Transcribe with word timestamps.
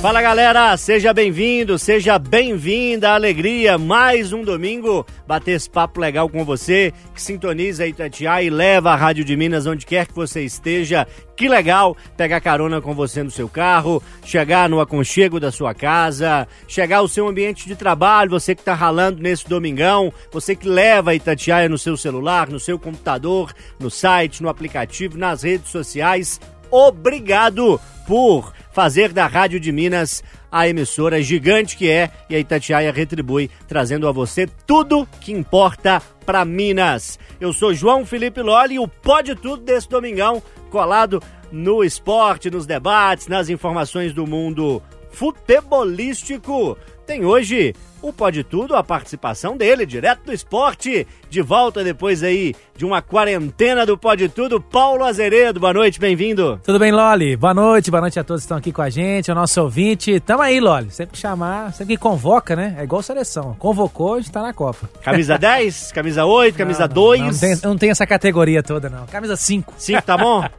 Fala 0.00 0.22
galera, 0.22 0.74
seja 0.78 1.12
bem-vindo, 1.12 1.78
seja 1.78 2.18
bem-vinda, 2.18 3.10
alegria, 3.10 3.76
mais 3.76 4.32
um 4.32 4.42
domingo, 4.42 5.06
bater 5.26 5.50
esse 5.50 5.68
papo 5.68 6.00
legal 6.00 6.26
com 6.26 6.42
você, 6.42 6.90
que 7.14 7.20
sintoniza 7.20 7.86
Itatiaia 7.86 8.46
e 8.46 8.48
leva 8.48 8.92
a 8.92 8.96
Rádio 8.96 9.26
de 9.26 9.36
Minas 9.36 9.66
onde 9.66 9.84
quer 9.84 10.06
que 10.06 10.14
você 10.14 10.42
esteja. 10.42 11.06
Que 11.36 11.50
legal 11.50 11.94
pegar 12.16 12.40
carona 12.40 12.80
com 12.80 12.94
você 12.94 13.22
no 13.22 13.30
seu 13.30 13.46
carro, 13.46 14.02
chegar 14.24 14.70
no 14.70 14.80
aconchego 14.80 15.38
da 15.38 15.52
sua 15.52 15.74
casa, 15.74 16.48
chegar 16.66 16.96
ao 16.96 17.08
seu 17.08 17.28
ambiente 17.28 17.68
de 17.68 17.76
trabalho, 17.76 18.30
você 18.30 18.54
que 18.54 18.62
está 18.62 18.72
ralando 18.72 19.22
nesse 19.22 19.46
domingão, 19.46 20.10
você 20.32 20.56
que 20.56 20.66
leva 20.66 21.14
Itatiaia 21.14 21.68
no 21.68 21.76
seu 21.76 21.94
celular, 21.94 22.48
no 22.48 22.58
seu 22.58 22.78
computador, 22.78 23.52
no 23.78 23.90
site, 23.90 24.42
no 24.42 24.48
aplicativo, 24.48 25.18
nas 25.18 25.42
redes 25.42 25.70
sociais. 25.70 26.40
Obrigado 26.70 27.78
por 28.10 28.52
fazer 28.72 29.12
da 29.12 29.28
Rádio 29.28 29.60
de 29.60 29.70
Minas 29.70 30.20
a 30.50 30.66
emissora 30.66 31.22
gigante 31.22 31.76
que 31.76 31.88
é 31.88 32.10
e 32.28 32.34
a 32.34 32.40
Itatiaia 32.40 32.90
retribui, 32.90 33.48
trazendo 33.68 34.08
a 34.08 34.10
você 34.10 34.48
tudo 34.66 35.06
que 35.20 35.30
importa 35.30 36.02
para 36.26 36.44
Minas. 36.44 37.20
Eu 37.40 37.52
sou 37.52 37.72
João 37.72 38.04
Felipe 38.04 38.42
Loli 38.42 38.74
e 38.74 38.78
o 38.80 38.88
Pode 38.88 39.36
Tudo 39.36 39.62
desse 39.62 39.88
domingão, 39.88 40.42
colado 40.72 41.22
no 41.52 41.84
esporte, 41.84 42.50
nos 42.50 42.66
debates, 42.66 43.28
nas 43.28 43.48
informações 43.48 44.12
do 44.12 44.26
mundo 44.26 44.82
futebolístico. 45.12 46.76
Tem 47.10 47.24
hoje 47.24 47.74
o 48.00 48.12
Pode 48.12 48.44
Tudo, 48.44 48.76
a 48.76 48.84
participação 48.84 49.56
dele, 49.56 49.84
direto 49.84 50.26
do 50.26 50.32
esporte, 50.32 51.04
de 51.28 51.42
volta 51.42 51.82
depois 51.82 52.22
aí 52.22 52.54
de 52.76 52.84
uma 52.84 53.02
quarentena 53.02 53.84
do 53.84 53.98
Pode 53.98 54.28
Tudo, 54.28 54.60
Paulo 54.60 55.04
Azeredo, 55.04 55.58
boa 55.58 55.74
noite, 55.74 55.98
bem-vindo. 55.98 56.60
Tudo 56.64 56.78
bem, 56.78 56.92
Loli? 56.92 57.36
Boa 57.36 57.52
noite, 57.52 57.90
boa 57.90 58.00
noite 58.00 58.18
a 58.20 58.22
todos 58.22 58.42
que 58.42 58.44
estão 58.44 58.58
aqui 58.58 58.70
com 58.70 58.80
a 58.80 58.88
gente, 58.88 59.28
o 59.28 59.34
nosso 59.34 59.60
ouvinte. 59.60 60.20
Tamo 60.20 60.42
aí, 60.42 60.60
Loli, 60.60 60.92
sempre 60.92 61.14
que 61.14 61.18
chamar, 61.18 61.72
sempre 61.72 61.96
que 61.96 62.00
convoca, 62.00 62.54
né? 62.54 62.76
É 62.78 62.84
igual 62.84 63.02
seleção, 63.02 63.56
convocou, 63.58 64.14
a 64.14 64.20
gente 64.20 64.30
tá 64.30 64.40
na 64.40 64.54
Copa. 64.54 64.88
Camisa 65.02 65.36
10, 65.38 65.90
camisa 65.90 66.24
8, 66.24 66.56
camisa 66.56 66.86
não, 66.86 66.94
2? 66.94 67.20
Não, 67.20 67.28
não, 67.28 67.38
tem, 67.38 67.56
não 67.64 67.76
tem 67.76 67.90
essa 67.90 68.06
categoria 68.06 68.62
toda, 68.62 68.88
não. 68.88 69.04
Camisa 69.06 69.34
5. 69.34 69.74
5, 69.76 70.02
tá 70.02 70.16
bom? 70.16 70.44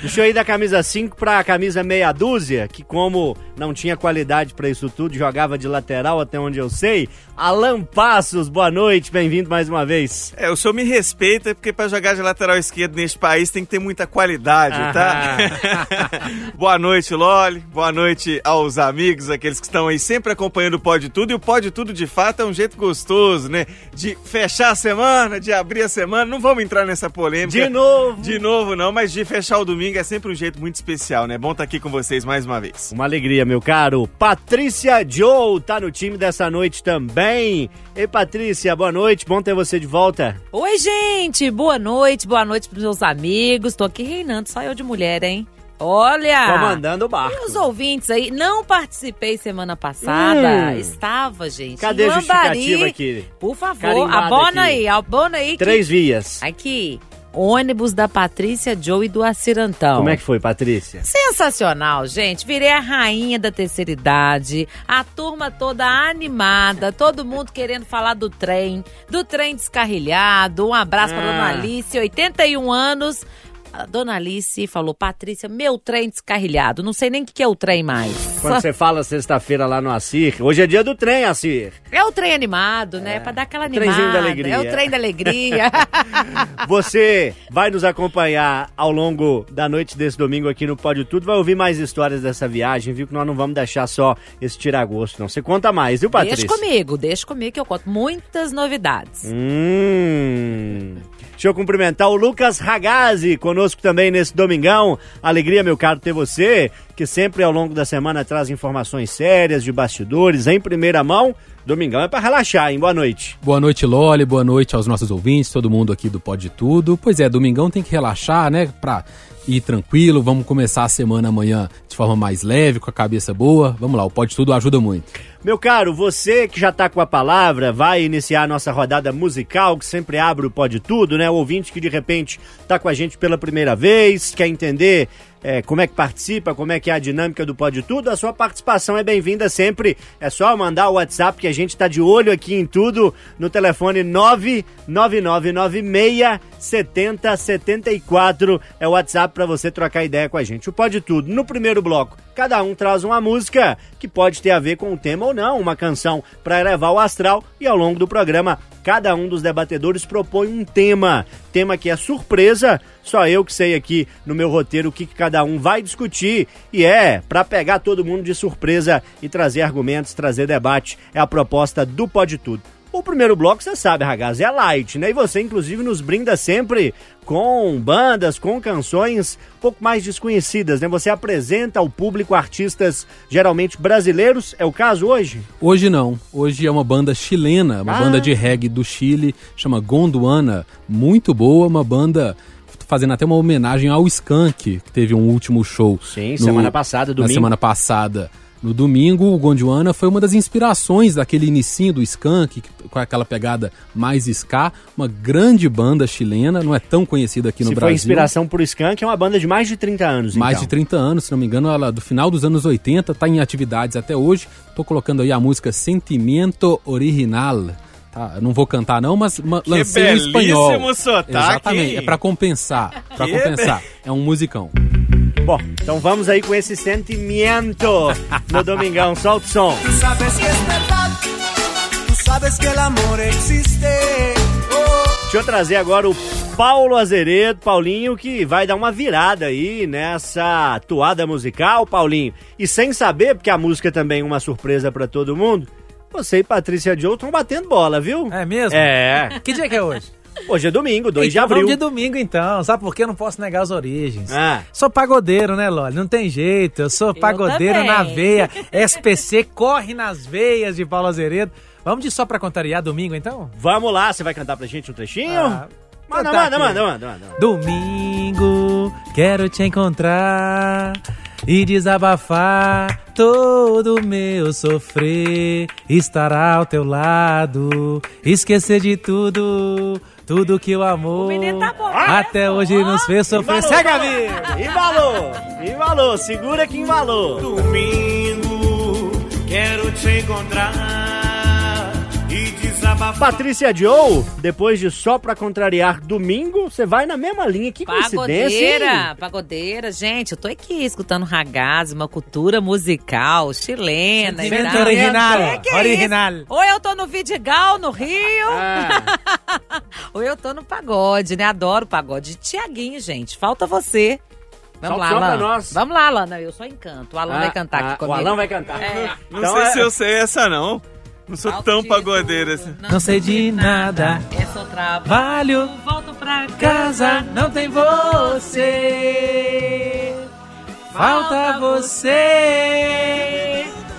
Deixa 0.00 0.20
eu 0.20 0.28
ir 0.28 0.34
da 0.34 0.44
camisa 0.44 0.82
5 0.82 1.16
pra 1.16 1.42
camisa 1.42 1.82
meia 1.82 2.12
dúzia, 2.12 2.68
que 2.68 2.82
como 2.84 3.34
não 3.56 3.72
tinha 3.72 3.96
qualidade 3.96 4.52
para 4.52 4.68
isso 4.68 4.90
tudo, 4.90 5.14
jogava 5.14 5.56
de 5.56 5.66
lateral 5.66 5.83
até 5.92 6.38
onde 6.38 6.58
eu 6.58 6.70
sei. 6.70 7.08
Alan 7.36 7.82
Passos, 7.82 8.48
boa 8.48 8.70
noite, 8.70 9.10
bem-vindo 9.10 9.50
mais 9.50 9.68
uma 9.68 9.84
vez. 9.84 10.32
É, 10.36 10.48
o 10.50 10.56
senhor 10.56 10.72
me 10.72 10.84
respeita, 10.84 11.54
porque 11.54 11.72
para 11.72 11.88
jogar 11.88 12.14
de 12.14 12.22
lateral 12.22 12.56
esquerdo 12.56 12.94
neste 12.96 13.18
país 13.18 13.50
tem 13.50 13.64
que 13.64 13.70
ter 13.70 13.78
muita 13.78 14.06
qualidade, 14.06 14.76
Ah. 14.80 14.92
tá? 14.92 15.36
boa 16.56 16.78
noite, 16.78 17.12
Loli. 17.14 17.60
Boa 17.72 17.90
noite 17.92 18.40
aos 18.44 18.78
amigos, 18.78 19.28
aqueles 19.30 19.60
que 19.60 19.66
estão 19.66 19.88
aí 19.88 19.98
sempre 19.98 20.32
acompanhando 20.32 20.74
o 20.74 20.80
Pode 20.80 21.08
Tudo. 21.08 21.32
E 21.32 21.34
o 21.34 21.38
Pode 21.40 21.70
Tudo, 21.70 21.92
de 21.92 22.06
fato, 22.06 22.40
é 22.40 22.44
um 22.44 22.52
jeito 22.52 22.76
gostoso, 22.76 23.48
né? 23.50 23.66
De 23.94 24.16
fechar 24.24 24.70
a 24.70 24.74
semana, 24.74 25.40
de 25.40 25.52
abrir 25.52 25.82
a 25.82 25.88
semana. 25.88 26.24
Não 26.24 26.40
vamos 26.40 26.62
entrar 26.62 26.86
nessa 26.86 27.10
polêmica. 27.10 27.50
De 27.58 27.68
novo. 27.68 28.22
De 28.22 28.38
novo, 28.38 28.76
não, 28.76 28.92
mas 28.92 29.12
de 29.12 29.24
fechar 29.24 29.58
o 29.58 29.64
domingo 29.64 29.98
é 29.98 30.02
sempre 30.04 30.30
um 30.30 30.34
jeito 30.34 30.60
muito 30.60 30.76
especial, 30.76 31.26
né? 31.26 31.36
Bom 31.36 31.52
estar 31.52 31.64
aqui 31.64 31.80
com 31.80 31.90
vocês 31.90 32.24
mais 32.24 32.46
uma 32.46 32.60
vez. 32.60 32.92
Uma 32.92 33.04
alegria, 33.04 33.44
meu 33.44 33.60
caro. 33.60 34.06
Patrícia 34.18 35.04
Joe 35.08 35.60
tá 35.60 35.73
no 35.80 35.90
time 35.90 36.16
dessa 36.16 36.50
noite 36.50 36.82
também. 36.82 37.68
Ei, 37.94 38.06
Patrícia, 38.06 38.74
boa 38.74 38.90
noite, 38.92 39.24
bom 39.26 39.40
ter 39.42 39.54
você 39.54 39.78
de 39.80 39.86
volta. 39.86 40.40
Oi, 40.52 40.78
gente! 40.78 41.50
Boa 41.50 41.78
noite, 41.78 42.26
boa 42.26 42.44
noite 42.44 42.68
pros 42.68 42.82
meus 42.82 43.02
amigos. 43.02 43.74
Tô 43.74 43.84
aqui 43.84 44.02
reinando, 44.02 44.48
só 44.48 44.62
eu 44.62 44.74
de 44.74 44.82
mulher, 44.82 45.22
hein? 45.22 45.46
Olha! 45.78 46.46
Comandando 46.52 47.04
o 47.04 47.08
barco. 47.08 47.34
E 47.36 47.46
os 47.46 47.56
ouvintes 47.56 48.08
aí, 48.08 48.30
não 48.30 48.64
participei 48.64 49.36
semana 49.36 49.76
passada. 49.76 50.40
Hum. 50.72 50.78
Estava, 50.78 51.50
gente. 51.50 51.78
Cadê 51.80 52.04
a 52.04 52.14
justificativa 52.14 52.86
aqui? 52.86 53.24
Por 53.40 53.56
favor, 53.56 54.08
abona 54.10 54.48
aqui. 54.48 54.58
aí, 54.70 54.88
abona 54.88 55.38
aí. 55.38 55.50
que- 55.52 55.58
Três 55.58 55.88
vias. 55.88 56.40
Aqui, 56.42 57.00
ônibus 57.34 57.92
da 57.92 58.08
Patrícia 58.08 58.76
Joe 58.80 59.06
e 59.06 59.08
do 59.08 59.22
Acirantão. 59.22 59.96
Como 59.98 60.08
é 60.08 60.16
que 60.16 60.22
foi, 60.22 60.38
Patrícia? 60.40 61.00
Sensacional, 61.02 62.06
gente. 62.06 62.46
Virei 62.46 62.70
a 62.70 62.80
rainha 62.80 63.38
da 63.38 63.50
terceira 63.50 63.90
idade. 63.90 64.68
A 64.86 65.02
turma 65.04 65.50
toda 65.50 65.84
animada. 65.86 66.92
Todo 66.92 67.24
mundo 67.24 67.52
querendo 67.52 67.84
falar 67.84 68.14
do 68.14 68.30
trem. 68.30 68.84
Do 69.10 69.24
trem 69.24 69.54
descarrilhado. 69.56 70.68
Um 70.68 70.74
abraço 70.74 71.14
pra 71.14 71.22
Ah. 71.22 71.26
dona 71.26 71.48
Alice, 71.50 71.98
81 71.98 72.70
anos. 72.72 73.24
A 73.76 73.86
dona 73.86 74.14
Alice 74.14 74.68
falou: 74.68 74.94
Patrícia, 74.94 75.48
meu 75.48 75.76
trem 75.76 76.08
descarrilhado. 76.08 76.80
Não 76.80 76.92
sei 76.92 77.10
nem 77.10 77.22
o 77.22 77.26
que 77.26 77.32
que 77.32 77.42
é 77.42 77.48
o 77.48 77.56
trem 77.56 77.82
mais. 77.82 78.38
Quando 78.40 78.60
você 78.60 78.72
fala 78.72 79.02
sexta-feira 79.02 79.66
lá 79.66 79.80
no 79.80 79.90
Assir, 79.90 80.36
hoje 80.40 80.62
é 80.62 80.66
dia 80.66 80.84
do 80.84 80.94
trem, 80.94 81.24
Assir. 81.24 81.72
É 81.90 82.04
o 82.04 82.12
trem 82.12 82.32
animado, 82.32 83.00
né? 83.00 83.18
Pra 83.18 83.32
dar 83.32 83.42
aquela 83.42 83.64
animada. 83.64 83.90
trenzinho 83.90 84.12
da 84.12 84.18
alegria. 84.20 84.54
É 84.54 84.60
o 84.60 84.70
trem 84.70 84.88
da 84.88 84.96
alegria. 84.96 85.72
Você 86.68 87.34
vai 87.50 87.68
nos 87.68 87.82
acompanhar 87.82 88.70
ao 88.76 88.92
longo 88.92 89.44
da 89.50 89.68
noite 89.68 89.98
desse 89.98 90.16
domingo 90.16 90.48
aqui 90.48 90.68
no 90.68 90.76
Pode 90.76 91.04
Tudo, 91.04 91.26
vai 91.26 91.36
ouvir 91.36 91.56
mais 91.56 91.78
histórias 91.78 92.22
dessa 92.22 92.46
viagem, 92.46 92.94
viu? 92.94 93.08
Que 93.08 93.14
nós 93.14 93.26
não 93.26 93.34
vamos 93.34 93.56
deixar 93.56 93.88
só 93.88 94.14
esse 94.40 94.56
tiragosto, 94.56 95.20
não. 95.20 95.28
Você 95.28 95.42
conta 95.42 95.72
mais, 95.72 96.00
viu, 96.00 96.10
Patrícia? 96.10 96.46
deixa 96.46 96.60
comigo, 96.60 96.96
deixa 96.96 97.26
comigo 97.26 97.52
que 97.52 97.60
eu 97.60 97.66
conto 97.66 97.90
muitas 97.90 98.52
novidades. 98.52 99.24
Hum. 99.26 100.94
Deixa 101.34 101.48
eu 101.48 101.54
cumprimentar 101.54 102.08
o 102.08 102.16
Lucas 102.16 102.58
Ragazzi 102.58 103.36
conosco 103.36 103.82
também 103.82 104.10
nesse 104.10 104.34
domingão. 104.34 104.98
Alegria, 105.22 105.62
meu 105.62 105.76
caro, 105.76 106.00
ter 106.00 106.12
você, 106.12 106.70
que 106.96 107.06
sempre 107.06 107.42
ao 107.42 107.52
longo 107.52 107.74
da 107.74 107.84
semana 107.84 108.24
traz 108.24 108.48
informações 108.48 109.10
sérias 109.10 109.62
de 109.62 109.70
bastidores 109.70 110.46
em 110.46 110.60
primeira 110.60 111.04
mão. 111.04 111.34
Domingão 111.66 112.00
é 112.02 112.08
pra 112.08 112.20
relaxar, 112.20 112.70
hein? 112.70 112.78
Boa 112.78 112.94
noite. 112.94 113.38
Boa 113.42 113.58
noite, 113.58 113.84
Loli. 113.84 114.24
Boa 114.24 114.44
noite 114.44 114.76
aos 114.76 114.86
nossos 114.86 115.10
ouvintes, 115.10 115.50
todo 115.50 115.70
mundo 115.70 115.92
aqui 115.92 116.08
do 116.08 116.20
Pode 116.20 116.50
Tudo. 116.50 116.96
Pois 116.96 117.20
é, 117.20 117.28
domingão 117.28 117.70
tem 117.70 117.82
que 117.82 117.90
relaxar, 117.90 118.50
né? 118.50 118.70
Pra 118.80 119.04
ir 119.48 119.60
tranquilo. 119.60 120.22
Vamos 120.22 120.46
começar 120.46 120.84
a 120.84 120.88
semana 120.88 121.28
amanhã 121.28 121.68
de 121.88 121.96
forma 121.96 122.14
mais 122.14 122.42
leve, 122.42 122.80
com 122.80 122.90
a 122.90 122.92
cabeça 122.92 123.32
boa. 123.32 123.76
Vamos 123.78 123.96
lá, 123.96 124.04
o 124.04 124.10
Pode 124.10 124.36
Tudo 124.36 124.52
ajuda 124.52 124.78
muito. 124.80 125.04
Meu 125.44 125.58
caro, 125.58 125.92
você 125.92 126.48
que 126.48 126.58
já 126.58 126.72
tá 126.72 126.88
com 126.88 127.02
a 127.02 127.06
palavra, 127.06 127.70
vai 127.70 128.02
iniciar 128.02 128.44
a 128.44 128.46
nossa 128.46 128.72
rodada 128.72 129.12
musical, 129.12 129.76
que 129.76 129.84
sempre 129.84 130.16
abre 130.16 130.46
o 130.46 130.50
Pode 130.50 130.80
Tudo, 130.80 131.18
né? 131.18 131.28
O 131.28 131.34
ouvinte 131.34 131.70
que 131.70 131.80
de 131.80 131.90
repente 131.90 132.40
tá 132.66 132.78
com 132.78 132.88
a 132.88 132.94
gente 132.94 133.18
pela 133.18 133.36
primeira 133.36 133.76
vez, 133.76 134.34
quer 134.34 134.46
entender 134.46 135.06
é, 135.42 135.60
como 135.60 135.82
é 135.82 135.86
que 135.86 135.92
participa, 135.92 136.54
como 136.54 136.72
é 136.72 136.80
que 136.80 136.90
é 136.90 136.94
a 136.94 136.98
dinâmica 136.98 137.44
do 137.44 137.54
Pode 137.54 137.82
Tudo, 137.82 138.08
a 138.08 138.16
sua 138.16 138.32
participação 138.32 138.96
é 138.96 139.04
bem-vinda 139.04 139.50
sempre. 139.50 139.98
É 140.18 140.30
só 140.30 140.56
mandar 140.56 140.88
o 140.88 140.94
WhatsApp 140.94 141.38
que 141.38 141.46
a 141.46 141.52
gente 141.52 141.76
tá 141.76 141.86
de 141.86 142.00
olho 142.00 142.32
aqui 142.32 142.54
em 142.54 142.64
tudo 142.64 143.12
no 143.38 143.50
telefone 143.50 144.02
99996 144.02 146.40
7074 146.58 148.58
é 148.80 148.88
o 148.88 148.92
WhatsApp 148.92 149.34
para 149.34 149.44
você 149.44 149.70
trocar 149.70 150.04
ideia 150.04 150.30
com 150.30 150.38
a 150.38 150.42
gente. 150.42 150.70
O 150.70 150.72
Pode 150.72 151.02
Tudo. 151.02 151.28
No 151.28 151.44
primeiro 151.44 151.82
bloco, 151.82 152.16
cada 152.34 152.62
um 152.62 152.74
traz 152.74 153.04
uma 153.04 153.20
música 153.20 153.78
que 153.98 154.08
pode 154.08 154.42
ter 154.42 154.50
a 154.50 154.58
ver 154.58 154.76
com 154.76 154.92
o 154.92 154.98
tema 154.98 155.26
ou 155.26 155.34
não, 155.34 155.60
uma 155.60 155.76
canção 155.76 156.22
para 156.42 156.60
elevar 156.60 156.92
o 156.92 156.98
astral. 156.98 157.44
E 157.60 157.66
ao 157.66 157.76
longo 157.76 157.98
do 157.98 158.08
programa 158.08 158.58
cada 158.84 159.14
um 159.14 159.26
dos 159.26 159.40
debatedores 159.40 160.04
propõe 160.04 160.46
um 160.46 160.62
tema, 160.62 161.24
tema 161.50 161.78
que 161.78 161.88
é 161.88 161.96
surpresa, 161.96 162.78
só 163.02 163.26
eu 163.26 163.42
que 163.42 163.52
sei 163.52 163.74
aqui 163.74 164.06
no 164.26 164.34
meu 164.34 164.50
roteiro 164.50 164.90
o 164.90 164.92
que, 164.92 165.06
cada 165.06 165.42
um 165.42 165.58
vai 165.58 165.80
discutir. 165.80 166.46
E 166.70 166.84
é 166.84 167.22
para 167.26 167.42
pegar 167.42 167.78
todo 167.78 168.04
mundo 168.04 168.22
de 168.22 168.34
surpresa 168.34 169.02
e 169.22 169.28
trazer 169.28 169.62
argumentos, 169.62 170.12
trazer 170.12 170.46
debate, 170.46 170.98
é 171.14 171.18
a 171.18 171.26
proposta 171.26 171.86
do 171.86 172.06
Pode 172.06 172.36
Tudo. 172.36 172.73
O 172.96 173.02
primeiro 173.02 173.34
bloco, 173.34 173.60
você 173.60 173.74
sabe, 173.74 174.04
Ragaz, 174.04 174.40
é 174.40 174.48
light, 174.48 174.98
né? 175.00 175.10
E 175.10 175.12
você, 175.12 175.40
inclusive, 175.40 175.82
nos 175.82 176.00
brinda 176.00 176.36
sempre 176.36 176.94
com 177.24 177.76
bandas, 177.80 178.38
com 178.38 178.60
canções 178.60 179.36
um 179.56 179.60
pouco 179.60 179.82
mais 179.82 180.04
desconhecidas, 180.04 180.80
né? 180.80 180.86
Você 180.86 181.10
apresenta 181.10 181.80
ao 181.80 181.90
público 181.90 182.36
artistas 182.36 183.04
geralmente 183.28 183.76
brasileiros, 183.80 184.54
é 184.60 184.64
o 184.64 184.70
caso 184.70 185.06
hoje? 185.08 185.40
Hoje 185.60 185.90
não. 185.90 186.16
Hoje 186.32 186.66
é 186.66 186.70
uma 186.70 186.84
banda 186.84 187.12
chilena, 187.14 187.82
uma 187.82 187.96
Ah. 187.96 187.98
banda 188.00 188.20
de 188.20 188.32
reggae 188.32 188.68
do 188.68 188.84
Chile, 188.84 189.34
chama 189.56 189.80
Gondwana. 189.80 190.64
Muito 190.88 191.34
boa, 191.34 191.66
uma 191.66 191.82
banda 191.82 192.36
fazendo 192.86 193.12
até 193.14 193.24
uma 193.24 193.34
homenagem 193.34 193.88
ao 193.90 194.06
Skank, 194.06 194.80
que 194.84 194.92
teve 194.92 195.14
um 195.14 195.28
último 195.30 195.64
show. 195.64 195.98
Sim, 196.00 196.36
semana 196.36 196.70
passada, 196.70 197.10
Na 197.10 197.16
domingo. 197.16 197.34
semana 197.34 197.56
passada. 197.56 198.30
No 198.64 198.72
domingo, 198.72 199.26
o 199.26 199.38
Gondwana 199.38 199.92
foi 199.92 200.08
uma 200.08 200.18
das 200.18 200.32
inspirações 200.32 201.14
daquele 201.16 201.46
inicinho 201.46 201.92
do 201.92 202.02
Skank, 202.02 202.62
com 202.90 202.98
aquela 202.98 203.22
pegada 203.22 203.70
mais 203.94 204.26
ska, 204.26 204.72
uma 204.96 205.06
grande 205.06 205.68
banda 205.68 206.06
chilena, 206.06 206.62
não 206.62 206.74
é 206.74 206.78
tão 206.78 207.04
conhecida 207.04 207.50
aqui 207.50 207.62
no 207.62 207.68
Se 207.68 207.74
Brasil. 207.74 207.88
foi 207.90 207.94
inspiração 207.94 208.48
por 208.48 208.62
Skank, 208.62 209.04
é 209.04 209.06
uma 209.06 209.18
banda 209.18 209.38
de 209.38 209.46
mais 209.46 209.68
de 209.68 209.76
30 209.76 210.06
anos, 210.06 210.34
Mais 210.34 210.54
então. 210.56 210.62
de 210.62 210.68
30 210.70 210.96
anos, 210.96 211.24
se 211.24 211.30
não 211.30 211.36
me 211.36 211.44
engano, 211.44 211.68
ela 211.68 211.92
do 211.92 212.00
final 212.00 212.30
dos 212.30 212.42
anos 212.42 212.64
80, 212.64 213.12
tá 213.14 213.28
em 213.28 213.38
atividades 213.38 213.96
até 213.96 214.16
hoje. 214.16 214.48
Tô 214.74 214.82
colocando 214.82 215.20
aí 215.20 215.30
a 215.30 215.38
música 215.38 215.70
Sentimento 215.70 216.80
Original. 216.86 217.66
tá? 218.10 218.38
Não 218.40 218.54
vou 218.54 218.66
cantar 218.66 219.02
não, 219.02 219.14
mas 219.14 219.42
lancei 219.66 220.08
em 220.12 220.16
espanhol. 220.16 220.94
sotaque, 220.94 221.30
Exatamente, 221.32 221.96
é 221.96 222.00
pra 222.00 222.16
compensar, 222.16 223.04
pra 223.14 223.26
Que 223.26 223.32
compensar. 223.32 223.82
É 224.02 224.10
um 224.10 224.20
musicão. 224.24 224.70
Bom, 225.44 225.58
então 225.82 226.00
vamos 226.00 226.30
aí 226.30 226.40
com 226.40 226.54
esse 226.54 226.74
sentimento 226.74 228.08
no 228.50 228.64
Domingão. 228.64 229.14
Solta 229.14 229.44
o 229.44 229.48
som. 229.48 229.76
Tú 229.82 229.92
sabes 229.92 230.38
que 230.38 230.46
es 230.46 230.58
verdad, 230.66 231.10
tú 232.06 232.14
sabes 232.24 232.58
que 232.58 232.66
el 232.66 232.78
amor 232.78 233.20
existe. 233.20 233.86
Oh. 234.72 235.22
Deixa 235.24 235.36
eu 235.36 235.44
trazer 235.44 235.76
agora 235.76 236.08
o 236.08 236.16
Paulo 236.56 236.96
Azeredo, 236.96 237.60
Paulinho, 237.60 238.16
que 238.16 238.46
vai 238.46 238.66
dar 238.66 238.74
uma 238.74 238.90
virada 238.90 239.46
aí 239.46 239.86
nessa 239.86 240.80
toada 240.88 241.26
musical, 241.26 241.86
Paulinho. 241.86 242.32
E 242.58 242.66
sem 242.66 242.94
saber, 242.94 243.34
porque 243.34 243.50
a 243.50 243.58
música 243.58 243.92
também 243.92 244.22
é 244.22 244.24
uma 244.24 244.40
surpresa 244.40 244.90
pra 244.90 245.06
todo 245.06 245.36
mundo, 245.36 245.68
você 246.10 246.38
e 246.38 246.42
Patrícia 246.44 246.98
Joe 246.98 247.14
estão 247.14 247.30
batendo 247.30 247.68
bola, 247.68 248.00
viu? 248.00 248.32
É 248.32 248.46
mesmo? 248.46 248.78
É. 248.78 249.40
Que 249.44 249.52
dia 249.52 249.68
que 249.68 249.76
é 249.76 249.82
hoje? 249.82 250.06
Hoje 250.48 250.68
é 250.68 250.70
domingo, 250.70 251.10
2 251.10 251.26
de 251.32 251.38
Então 251.38 251.44
abril. 251.44 251.58
vamos 251.62 251.70
de 251.72 251.76
domingo 251.76 252.16
então. 252.16 252.62
Sabe 252.64 252.82
por 252.82 252.94
que 252.94 253.02
eu 253.02 253.06
não 253.06 253.14
posso 253.14 253.40
negar 253.40 253.62
as 253.62 253.70
origens? 253.70 254.30
Ah. 254.32 254.62
Sou 254.72 254.90
pagodeiro, 254.90 255.56
né, 255.56 255.70
Loli? 255.70 255.94
Não 255.94 256.06
tem 256.06 256.28
jeito. 256.28 256.82
Eu 256.82 256.90
sou 256.90 257.14
pagodeiro 257.14 257.74
também. 257.74 257.88
na 257.88 258.02
veia. 258.02 258.50
SPC 258.72 259.44
corre 259.54 259.94
nas 259.94 260.26
veias 260.26 260.76
de 260.76 260.84
Paulo 260.84 261.08
Azeredo. 261.08 261.50
Vamos 261.84 262.04
de 262.04 262.10
só 262.10 262.24
pra 262.26 262.38
contrariar 262.38 262.82
domingo 262.82 263.14
então? 263.14 263.50
Vamos 263.58 263.92
lá, 263.92 264.12
você 264.12 264.22
vai 264.22 264.32
cantar 264.34 264.56
pra 264.56 264.66
gente 264.66 264.90
um 264.90 264.94
trechinho? 264.94 265.40
Ah, 265.40 265.68
manda, 266.08 266.24
cantar 266.24 266.50
manda, 266.50 266.56
aqui. 266.56 266.58
manda, 266.58 266.82
manda, 266.82 267.06
manda. 267.08 267.26
Domingo, 267.38 268.92
quero 269.14 269.48
te 269.48 269.62
encontrar 269.62 270.92
e 271.46 271.64
desabafar 271.64 273.00
todo 273.14 273.96
o 273.96 274.02
meu 274.06 274.52
sofrer. 274.52 275.66
Estará 275.88 276.54
ao 276.54 276.64
teu 276.66 276.84
lado, 276.84 278.00
esquecer 278.24 278.80
de 278.80 278.96
tudo, 278.96 280.00
tudo 280.26 280.58
que 280.58 280.76
o 280.76 280.82
amor 280.82 281.32
O 281.32 281.58
tá 281.58 281.74
bom, 281.76 281.86
até 281.86 282.50
hoje 282.50 282.82
nos 282.82 283.04
fez 283.04 283.26
sofrer. 283.26 283.62
Segue 283.62 283.88
a 283.88 283.98
vida! 283.98 284.60
Embalou, 284.60 285.32
embalou, 285.62 286.18
segura 286.18 286.66
que 286.66 286.78
embalou. 286.78 287.40
Domingo, 287.40 289.10
quero 289.46 289.90
te 289.92 290.20
encontrar 290.20 290.72
e. 290.76 290.93
Patrícia 293.18 293.74
Joe, 293.74 294.24
depois 294.38 294.78
de 294.78 294.90
Só 294.90 295.18
Pra 295.18 295.34
Contrariar 295.34 296.00
Domingo, 296.00 296.70
você 296.70 296.86
vai 296.86 297.06
na 297.06 297.16
mesma 297.16 297.46
linha. 297.46 297.72
Que 297.72 297.84
coincidência, 297.84 298.16
hein? 298.16 298.78
Pagodeira, 298.80 299.16
pagodeira. 299.18 299.92
Gente, 299.92 300.32
eu 300.32 300.38
tô 300.38 300.48
aqui 300.48 300.84
escutando 300.84 301.24
ragazzi, 301.24 301.94
uma 301.94 302.08
cultura 302.08 302.60
musical 302.60 303.52
chilena. 303.52 304.42
Sentimento 304.42 304.72
tal. 304.72 304.80
original, 304.82 305.38
É 305.40 305.58
que 305.58 305.68
é 305.70 305.76
original. 305.76 306.32
isso? 306.32 306.46
Ou 306.48 306.62
eu 306.64 306.80
tô 306.80 306.94
no 306.94 307.06
Vidigal, 307.06 307.78
no 307.78 307.90
Rio, 307.90 308.48
Ah, 308.50 309.82
ou 310.14 310.22
eu 310.22 310.36
tô 310.36 310.52
no 310.54 310.64
pagode, 310.64 311.36
né? 311.36 311.44
Adoro 311.44 311.86
pagode. 311.86 312.36
Tiaguinho, 312.36 313.00
gente, 313.00 313.36
falta 313.36 313.66
você. 313.66 314.18
Vamos 314.80 314.98
lá, 314.98 315.06
o 315.06 315.08
som 315.10 315.16
pra 315.18 315.26
Alan. 315.28 315.36
nós. 315.36 315.72
Vamos 315.72 315.94
lá, 315.94 316.06
Alana. 316.08 316.40
Eu 316.40 316.52
só 316.52 316.64
encanto. 316.64 317.16
O 317.16 317.18
Alan 317.18 317.36
ah, 317.36 317.40
vai 317.40 317.52
cantar 317.52 317.82
ah, 317.82 317.88
aqui 317.90 317.98
comigo. 318.00 318.16
O 318.16 318.20
Alan 318.20 318.36
vai 318.36 318.48
cantar. 318.48 318.82
É. 318.82 319.10
Não 319.30 319.38
Então 319.38 319.54
sei 319.54 319.62
é- 319.62 319.70
se 319.70 319.78
eu 319.80 319.90
sei 319.90 320.12
essa, 320.14 320.48
não. 320.48 320.82
Não 321.26 321.36
sou 321.36 321.62
tão 321.62 321.82
pagodeiro 321.82 322.52
assim. 322.52 322.76
Não 322.90 323.00
sei 323.00 323.18
de 323.18 323.50
nada, 323.50 324.20
É 324.38 324.44
só 324.46 324.64
trabalho. 324.64 325.68
Volto 325.84 326.14
pra 326.14 326.46
casa, 326.58 327.22
não 327.34 327.50
tem 327.50 327.68
você. 327.68 328.94
Falta 330.92 331.58
você. 331.58 332.14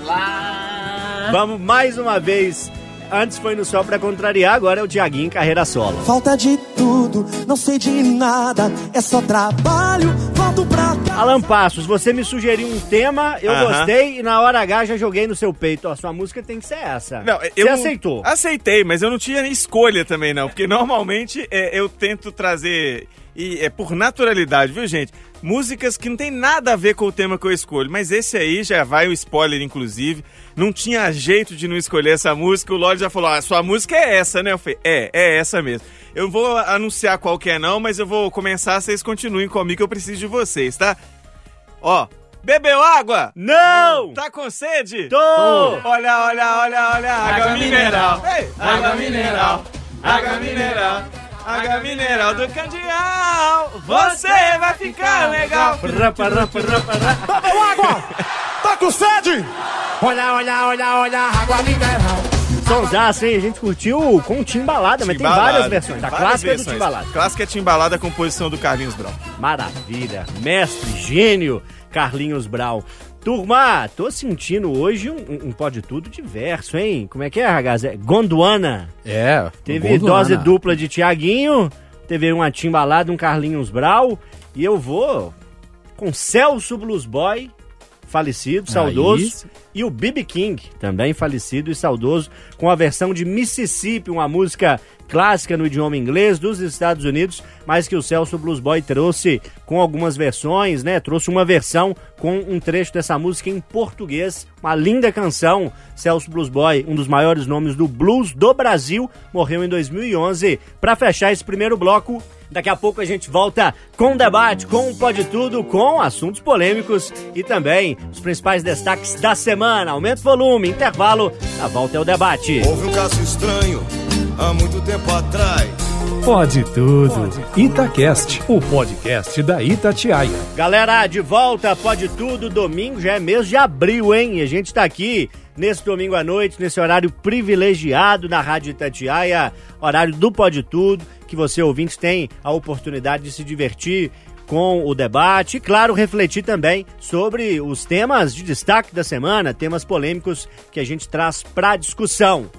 Lá. 0.03 1.29
Vamos 1.31 1.59
mais 1.59 1.97
uma 1.97 2.19
vez. 2.19 2.71
Antes 3.11 3.37
foi 3.37 3.55
no 3.55 3.63
Só 3.63 3.83
Pra 3.83 3.99
Contrariar, 3.99 4.55
agora 4.55 4.79
é 4.79 4.83
o 4.83 4.87
Tiaguinho 4.87 5.29
carreira 5.29 5.63
solo. 5.65 5.97
Falta 6.05 6.35
de 6.35 6.57
tudo, 6.75 7.25
não 7.47 7.55
sei 7.55 7.77
de 7.77 7.89
nada, 8.03 8.71
é 8.93 9.01
só 9.01 9.21
trabalho, 9.21 10.09
volto 10.33 10.65
pra 10.65 10.95
casa. 11.07 11.13
Alan 11.21 11.41
Passos, 11.41 11.85
você 11.85 12.11
me 12.11 12.23
sugeriu 12.23 12.67
um 12.67 12.79
tema, 12.79 13.37
eu 13.41 13.51
Aham. 13.51 13.67
gostei 13.67 14.19
e 14.19 14.23
na 14.23 14.41
hora 14.41 14.59
H 14.59 14.85
já 14.85 14.97
joguei 14.97 15.27
no 15.27 15.35
seu 15.35 15.53
peito. 15.53 15.87
Ó, 15.87 15.95
sua 15.95 16.11
música 16.11 16.43
tem 16.43 16.59
que 16.59 16.65
ser 16.65 16.75
essa. 16.79 17.21
Não, 17.21 17.37
você 17.37 17.51
eu 17.55 17.71
aceitou. 17.71 18.21
Aceitei, 18.25 18.83
mas 18.83 19.01
eu 19.01 19.09
não 19.09 19.17
tinha 19.17 19.41
nem 19.41 19.51
escolha 19.51 20.03
também, 20.03 20.33
não. 20.33 20.47
Porque 20.47 20.67
normalmente 20.67 21.47
é, 21.49 21.77
eu 21.77 21.87
tento 21.87 22.31
trazer. 22.31 23.07
E 23.35 23.59
é 23.59 23.69
por 23.69 23.91
naturalidade, 23.91 24.71
viu, 24.71 24.87
gente? 24.87 25.11
Músicas 25.41 25.97
que 25.97 26.09
não 26.09 26.15
tem 26.15 26.31
nada 26.31 26.73
a 26.73 26.75
ver 26.75 26.95
com 26.95 27.05
o 27.05 27.11
tema 27.11 27.37
que 27.37 27.45
eu 27.45 27.51
escolho. 27.51 27.91
Mas 27.91 28.09
esse 28.09 28.37
aí 28.37 28.63
já 28.63 28.83
vai 28.83 29.07
o 29.07 29.11
spoiler, 29.11 29.61
inclusive. 29.61 30.23
Não 30.55 30.71
tinha 30.71 31.11
jeito 31.11 31.55
de 31.55 31.67
não 31.67 31.75
escolher 31.75 32.11
essa 32.11 32.33
música. 32.33 32.73
O 32.73 32.77
Lorde 32.77 33.01
já 33.01 33.09
falou: 33.09 33.29
ah, 33.29 33.41
sua 33.41 33.61
música 33.61 33.95
é 33.95 34.17
essa, 34.17 34.41
né? 34.41 34.53
Eu 34.53 34.57
falei: 34.57 34.79
é, 34.83 35.09
é 35.13 35.37
essa 35.37 35.61
mesmo. 35.61 35.85
Eu 36.15 36.31
vou 36.31 36.57
anunciar 36.57 37.17
qual 37.17 37.37
que 37.37 37.49
é, 37.49 37.59
não, 37.59 37.77
mas 37.77 37.99
eu 37.99 38.07
vou 38.07 38.31
começar. 38.31 38.79
Vocês 38.79 39.03
continuem 39.03 39.49
comigo, 39.49 39.77
que 39.77 39.83
eu 39.83 39.87
preciso 39.87 40.19
de 40.19 40.27
vocês, 40.27 40.77
tá? 40.77 40.95
Ó, 41.81 42.07
bebeu 42.41 42.81
água? 42.81 43.33
Não! 43.35 44.13
Tá 44.13 44.31
com 44.31 44.49
sede? 44.49 45.09
Tô! 45.09 45.17
Olha, 45.17 46.25
olha, 46.25 46.57
olha, 46.61 46.91
olha, 46.95 47.13
água, 47.13 47.57
mineral. 47.57 48.23
Ei, 48.25 48.49
água 48.57 48.95
mineral, 48.95 49.65
água 50.01 50.39
mineral, 50.39 51.03
água 51.45 51.79
mineral 51.79 52.33
do 52.33 52.47
Candial. 52.49 53.71
Você 53.85 54.57
vai 54.59 54.73
ficar 54.73 55.29
legal. 55.29 55.77
Rapa, 55.77 56.29
rapa, 56.29 56.59
rapa, 56.59 56.93
rapa. 56.93 58.03
Tá 58.63 58.77
com 58.77 58.89
sede? 58.89 59.45
Olha, 60.01 60.33
olha, 60.33 60.65
olha, 60.67 60.95
olha, 60.95 61.19
água 61.19 61.61
mineral. 61.61 62.23
Sonsaço, 62.67 63.25
hein? 63.25 63.37
A 63.37 63.39
gente 63.39 63.59
curtiu 63.59 64.23
com 64.25 64.43
Timbalada, 64.43 65.05
mas 65.05 65.17
tem 65.17 65.27
várias 65.27 65.67
versões. 65.67 66.03
A 66.03 66.09
várias 66.09 66.19
clássica 66.19 66.51
é 66.51 66.53
do 66.53 66.57
versões. 66.57 66.73
Timbalada. 66.73 67.05
Clássica 67.13 67.43
é 67.43 67.45
Timbalada, 67.45 67.95
a 67.95 67.99
composição 67.99 68.49
do 68.49 68.57
Carlinhos 68.57 68.95
Brown. 68.95 69.13
Maravilha. 69.37 70.25
Mestre, 70.41 70.99
gênio, 70.99 71.61
Carlinhos 71.91 72.47
Brau. 72.47 72.83
Turma, 73.25 73.89
tô 73.89 74.11
sentindo 74.11 74.71
hoje 74.71 75.09
um, 75.09 75.15
um, 75.15 75.47
um 75.47 75.51
pode 75.51 75.81
tudo 75.81 76.11
diverso, 76.11 76.77
hein? 76.77 77.07
Como 77.09 77.23
é 77.23 77.29
que 77.31 77.39
é, 77.39 77.47
Ragazé? 77.47 77.97
Gondwana. 77.97 78.87
É, 79.03 79.49
Teve 79.63 79.97
Gondwana. 79.97 80.19
dose 80.19 80.37
dupla 80.37 80.75
de 80.75 80.87
Tiaguinho, 80.87 81.71
teve 82.07 82.31
uma 82.31 82.51
timbalada, 82.51 83.11
um 83.11 83.17
Carlinhos 83.17 83.71
Brau. 83.71 84.19
E 84.55 84.63
eu 84.63 84.77
vou 84.77 85.33
com 85.97 86.13
Celso 86.13 86.77
Blues 86.77 87.07
Boy, 87.07 87.49
falecido, 88.07 88.69
saudoso. 88.69 89.47
Aí. 89.47 89.64
E 89.75 89.83
o 89.83 89.89
B.B. 89.89 90.23
King, 90.23 90.63
também 90.79 91.13
falecido 91.13 91.69
e 91.69 91.75
saudoso, 91.75 92.31
com 92.57 92.69
a 92.69 92.75
versão 92.75 93.13
de 93.13 93.25
Mississippi, 93.25 94.09
uma 94.09 94.25
música 94.25 94.79
clássica 95.07 95.57
no 95.57 95.65
idioma 95.65 95.97
inglês 95.97 96.39
dos 96.39 96.61
Estados 96.61 97.03
Unidos, 97.03 97.43
mas 97.65 97.85
que 97.85 97.95
o 97.95 98.01
Celso 98.01 98.37
Blues 98.37 98.59
Boy 98.59 98.81
trouxe 98.81 99.41
com 99.65 99.79
algumas 99.79 100.15
versões, 100.15 100.81
né? 100.81 100.99
Trouxe 100.99 101.29
uma 101.29 101.43
versão 101.43 101.93
com 102.17 102.37
um 102.37 102.59
trecho 102.59 102.93
dessa 102.93 103.19
música 103.19 103.49
em 103.49 103.59
português, 103.59 104.47
uma 104.63 104.73
linda 104.73 105.11
canção. 105.11 105.71
Celso 105.93 106.31
Blues 106.31 106.49
Boy, 106.49 106.85
um 106.87 106.95
dos 106.95 107.07
maiores 107.07 107.45
nomes 107.45 107.75
do 107.75 107.87
blues 107.87 108.33
do 108.33 108.53
Brasil, 108.53 109.09
morreu 109.33 109.63
em 109.63 109.67
2011. 109.67 110.57
Para 110.79 110.95
fechar 110.95 111.33
esse 111.33 111.43
primeiro 111.43 111.75
bloco, 111.75 112.23
Daqui 112.49 112.69
a 112.69 112.75
pouco 112.75 113.01
a 113.01 113.05
gente 113.05 113.29
volta 113.29 113.73
com 113.97 114.13
um 114.13 114.17
debate, 114.17 114.67
com 114.67 114.89
um 114.89 114.95
Pode 114.95 115.25
Tudo, 115.25 115.63
com 115.63 115.99
assuntos 115.99 116.39
polêmicos 116.39 117.11
e 117.33 117.43
também 117.43 117.97
os 118.11 118.19
principais 118.19 118.61
destaques 118.61 119.15
da 119.15 119.33
semana. 119.33 119.64
Aumenta 119.65 120.21
o 120.21 120.23
volume, 120.23 120.69
intervalo, 120.69 121.31
a 121.61 121.67
volta 121.67 121.97
é 121.97 121.99
o 121.99 122.05
debate. 122.05 122.61
Houve 122.65 122.87
um 122.87 122.91
caso 122.91 123.21
estranho 123.21 123.83
há 124.37 124.53
muito 124.53 124.79
tempo 124.81 125.11
atrás. 125.11 125.69
Pode 126.23 126.63
tudo. 126.73 127.31
Itacast, 127.57 128.41
o 128.47 128.59
podcast 128.61 129.41
da 129.41 129.61
Itatiaia. 129.63 130.37
Galera, 130.55 131.07
de 131.07 131.19
volta, 131.19 131.75
Pode 131.75 132.07
Tudo, 132.09 132.49
domingo 132.49 133.01
já 133.01 133.13
é 133.13 133.19
mês 133.19 133.47
de 133.47 133.55
abril, 133.55 134.13
hein? 134.13 134.37
E 134.37 134.41
a 134.41 134.45
gente 134.45 134.73
tá 134.73 134.83
aqui 134.83 135.29
nesse 135.57 135.83
domingo 135.83 136.15
à 136.15 136.23
noite, 136.23 136.57
nesse 136.59 136.79
horário 136.79 137.11
privilegiado 137.11 138.27
na 138.29 138.41
Rádio 138.41 138.71
Itatiaia, 138.71 139.51
horário 139.81 140.15
do 140.15 140.31
Pode 140.31 140.63
Tudo, 140.63 141.05
que 141.27 141.35
você, 141.35 141.61
ouvinte, 141.61 141.97
tem 141.97 142.29
a 142.43 142.51
oportunidade 142.51 143.23
de 143.23 143.31
se 143.31 143.43
divertir 143.43 144.11
com 144.47 144.85
o 144.85 144.93
debate 144.93 145.57
e, 145.57 145.59
claro, 145.59 145.93
refletir 145.93 146.43
também 146.43 146.85
sobre 146.99 147.59
os 147.59 147.85
temas 147.85 148.33
de 148.33 148.43
destaque 148.43 148.93
da 148.93 149.03
semana, 149.03 149.53
temas 149.53 149.83
polêmicos 149.83 150.47
que 150.71 150.79
a 150.79 150.85
gente 150.85 151.09
traz 151.09 151.43
para 151.43 151.75
discussão. 151.77 152.49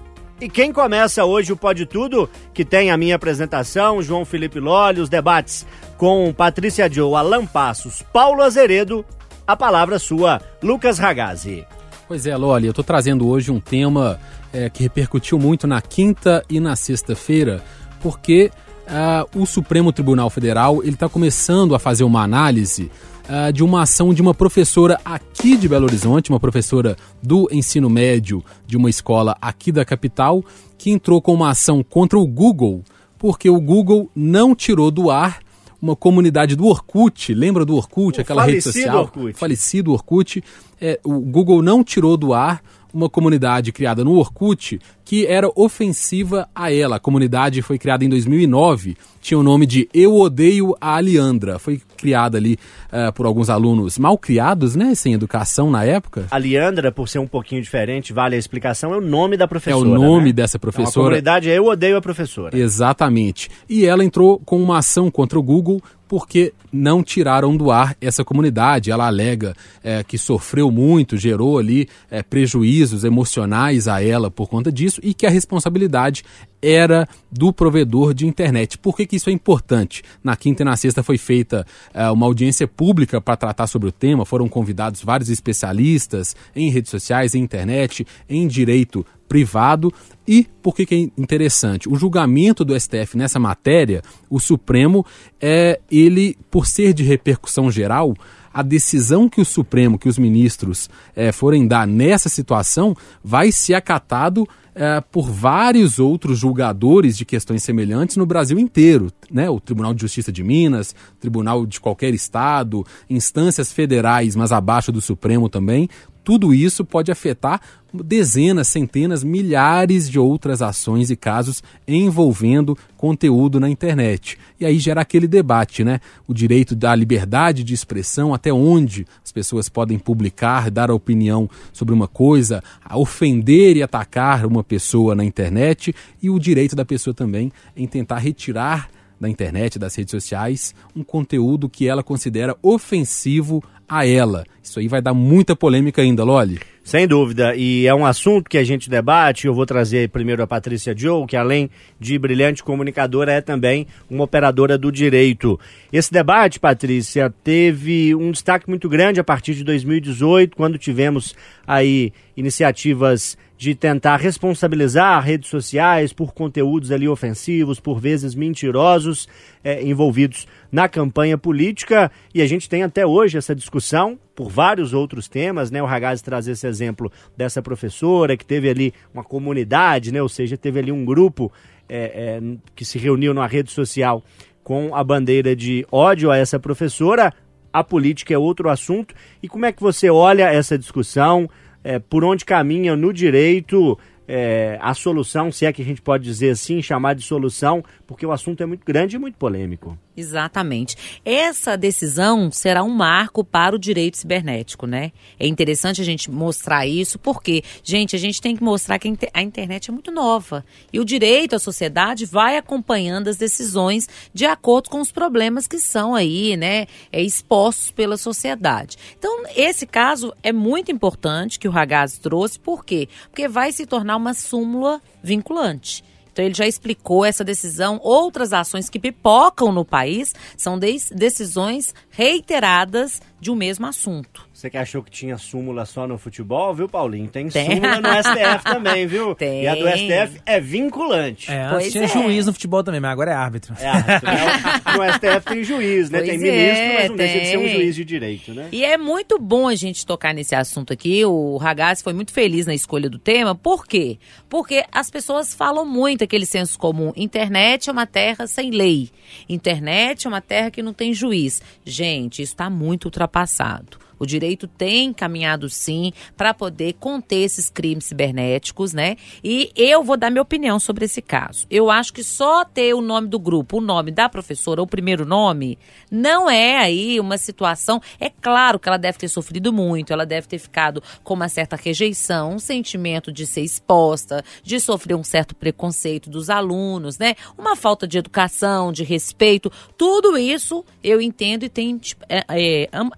E 0.40 0.50
quem 0.50 0.70
começa 0.70 1.24
hoje 1.24 1.52
o 1.52 1.56
Pode 1.56 1.86
Tudo, 1.86 2.28
que 2.52 2.64
tem 2.64 2.90
a 2.90 2.96
minha 2.96 3.16
apresentação, 3.16 4.02
João 4.02 4.24
Felipe 4.24 4.60
Lolli, 4.60 5.00
os 5.00 5.08
debates 5.08 5.66
com 5.96 6.32
Patrícia 6.32 6.92
Joe, 6.92 7.14
Alan 7.14 7.46
Passos, 7.46 8.02
Paulo 8.12 8.42
Azeredo, 8.42 9.04
a 9.46 9.56
palavra 9.56 9.98
sua, 9.98 10.42
Lucas 10.62 10.98
Ragazzi. 10.98 11.66
Pois 12.06 12.26
é, 12.26 12.36
Loli, 12.36 12.66
eu 12.66 12.74
tô 12.74 12.82
trazendo 12.82 13.26
hoje 13.26 13.50
um 13.50 13.58
tema 13.58 14.20
é, 14.52 14.68
que 14.68 14.82
repercutiu 14.82 15.38
muito 15.38 15.66
na 15.66 15.80
quinta 15.80 16.44
e 16.50 16.60
na 16.60 16.76
sexta-feira, 16.76 17.62
porque 18.00 18.50
ah, 18.88 19.26
o 19.34 19.46
Supremo 19.46 19.92
Tribunal 19.92 20.30
Federal 20.30 20.82
ele 20.82 20.94
está 20.94 21.08
começando 21.08 21.74
a 21.74 21.78
fazer 21.78 22.04
uma 22.04 22.22
análise 22.22 22.90
ah, 23.28 23.50
de 23.50 23.64
uma 23.64 23.82
ação 23.82 24.14
de 24.14 24.22
uma 24.22 24.32
professora 24.32 25.00
aqui 25.04 25.56
de 25.56 25.68
Belo 25.68 25.86
Horizonte, 25.86 26.30
uma 26.30 26.40
professora 26.40 26.96
do 27.22 27.48
ensino 27.50 27.90
médio 27.90 28.44
de 28.66 28.76
uma 28.76 28.88
escola 28.88 29.36
aqui 29.40 29.72
da 29.72 29.84
capital, 29.84 30.44
que 30.78 30.90
entrou 30.90 31.20
com 31.20 31.34
uma 31.34 31.50
ação 31.50 31.82
contra 31.82 32.18
o 32.18 32.26
Google, 32.26 32.84
porque 33.18 33.50
o 33.50 33.60
Google 33.60 34.10
não 34.14 34.54
tirou 34.54 34.90
do 34.90 35.10
ar 35.10 35.40
uma 35.80 35.94
comunidade 35.94 36.56
do 36.56 36.66
Orkut, 36.66 37.34
lembra 37.34 37.64
do 37.64 37.76
Orkut, 37.76 38.18
O 38.18 38.20
aquela 38.20 38.44
rede 38.44 38.62
social? 38.62 39.02
Orkut. 39.02 39.32
Falecido 39.34 39.92
Orkut. 39.92 40.42
É, 40.80 40.98
o 41.04 41.20
Google 41.20 41.62
não 41.62 41.82
tirou 41.82 42.16
do 42.16 42.32
ar 42.32 42.62
uma 42.92 43.08
comunidade 43.08 43.72
criada 43.72 44.02
no 44.04 44.12
Orkut 44.16 44.78
que 45.04 45.24
era 45.24 45.48
ofensiva 45.54 46.48
a 46.52 46.72
ela. 46.72 46.96
A 46.96 46.98
comunidade 46.98 47.62
foi 47.62 47.78
criada 47.78 48.04
em 48.04 48.08
2009, 48.08 48.96
tinha 49.20 49.38
o 49.38 49.42
nome 49.42 49.64
de 49.64 49.88
Eu 49.94 50.12
Odeio 50.16 50.74
a 50.80 50.96
Aliandra. 50.96 51.60
Foi 51.60 51.80
criada 51.96 52.36
ali 52.38 52.58
eh, 52.90 53.12
por 53.12 53.24
alguns 53.24 53.48
alunos 53.48 53.98
mal 53.98 54.18
criados, 54.18 54.74
né, 54.74 54.96
sem 54.96 55.12
educação 55.14 55.70
na 55.70 55.84
época. 55.84 56.26
A 56.28 56.36
Leandra, 56.38 56.90
por 56.90 57.08
ser 57.08 57.20
um 57.20 57.26
pouquinho 57.26 57.62
diferente, 57.62 58.12
vale 58.12 58.34
a 58.34 58.38
explicação, 58.38 58.92
é 58.92 58.96
o 58.96 59.00
nome 59.00 59.36
da 59.36 59.44
É 59.44 59.46
professora. 59.46 59.88
o 59.88 59.94
nome 59.94 60.26
né? 60.26 60.32
dessa 60.32 60.56
Então, 60.56 60.68
a 60.70 60.72
professora. 60.72 61.04
comunidade 61.06 61.48
é 61.50 61.56
Eu 61.56 61.66
Odeio 61.66 61.96
a 61.96 62.02
Professora. 62.02 62.58
Exatamente. 62.58 63.48
E 63.68 63.84
ela 63.86 64.04
entrou 64.04 64.40
com 64.40 64.60
uma 64.60 64.78
ação 64.78 65.08
contra 65.08 65.38
o 65.38 65.42
Google 65.42 65.80
porque 66.08 66.52
não 66.72 67.02
tiraram 67.02 67.56
do 67.56 67.70
ar 67.70 67.96
essa 68.00 68.25
comunidade. 68.25 68.90
Ela 68.90 69.06
alega 69.06 69.54
eh, 69.82 70.04
que 70.04 70.18
sofreu 70.18 70.70
muito, 70.70 71.16
gerou 71.16 71.58
ali 71.58 71.88
eh, 72.10 72.22
prejuízos 72.22 73.04
emocionais 73.04 73.88
a 73.88 74.02
ela 74.02 74.30
por 74.30 74.48
conta 74.48 74.70
disso 74.70 75.00
e 75.02 75.14
que 75.14 75.26
a 75.26 75.30
responsabilidade 75.30 76.25
era 76.60 77.08
do 77.30 77.52
provedor 77.52 78.14
de 78.14 78.26
internet. 78.26 78.78
Por 78.78 78.96
que, 78.96 79.06
que 79.06 79.16
isso 79.16 79.30
é 79.30 79.32
importante? 79.32 80.02
Na 80.22 80.36
quinta 80.36 80.62
e 80.62 80.64
na 80.64 80.76
sexta 80.76 81.02
foi 81.02 81.18
feita 81.18 81.66
eh, 81.92 82.10
uma 82.10 82.26
audiência 82.26 82.66
pública 82.66 83.20
para 83.20 83.36
tratar 83.36 83.66
sobre 83.66 83.88
o 83.88 83.92
tema, 83.92 84.25
foram 84.25 84.48
convidados 84.48 85.02
vários 85.02 85.28
especialistas 85.30 86.34
em 86.54 86.70
redes 86.70 86.90
sociais, 86.90 87.34
em 87.34 87.42
internet, 87.42 88.06
em 88.28 88.46
direito 88.46 89.04
privado. 89.28 89.92
E 90.26 90.46
por 90.62 90.75
que, 90.75 90.86
que 90.86 90.94
é 90.94 90.98
interessante? 91.20 91.88
O 91.88 91.96
julgamento 91.96 92.64
do 92.64 92.78
STF 92.78 93.16
nessa 93.16 93.38
matéria, 93.38 94.02
o 94.30 94.40
Supremo, 94.40 95.04
é 95.40 95.80
ele, 95.90 96.36
por 96.50 96.66
ser 96.66 96.92
de 96.92 97.02
repercussão 97.02 97.70
geral, 97.70 98.14
a 98.52 98.62
decisão 98.62 99.28
que 99.28 99.40
o 99.40 99.44
Supremo, 99.44 99.98
que 99.98 100.08
os 100.08 100.18
ministros 100.18 100.88
eh, 101.14 101.30
forem 101.30 101.68
dar 101.68 101.86
nessa 101.86 102.28
situação, 102.28 102.96
vai 103.22 103.52
ser 103.52 103.75
acatado 103.75 104.48
eh, 104.78 105.02
por 105.11 105.30
vários 105.30 105.99
outros 105.99 106.38
julgadores 106.38 107.16
de 107.16 107.25
questões 107.25 107.62
semelhantes 107.62 108.18
no 108.18 108.26
Brasil 108.26 108.59
inteiro. 108.59 109.11
Né? 109.30 109.49
O 109.49 109.59
Tribunal 109.59 109.95
de 109.95 110.02
Justiça 110.02 110.30
de 110.30 110.45
Minas, 110.45 110.95
Tribunal 111.18 111.64
de 111.64 111.80
qualquer 111.80 112.12
estado, 112.12 112.85
instâncias 113.09 113.73
federais, 113.73 114.37
mas 114.37 114.52
abaixo 114.52 114.92
do 114.92 115.00
Supremo 115.00 115.49
também. 115.49 115.88
Tudo 116.26 116.52
isso 116.52 116.85
pode 116.85 117.12
afetar 117.12 117.61
dezenas, 117.95 118.66
centenas, 118.66 119.23
milhares 119.23 120.11
de 120.11 120.18
outras 120.18 120.61
ações 120.61 121.09
e 121.09 121.14
casos 121.14 121.62
envolvendo 121.87 122.76
conteúdo 122.97 123.61
na 123.61 123.71
internet. 123.71 124.37
E 124.59 124.66
aí 124.66 124.76
gera 124.80 125.02
aquele 125.02 125.28
debate, 125.28 125.85
né? 125.85 126.00
O 126.26 126.35
direito 126.35 126.75
da 126.75 126.92
liberdade 126.97 127.62
de 127.62 127.73
expressão, 127.73 128.35
até 128.35 128.52
onde 128.52 129.06
as 129.25 129.30
pessoas 129.30 129.68
podem 129.68 130.00
publicar, 130.00 130.68
dar 130.68 130.90
opinião 130.90 131.49
sobre 131.73 131.95
uma 131.95 132.09
coisa, 132.09 132.61
ofender 132.92 133.76
e 133.76 133.83
atacar 133.85 134.47
uma 134.47 134.64
pessoa 134.64 135.14
na 135.14 135.25
internet, 135.25 135.95
e 136.21 136.28
o 136.28 136.40
direito 136.40 136.75
da 136.75 136.85
pessoa 136.85 137.14
também 137.14 137.52
em 137.76 137.87
tentar 137.87 138.18
retirar 138.18 138.90
da 139.21 139.28
internet, 139.28 139.78
das 139.78 139.95
redes 139.95 140.11
sociais, 140.11 140.75
um 140.95 141.02
conteúdo 141.02 141.68
que 141.68 141.87
ela 141.87 142.02
considera 142.02 142.56
ofensivo 142.62 143.62
a 143.88 144.06
ela. 144.06 144.44
Isso 144.62 144.78
aí 144.78 144.88
vai 144.88 145.00
dar 145.00 145.14
muita 145.14 145.54
polêmica 145.54 146.02
ainda, 146.02 146.24
Loli. 146.24 146.58
Sem 146.82 147.06
dúvida, 147.06 147.54
e 147.56 147.84
é 147.84 147.92
um 147.92 148.06
assunto 148.06 148.48
que 148.48 148.58
a 148.58 148.62
gente 148.62 148.88
debate. 148.88 149.46
Eu 149.46 149.54
vou 149.54 149.66
trazer 149.66 150.08
primeiro 150.08 150.40
a 150.42 150.46
Patrícia 150.46 150.94
Joe, 150.96 151.26
que 151.26 151.36
além 151.36 151.68
de 151.98 152.16
brilhante 152.16 152.62
comunicadora, 152.62 153.32
é 153.32 153.40
também 153.40 153.88
uma 154.08 154.22
operadora 154.22 154.78
do 154.78 154.92
direito. 154.92 155.58
Esse 155.92 156.12
debate, 156.12 156.60
Patrícia, 156.60 157.32
teve 157.42 158.14
um 158.14 158.30
destaque 158.30 158.68
muito 158.68 158.88
grande 158.88 159.18
a 159.18 159.24
partir 159.24 159.54
de 159.54 159.64
2018, 159.64 160.56
quando 160.56 160.78
tivemos 160.78 161.34
aí 161.66 162.12
iniciativas 162.36 163.36
de 163.58 163.74
tentar 163.74 164.18
responsabilizar 164.18 165.22
redes 165.24 165.48
sociais 165.48 166.12
por 166.12 166.34
conteúdos 166.34 166.92
ali 166.92 167.08
ofensivos, 167.08 167.80
por 167.80 167.98
vezes 167.98 168.34
mentirosos, 168.34 169.28
eh, 169.64 169.82
envolvidos 169.82 170.46
na 170.76 170.90
campanha 170.90 171.38
política. 171.38 172.12
E 172.35 172.42
a 172.42 172.47
gente 172.47 172.68
tem 172.68 172.83
até 172.83 173.06
hoje 173.06 173.38
essa 173.38 173.54
discussão 173.54 174.18
por 174.35 174.50
vários 174.50 174.92
outros 174.92 175.26
temas, 175.26 175.71
né? 175.71 175.83
O 175.83 175.87
Ragazzi 175.87 176.23
traz 176.23 176.47
esse 176.47 176.66
exemplo 176.66 177.11
dessa 177.35 177.62
professora 177.62 178.37
que 178.37 178.45
teve 178.45 178.68
ali 178.68 178.92
uma 179.14 179.25
comunidade, 179.25 180.12
né? 180.12 180.21
Ou 180.21 180.28
seja, 180.28 180.54
teve 180.54 180.78
ali 180.78 180.92
um 180.92 181.02
grupo 181.02 181.50
eh, 181.88 182.12
eh, 182.14 182.56
que 182.75 182.85
se 182.85 182.99
reuniu 182.99 183.33
numa 183.33 183.47
rede 183.47 183.73
social 183.73 184.23
com 184.62 184.95
a 184.95 185.02
bandeira 185.02 185.56
de 185.56 185.87
ódio 185.90 186.30
a 186.30 186.37
essa 186.37 186.61
professora. 186.61 187.33
A 187.73 187.83
política 187.83 188.35
é 188.35 188.38
outro 188.38 188.68
assunto. 188.68 189.14
E 189.42 189.49
como 189.49 189.64
é 189.64 189.73
que 189.73 189.80
você 189.80 190.11
olha 190.11 190.50
essa 190.50 190.76
discussão? 190.76 191.49
É, 191.83 191.99
por 191.99 192.23
onde 192.23 192.45
caminha 192.45 192.95
no 192.95 193.14
direito 193.14 193.99
é, 194.28 194.78
a 194.83 194.92
solução, 194.92 195.50
se 195.50 195.64
é 195.64 195.73
que 195.73 195.80
a 195.80 195.85
gente 195.85 196.02
pode 196.02 196.25
dizer 196.25 196.50
assim, 196.50 196.83
chamar 196.83 197.14
de 197.14 197.23
solução, 197.23 197.83
porque 198.06 198.26
o 198.26 198.33
assunto 198.33 198.62
é 198.62 198.66
muito 198.66 198.85
grande 198.85 199.16
e 199.16 199.18
muito 199.18 199.38
polêmico. 199.38 199.97
Exatamente. 200.16 200.96
Essa 201.25 201.76
decisão 201.76 202.50
será 202.50 202.82
um 202.82 202.88
marco 202.88 203.44
para 203.44 203.76
o 203.76 203.78
direito 203.78 204.16
cibernético, 204.16 204.87
né? 204.87 205.12
É 205.38 205.46
interessante 205.46 206.00
a 206.00 206.04
gente 206.04 206.30
mostrar 206.30 206.87
isso, 206.87 207.18
porque, 207.18 207.62
gente, 207.85 208.16
a 208.16 208.18
gente 208.18 208.40
tem 208.40 208.56
que 208.56 208.64
mostrar 208.64 208.99
que 208.99 209.06
a 209.06 209.11
inter- 209.11 209.30
a 209.35 209.42
internet 209.42 209.90
é 209.90 209.92
muito 209.92 210.11
nova. 210.11 210.64
E 210.90 210.99
o 210.99 211.04
direito, 211.04 211.54
a 211.54 211.58
sociedade, 211.58 212.25
vai 212.25 212.56
acompanhando 212.56 213.28
as 213.28 213.37
decisões 213.37 214.08
de 214.32 214.46
acordo 214.46 214.88
com 214.88 215.00
os 215.00 215.12
problemas 215.12 215.66
que 215.66 215.78
são 215.78 216.14
aí, 216.14 216.56
né? 216.56 216.87
É, 217.12 217.20
expostos 217.20 217.90
pela 217.90 218.16
sociedade. 218.16 218.96
Então, 219.18 219.44
esse 219.54 219.87
caso 219.87 220.32
é 220.42 220.52
muito 220.52 220.90
importante 220.90 221.58
que 221.58 221.68
o 221.68 221.70
Ragazzi 221.70 222.20
trouxe, 222.20 222.58
por 222.58 222.87
quê? 222.87 223.06
Porque 223.28 223.49
vai 223.49 223.70
se 223.70 223.85
tornar 223.85 224.16
uma 224.16 224.32
súmula 224.32 225.02
vinculante. 225.23 226.02
Então 226.36 226.44
ele 226.44 226.52
já 226.52 226.66
explicou 226.66 227.24
essa 227.24 227.42
decisão. 227.42 227.98
Outras 228.02 228.52
ações 228.52 228.90
que 228.90 228.98
pipocam 228.98 229.72
no 229.72 229.86
país 229.86 230.34
são 230.54 230.78
decisões 230.78 231.94
reiteradas 232.10 233.22
de 233.40 233.50
um 233.50 233.54
mesmo 233.54 233.86
assunto. 233.86 234.45
Você 234.56 234.70
que 234.70 234.78
achou 234.78 235.02
que 235.02 235.10
tinha 235.10 235.36
súmula 235.36 235.84
só 235.84 236.06
no 236.06 236.16
futebol, 236.16 236.75
viu, 236.75 236.88
Paulinho? 236.88 237.28
Tem, 237.28 237.46
Tem. 237.50 237.72
súmula 237.72 238.00
no 238.00 238.08
STF 238.08 238.64
também, 238.64 239.06
viu? 239.06 239.34
Tem. 239.36 239.64
E 239.64 239.68
a 239.68 239.75
do 239.75 239.86
STF 239.86 240.40
é 240.46 240.58
vinculante. 240.58 241.52
É, 241.52 241.68
Pois 241.68 241.92
tinha 241.92 242.04
é. 242.04 242.08
juiz 242.08 242.46
no 242.46 242.54
futebol 242.54 242.82
também, 242.82 242.98
mas 242.98 243.10
agora 243.10 243.32
é 243.32 243.34
árbitro. 243.34 243.75
É, 243.78 243.86
árbitro, 243.86 244.26
né? 244.26 244.46
no 244.96 245.12
STF 245.12 245.46
tem 245.46 245.62
juiz, 245.62 246.08
né? 246.08 246.20
Pois 246.20 246.30
tem 246.30 246.38
ministro, 246.38 246.84
é, 246.84 246.94
mas 246.94 247.08
não 247.10 247.16
deixa 247.16 247.38
de 247.38 247.46
ser 247.48 247.58
um 247.58 247.62
tem. 247.64 247.75
juiz 247.75 247.94
de 247.96 248.04
direito, 248.06 248.54
né? 248.54 248.68
E 248.72 248.82
é 248.82 248.96
muito 248.96 249.38
bom 249.38 249.68
a 249.68 249.75
gente 249.75 250.06
tocar 250.06 250.32
nesse 250.32 250.54
assunto 250.54 250.90
aqui. 250.90 251.22
O 251.26 251.58
Ragazzi 251.58 252.02
foi 252.02 252.14
muito 252.14 252.32
feliz 252.32 252.64
na 252.64 252.75
escolha 252.75 253.10
do 253.10 253.18
tema. 253.18 253.54
Por 253.54 253.86
quê? 253.86 254.18
Porque 254.48 254.86
as 254.90 255.10
pessoas 255.10 255.54
falam 255.54 255.84
muito 255.84 256.25
aquele 256.25 256.46
senso 256.46 256.78
comum. 256.78 257.12
Internet 257.14 257.90
é 257.90 257.92
uma 257.92 258.06
terra 258.06 258.46
sem 258.46 258.70
lei. 258.70 259.10
Internet 259.50 260.26
é 260.26 260.30
uma 260.30 260.40
terra 260.40 260.70
que 260.70 260.82
não 260.82 260.94
tem 260.94 261.12
juiz. 261.12 261.60
Gente, 261.84 262.40
isso 262.40 262.54
está 262.54 262.70
muito 262.70 263.04
ultrapassado. 263.04 264.05
O 264.18 264.26
direito 264.26 264.66
tem 264.66 265.12
caminhado 265.12 265.68
sim 265.68 266.12
para 266.37 266.54
poder 266.54 266.94
conter 266.94 267.42
esses 267.42 267.68
crimes 267.70 268.04
cibernéticos, 268.04 268.92
né? 268.92 269.16
E 269.42 269.70
eu 269.76 270.02
vou 270.02 270.16
dar 270.16 270.30
minha 270.30 270.42
opinião 270.42 270.78
sobre 270.78 271.04
esse 271.04 271.20
caso. 271.23 271.66
Eu 271.70 271.90
acho 271.90 272.12
que 272.12 272.23
só 272.23 272.64
ter 272.64 272.94
o 272.94 273.00
nome 273.00 273.28
do 273.28 273.38
grupo, 273.38 273.78
o 273.78 273.80
nome 273.80 274.11
da 274.11 274.28
professora, 274.28 274.82
o 274.82 274.87
primeiro 274.87 275.25
nome, 275.26 275.78
não 276.11 276.49
é 276.50 276.76
aí 276.76 277.18
uma 277.20 277.38
situação. 277.38 278.00
É 278.20 278.30
claro 278.30 278.78
que 278.78 278.88
ela 278.88 278.96
deve 278.99 279.18
ter 279.18 279.28
sofrido 279.28 279.73
muito, 279.73 280.12
ela 280.12 280.26
deve 280.26 280.46
ter 280.46 280.58
ficado 280.58 281.02
com 281.23 281.35
uma 281.35 281.49
certa 281.49 281.76
rejeição, 281.76 282.54
um 282.54 282.58
sentimento 282.58 283.32
de 283.32 283.46
ser 283.46 283.62
exposta, 283.62 284.44
de 284.62 284.80
sofrer 284.80 285.14
um 285.14 285.25
certo 285.25 285.54
preconceito 285.54 286.30
dos 286.30 286.50
alunos, 286.50 287.18
né? 287.18 287.35
Uma 287.56 287.76
falta 287.76 288.06
de 288.06 288.18
educação, 288.18 288.92
de 288.92 289.04
respeito, 289.04 289.70
tudo 289.96 290.37
isso 290.38 290.85
eu 291.02 291.20
entendo 291.20 291.64
e 291.64 291.68
tenho 291.68 291.99
tipo, 291.99 292.25
é, 292.28 292.44
é, 292.49 292.88
am- 292.92 293.11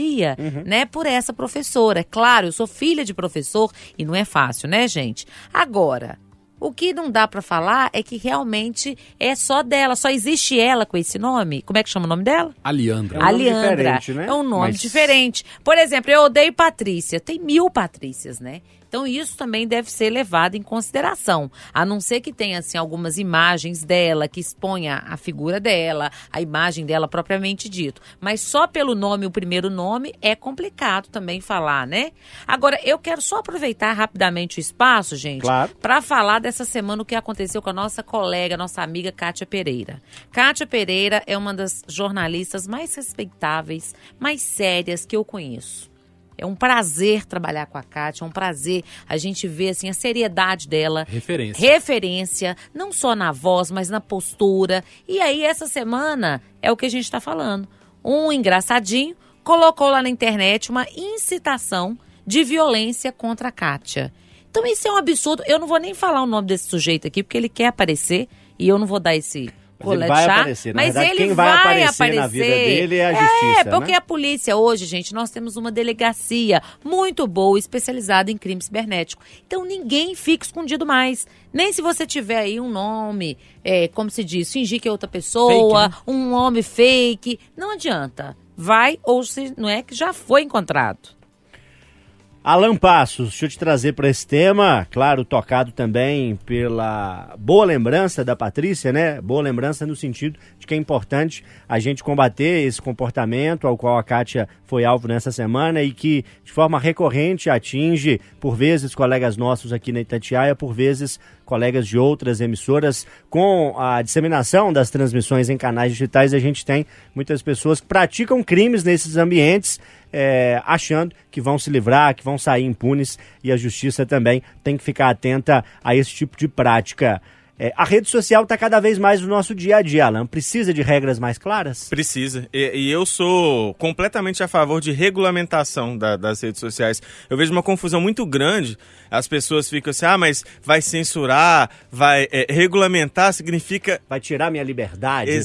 é, 0.00 0.32
empatia, 0.32 0.36
né, 0.64 0.84
por 0.86 1.06
essa 1.06 1.32
professora. 1.32 2.00
É 2.00 2.04
claro, 2.04 2.48
eu 2.48 2.52
sou 2.52 2.66
filha 2.66 3.04
de 3.04 3.14
professor 3.14 3.70
e 3.98 4.04
não 4.04 4.14
é 4.14 4.24
fácil, 4.24 4.68
né, 4.68 4.86
gente? 4.88 5.26
Agora, 5.52 6.18
o 6.58 6.70
que 6.72 6.92
não 6.92 7.10
dá 7.10 7.26
pra 7.26 7.40
falar 7.40 7.88
é 7.92 8.02
que 8.02 8.16
realmente 8.18 8.96
é 9.18 9.34
só 9.34 9.62
dela, 9.62 9.96
só 9.96 10.10
existe 10.10 10.60
ela 10.60 10.84
com 10.84 10.96
esse 10.96 11.18
nome. 11.18 11.62
Como 11.62 11.78
é 11.78 11.82
que 11.82 11.88
chama 11.88 12.04
o 12.04 12.08
nome 12.08 12.22
dela? 12.22 12.54
Aliandra. 12.62 13.18
É 13.18 13.20
um 13.20 13.24
nome 13.24 13.34
Aliandra. 13.48 13.70
diferente, 13.98 14.12
né? 14.12 14.26
É 14.26 14.32
um 14.34 14.42
nome 14.42 14.66
Mas- 14.68 14.80
diferente. 14.80 15.44
Por 15.64 15.78
exemplo, 15.78 16.10
eu 16.10 16.22
odeio 16.24 16.52
Patrícia. 16.52 17.18
Tem 17.18 17.38
mil 17.38 17.70
Patrícias, 17.70 18.40
né? 18.40 18.60
Então 18.90 19.06
isso 19.06 19.36
também 19.36 19.68
deve 19.68 19.88
ser 19.88 20.10
levado 20.10 20.56
em 20.56 20.62
consideração, 20.62 21.48
a 21.72 21.86
não 21.86 22.00
ser 22.00 22.20
que 22.20 22.32
tenha 22.32 22.58
assim 22.58 22.76
algumas 22.76 23.18
imagens 23.18 23.84
dela 23.84 24.26
que 24.26 24.40
exponha 24.40 25.04
a 25.06 25.16
figura 25.16 25.60
dela, 25.60 26.10
a 26.32 26.40
imagem 26.40 26.84
dela 26.84 27.06
propriamente 27.06 27.68
dito. 27.68 28.02
Mas 28.20 28.40
só 28.40 28.66
pelo 28.66 28.96
nome, 28.96 29.26
o 29.26 29.30
primeiro 29.30 29.70
nome 29.70 30.12
é 30.20 30.34
complicado 30.34 31.06
também 31.06 31.40
falar, 31.40 31.86
né? 31.86 32.10
Agora 32.44 32.80
eu 32.82 32.98
quero 32.98 33.22
só 33.22 33.36
aproveitar 33.38 33.92
rapidamente 33.92 34.58
o 34.58 34.60
espaço, 34.60 35.14
gente, 35.14 35.42
Claro. 35.42 35.70
para 35.80 36.02
falar 36.02 36.40
dessa 36.40 36.64
semana 36.64 37.02
o 37.02 37.06
que 37.06 37.14
aconteceu 37.14 37.62
com 37.62 37.70
a 37.70 37.72
nossa 37.72 38.02
colega, 38.02 38.56
nossa 38.56 38.82
amiga 38.82 39.12
Kátia 39.12 39.46
Pereira. 39.46 40.02
Kátia 40.32 40.66
Pereira 40.66 41.22
é 41.28 41.38
uma 41.38 41.54
das 41.54 41.84
jornalistas 41.86 42.66
mais 42.66 42.92
respeitáveis, 42.96 43.94
mais 44.18 44.42
sérias 44.42 45.06
que 45.06 45.16
eu 45.16 45.24
conheço. 45.24 45.89
É 46.40 46.46
um 46.46 46.54
prazer 46.54 47.26
trabalhar 47.26 47.66
com 47.66 47.76
a 47.76 47.82
Kátia, 47.82 48.24
é 48.24 48.26
um 48.26 48.30
prazer 48.30 48.82
a 49.06 49.16
gente 49.18 49.46
ver 49.46 49.70
assim 49.70 49.90
a 49.90 49.92
seriedade 49.92 50.66
dela. 50.66 51.06
Referência. 51.08 51.60
Referência, 51.60 52.56
não 52.74 52.90
só 52.90 53.14
na 53.14 53.30
voz, 53.30 53.70
mas 53.70 53.90
na 53.90 54.00
postura. 54.00 54.82
E 55.06 55.20
aí, 55.20 55.42
essa 55.44 55.66
semana, 55.66 56.42
é 56.62 56.72
o 56.72 56.76
que 56.76 56.86
a 56.86 56.90
gente 56.90 57.04
está 57.04 57.20
falando. 57.20 57.68
Um 58.02 58.32
engraçadinho 58.32 59.14
colocou 59.44 59.90
lá 59.90 60.02
na 60.02 60.08
internet 60.08 60.70
uma 60.70 60.86
incitação 60.96 61.98
de 62.26 62.42
violência 62.42 63.12
contra 63.12 63.48
a 63.48 63.52
Kátia. 63.52 64.12
Então, 64.50 64.66
isso 64.66 64.88
é 64.88 64.92
um 64.92 64.96
absurdo. 64.96 65.42
Eu 65.46 65.58
não 65.58 65.66
vou 65.66 65.78
nem 65.78 65.92
falar 65.92 66.22
o 66.22 66.26
nome 66.26 66.48
desse 66.48 66.68
sujeito 66.68 67.06
aqui, 67.06 67.22
porque 67.22 67.36
ele 67.36 67.48
quer 67.48 67.66
aparecer 67.66 68.28
e 68.58 68.66
eu 68.66 68.78
não 68.78 68.86
vou 68.86 68.98
dar 68.98 69.14
esse. 69.14 69.52
Mas 69.82 69.98
ele 69.98 70.06
vai 70.08 70.24
aparecer. 70.24 70.74
Na 70.74 70.82
Mas 70.82 70.94
verdade, 70.94 71.10
ele 71.10 71.18
quem 71.26 71.34
vai 71.34 71.46
vai 71.46 71.56
aparecer 71.56 72.14
na 72.14 72.26
vida 72.26 72.44
dele 72.44 72.96
é 72.96 73.06
a 73.06 73.12
justiça, 73.14 73.60
É, 73.60 73.64
porque 73.64 73.92
né? 73.92 73.96
a 73.96 74.00
polícia 74.00 74.56
hoje, 74.56 74.86
gente, 74.86 75.14
nós 75.14 75.30
temos 75.30 75.56
uma 75.56 75.70
delegacia 75.72 76.62
muito 76.84 77.26
boa, 77.26 77.58
especializada 77.58 78.30
em 78.30 78.36
crime 78.36 78.62
cibernético. 78.62 79.22
Então 79.46 79.64
ninguém 79.64 80.14
fica 80.14 80.44
escondido 80.44 80.84
mais. 80.86 81.26
Nem 81.52 81.72
se 81.72 81.82
você 81.82 82.06
tiver 82.06 82.38
aí 82.38 82.60
um 82.60 82.68
nome, 82.70 83.36
é, 83.64 83.88
como 83.88 84.10
se 84.10 84.22
diz, 84.22 84.52
fingir 84.52 84.80
que 84.80 84.88
é 84.88 84.90
outra 84.92 85.08
pessoa, 85.08 85.84
Fake, 85.90 85.96
né? 85.96 86.02
um 86.06 86.30
nome 86.30 86.62
fake. 86.62 87.38
Não 87.56 87.72
adianta. 87.72 88.36
Vai 88.56 88.98
ou 89.04 89.22
se 89.24 89.52
não 89.56 89.68
é 89.68 89.82
que 89.82 89.94
já 89.94 90.12
foi 90.12 90.42
encontrado. 90.42 91.19
Alan 92.42 92.74
Passos, 92.74 93.28
deixa 93.28 93.44
eu 93.44 93.48
te 93.50 93.58
trazer 93.58 93.92
para 93.92 94.08
esse 94.08 94.26
tema, 94.26 94.86
claro, 94.90 95.26
tocado 95.26 95.72
também 95.72 96.36
pela 96.46 97.36
boa 97.38 97.66
lembrança 97.66 98.24
da 98.24 98.34
Patrícia, 98.34 98.90
né? 98.90 99.20
Boa 99.20 99.42
lembrança 99.42 99.86
no 99.86 99.94
sentido 99.94 100.38
de 100.58 100.66
que 100.66 100.72
é 100.72 100.76
importante 100.76 101.44
a 101.68 101.78
gente 101.78 102.02
combater 102.02 102.66
esse 102.66 102.80
comportamento 102.80 103.66
ao 103.66 103.76
qual 103.76 103.98
a 103.98 104.02
Kátia 104.02 104.48
foi 104.64 104.86
alvo 104.86 105.06
nessa 105.06 105.30
semana 105.30 105.82
e 105.82 105.92
que 105.92 106.24
de 106.42 106.50
forma 106.50 106.80
recorrente 106.80 107.50
atinge, 107.50 108.18
por 108.40 108.56
vezes, 108.56 108.94
colegas 108.94 109.36
nossos 109.36 109.70
aqui 109.70 109.92
na 109.92 110.00
Itatiaia, 110.00 110.56
por 110.56 110.72
vezes 110.72 111.20
colegas 111.50 111.86
de 111.86 111.98
outras 111.98 112.40
emissoras. 112.40 113.06
Com 113.28 113.74
a 113.76 114.00
disseminação 114.00 114.72
das 114.72 114.88
transmissões 114.88 115.50
em 115.50 115.58
canais 115.58 115.92
digitais, 115.92 116.32
a 116.32 116.38
gente 116.38 116.64
tem 116.64 116.86
muitas 117.12 117.42
pessoas 117.42 117.80
que 117.80 117.86
praticam 117.88 118.42
crimes 118.42 118.84
nesses 118.84 119.16
ambientes 119.16 119.78
é, 120.12 120.60
achando 120.64 121.14
que 121.30 121.40
vão 121.40 121.58
se 121.58 121.70
livrar, 121.70 122.14
que 122.14 122.24
vão 122.24 122.38
sair 122.38 122.64
impunes 122.64 123.18
e 123.42 123.50
a 123.52 123.56
justiça 123.56 124.04
também 124.06 124.42
tem 124.62 124.76
que 124.76 124.84
ficar 124.84 125.10
atenta 125.10 125.64
a 125.82 125.94
esse 125.94 126.10
tipo 126.10 126.36
de 126.36 126.48
prática. 126.48 127.20
É, 127.62 127.74
a 127.76 127.84
rede 127.84 128.08
social 128.08 128.44
está 128.44 128.56
cada 128.56 128.80
vez 128.80 128.96
mais 128.96 129.20
no 129.20 129.28
nosso 129.28 129.54
dia 129.54 129.76
a 129.76 129.82
dia, 129.82 130.06
Alan. 130.06 130.26
Precisa 130.26 130.72
de 130.72 130.80
regras 130.80 131.18
mais 131.18 131.36
claras? 131.36 131.90
Precisa. 131.90 132.48
E, 132.54 132.70
e 132.86 132.90
eu 132.90 133.04
sou 133.04 133.74
completamente 133.74 134.42
a 134.42 134.48
favor 134.48 134.80
de 134.80 134.92
regulamentação 134.92 135.94
da- 135.98 136.16
das 136.16 136.40
redes 136.42 136.58
sociais. 136.58 137.02
Eu 137.28 137.36
vejo 137.36 137.52
uma 137.52 137.62
confusão 137.62 138.00
muito 138.00 138.24
grande. 138.24 138.78
As 139.10 139.28
pessoas 139.28 139.68
ficam 139.68 139.90
assim, 139.90 140.06
ah, 140.06 140.16
mas 140.16 140.42
vai 140.64 140.80
censurar, 140.80 141.68
vai 141.92 142.26
é, 142.32 142.46
regulamentar 142.48 143.30
significa 143.34 144.00
Vai 144.08 144.20
tirar 144.20 144.50
minha 144.50 144.64
liberdade, 144.64 145.30
né? 145.30 145.36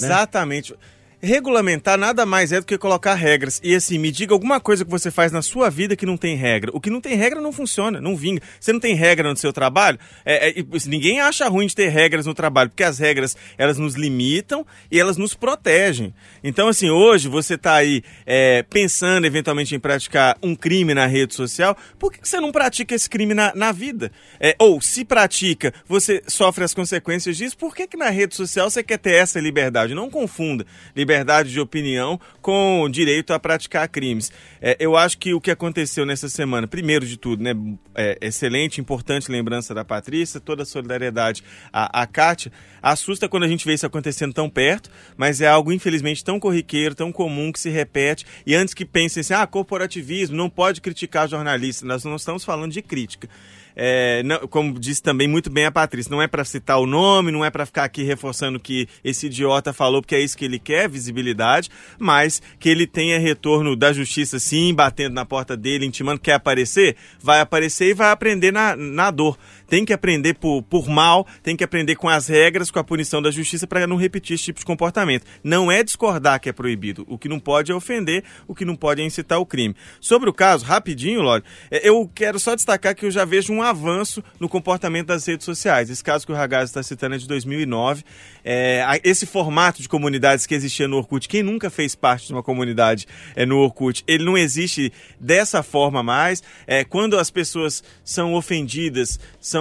Regulamentar 1.25 1.97
nada 1.97 2.23
mais 2.23 2.51
é 2.51 2.59
do 2.59 2.67
que 2.67 2.77
colocar 2.77 3.15
regras. 3.15 3.59
E 3.63 3.73
assim, 3.73 3.97
me 3.97 4.11
diga 4.11 4.31
alguma 4.31 4.59
coisa 4.59 4.85
que 4.85 4.91
você 4.91 5.09
faz 5.09 5.31
na 5.31 5.41
sua 5.41 5.71
vida 5.71 5.95
que 5.95 6.05
não 6.05 6.17
tem 6.17 6.35
regra. 6.35 6.69
O 6.71 6.79
que 6.79 6.91
não 6.91 7.01
tem 7.01 7.15
regra 7.15 7.41
não 7.41 7.51
funciona, 7.51 7.99
não 7.99 8.15
vinga. 8.15 8.43
Você 8.59 8.71
não 8.71 8.79
tem 8.79 8.93
regra 8.93 9.27
no 9.27 9.35
seu 9.35 9.51
trabalho? 9.51 9.97
É, 10.23 10.49
é, 10.49 10.59
e, 10.59 10.65
ninguém 10.85 11.21
acha 11.21 11.47
ruim 11.47 11.65
de 11.65 11.73
ter 11.73 11.87
regras 11.87 12.27
no 12.27 12.35
trabalho, 12.35 12.69
porque 12.69 12.83
as 12.83 12.99
regras 12.99 13.35
elas 13.57 13.79
nos 13.79 13.95
limitam 13.95 14.63
e 14.91 14.99
elas 14.99 15.17
nos 15.17 15.33
protegem. 15.33 16.13
Então, 16.43 16.67
assim, 16.67 16.91
hoje 16.91 17.27
você 17.27 17.55
está 17.55 17.73
aí 17.73 18.03
é, 18.23 18.61
pensando 18.61 19.25
eventualmente 19.25 19.73
em 19.73 19.79
praticar 19.79 20.37
um 20.43 20.53
crime 20.53 20.93
na 20.93 21.07
rede 21.07 21.33
social, 21.33 21.75
por 21.97 22.13
que 22.13 22.19
que 22.19 22.29
você 22.29 22.39
não 22.39 22.51
pratica 22.51 22.93
esse 22.93 23.09
crime 23.09 23.33
na, 23.33 23.51
na 23.55 23.71
vida? 23.71 24.11
É, 24.39 24.55
ou, 24.59 24.79
se 24.79 25.03
pratica, 25.03 25.73
você 25.87 26.21
sofre 26.27 26.63
as 26.63 26.73
consequências 26.75 27.35
disso, 27.35 27.57
por 27.57 27.75
que, 27.75 27.87
que 27.87 27.97
na 27.97 28.11
rede 28.11 28.35
social 28.35 28.69
você 28.69 28.83
quer 28.83 28.99
ter 28.99 29.15
essa 29.15 29.39
liberdade? 29.39 29.95
Não 29.95 30.07
confunda 30.07 30.67
liberdade 30.95 31.14
de 31.23 31.59
opinião 31.59 32.19
com 32.41 32.87
direito 32.91 33.33
a 33.33 33.39
praticar 33.39 33.87
crimes. 33.87 34.31
É, 34.61 34.75
eu 34.79 34.95
acho 34.97 35.17
que 35.17 35.33
o 35.33 35.41
que 35.41 35.51
aconteceu 35.51 36.05
nessa 36.05 36.27
semana, 36.27 36.67
primeiro 36.67 37.05
de 37.05 37.17
tudo, 37.17 37.43
né, 37.43 37.53
é, 37.93 38.17
excelente, 38.21 38.81
importante 38.81 39.31
lembrança 39.31 39.73
da 39.73 39.85
Patrícia, 39.85 40.39
toda 40.39 40.63
a 40.63 40.65
solidariedade 40.65 41.43
à, 41.71 42.01
à 42.01 42.07
Kátia, 42.07 42.51
assusta 42.81 43.29
quando 43.29 43.43
a 43.43 43.47
gente 43.47 43.65
vê 43.65 43.73
isso 43.73 43.85
acontecendo 43.85 44.33
tão 44.33 44.49
perto, 44.49 44.89
mas 45.15 45.41
é 45.41 45.47
algo 45.47 45.71
infelizmente 45.71 46.23
tão 46.23 46.39
corriqueiro, 46.39 46.95
tão 46.95 47.11
comum 47.11 47.51
que 47.51 47.59
se 47.59 47.69
repete. 47.69 48.25
E 48.45 48.55
antes 48.55 48.73
que 48.73 48.85
pensem 48.85 49.21
assim, 49.21 49.33
ah, 49.33 49.47
corporativismo, 49.47 50.35
não 50.35 50.49
pode 50.49 50.81
criticar 50.81 51.27
jornalistas, 51.27 51.87
nós 51.87 52.03
não 52.03 52.15
estamos 52.15 52.43
falando 52.43 52.71
de 52.71 52.81
crítica. 52.81 53.29
É, 53.75 54.23
não- 54.23 54.47
como 54.47 54.79
disse 54.79 55.01
também 55.01 55.27
muito 55.27 55.49
bem 55.49 55.65
a 55.65 55.71
Patrícia, 55.71 56.09
não 56.09 56.21
é 56.21 56.27
para 56.27 56.45
citar 56.45 56.79
o 56.79 56.85
nome, 56.85 57.31
não 57.31 57.43
é 57.43 57.49
para 57.49 57.65
ficar 57.65 57.83
aqui 57.83 58.03
reforçando 58.03 58.59
que 58.59 58.87
esse 59.03 59.25
idiota 59.27 59.73
falou, 59.73 60.01
porque 60.01 60.15
é 60.15 60.19
isso 60.21 60.37
que 60.37 60.45
ele 60.45 60.59
quer, 60.59 60.89
visibilidade, 60.89 61.69
mas 61.99 62.41
que 62.59 62.69
ele 62.69 62.87
tenha 62.87 63.19
retorno 63.19 63.75
da 63.75 63.91
justiça 63.91 64.39
sim, 64.39 64.73
batendo 64.73 65.13
na 65.13 65.25
porta 65.25 65.57
dele, 65.57 65.85
intimando, 65.85 66.21
quer 66.21 66.33
aparecer? 66.33 66.95
Vai 67.21 67.39
aparecer 67.41 67.89
e 67.89 67.93
vai 67.93 68.11
aprender 68.11 68.51
na, 68.51 68.75
na 68.75 69.11
dor. 69.11 69.37
Tem 69.67 69.85
que 69.85 69.93
aprender 69.93 70.35
por, 70.35 70.63
por 70.63 70.87
mal, 70.87 71.25
tem 71.43 71.55
que 71.55 71.63
aprender 71.63 71.95
com 71.95 72.09
as 72.09 72.27
regras, 72.27 72.71
com 72.71 72.79
a 72.79 72.83
punição 72.83 73.21
da 73.21 73.31
justiça 73.31 73.67
para 73.67 73.87
não 73.87 73.95
repetir 73.95 74.35
esse 74.35 74.45
tipo 74.45 74.59
de 74.59 74.65
comportamento. 74.65 75.25
Não 75.43 75.71
é 75.71 75.83
discordar 75.83 76.39
que 76.39 76.49
é 76.49 76.53
proibido. 76.53 77.05
O 77.07 77.17
que 77.17 77.29
não 77.29 77.39
pode 77.39 77.71
é 77.71 77.75
ofender, 77.75 78.23
o 78.47 78.55
que 78.55 78.65
não 78.65 78.75
pode 78.75 79.01
é 79.01 79.05
incitar 79.05 79.39
o 79.39 79.45
crime. 79.45 79.75
Sobre 79.99 80.29
o 80.29 80.33
caso, 80.33 80.65
rapidinho, 80.65 81.21
Lore, 81.21 81.43
é, 81.71 81.87
eu 81.87 82.09
quero 82.13 82.39
só 82.39 82.55
destacar 82.55 82.95
que 82.95 83.05
eu 83.05 83.11
já 83.11 83.25
vejo 83.25 83.53
um 83.53 83.61
avanço 83.61 84.23
no 84.39 84.49
comportamento 84.49 85.07
das 85.07 85.25
redes 85.25 85.45
sociais. 85.45 85.89
Esse 85.89 86.03
caso 86.03 86.25
que 86.25 86.31
o 86.31 86.35
Ragazzi 86.35 86.71
está 86.71 86.83
citando 86.83 87.15
é 87.15 87.17
de 87.17 87.27
2009. 87.27 88.03
É, 88.43 89.01
esse 89.03 89.25
formato 89.25 89.81
de 89.81 89.89
comunidades 89.89 90.45
que 90.45 90.53
existia 90.53 90.87
no 90.87 90.97
Orkut, 90.97 91.27
quem 91.27 91.43
nunca 91.43 91.69
fez 91.69 91.95
parte 91.95 92.27
de 92.27 92.33
uma 92.33 92.43
comunidade 92.43 93.07
é, 93.35 93.45
no 93.45 93.57
Orkut, 93.57 94.03
ele 94.07 94.23
não 94.23 94.37
existe 94.37 94.91
dessa 95.19 95.63
forma 95.63 96.03
mais. 96.03 96.43
É, 96.67 96.83
quando 96.83 97.17
as 97.17 97.29
pessoas 97.29 97.83
são 98.03 98.33
ofendidas, 98.33 99.19
são 99.39 99.54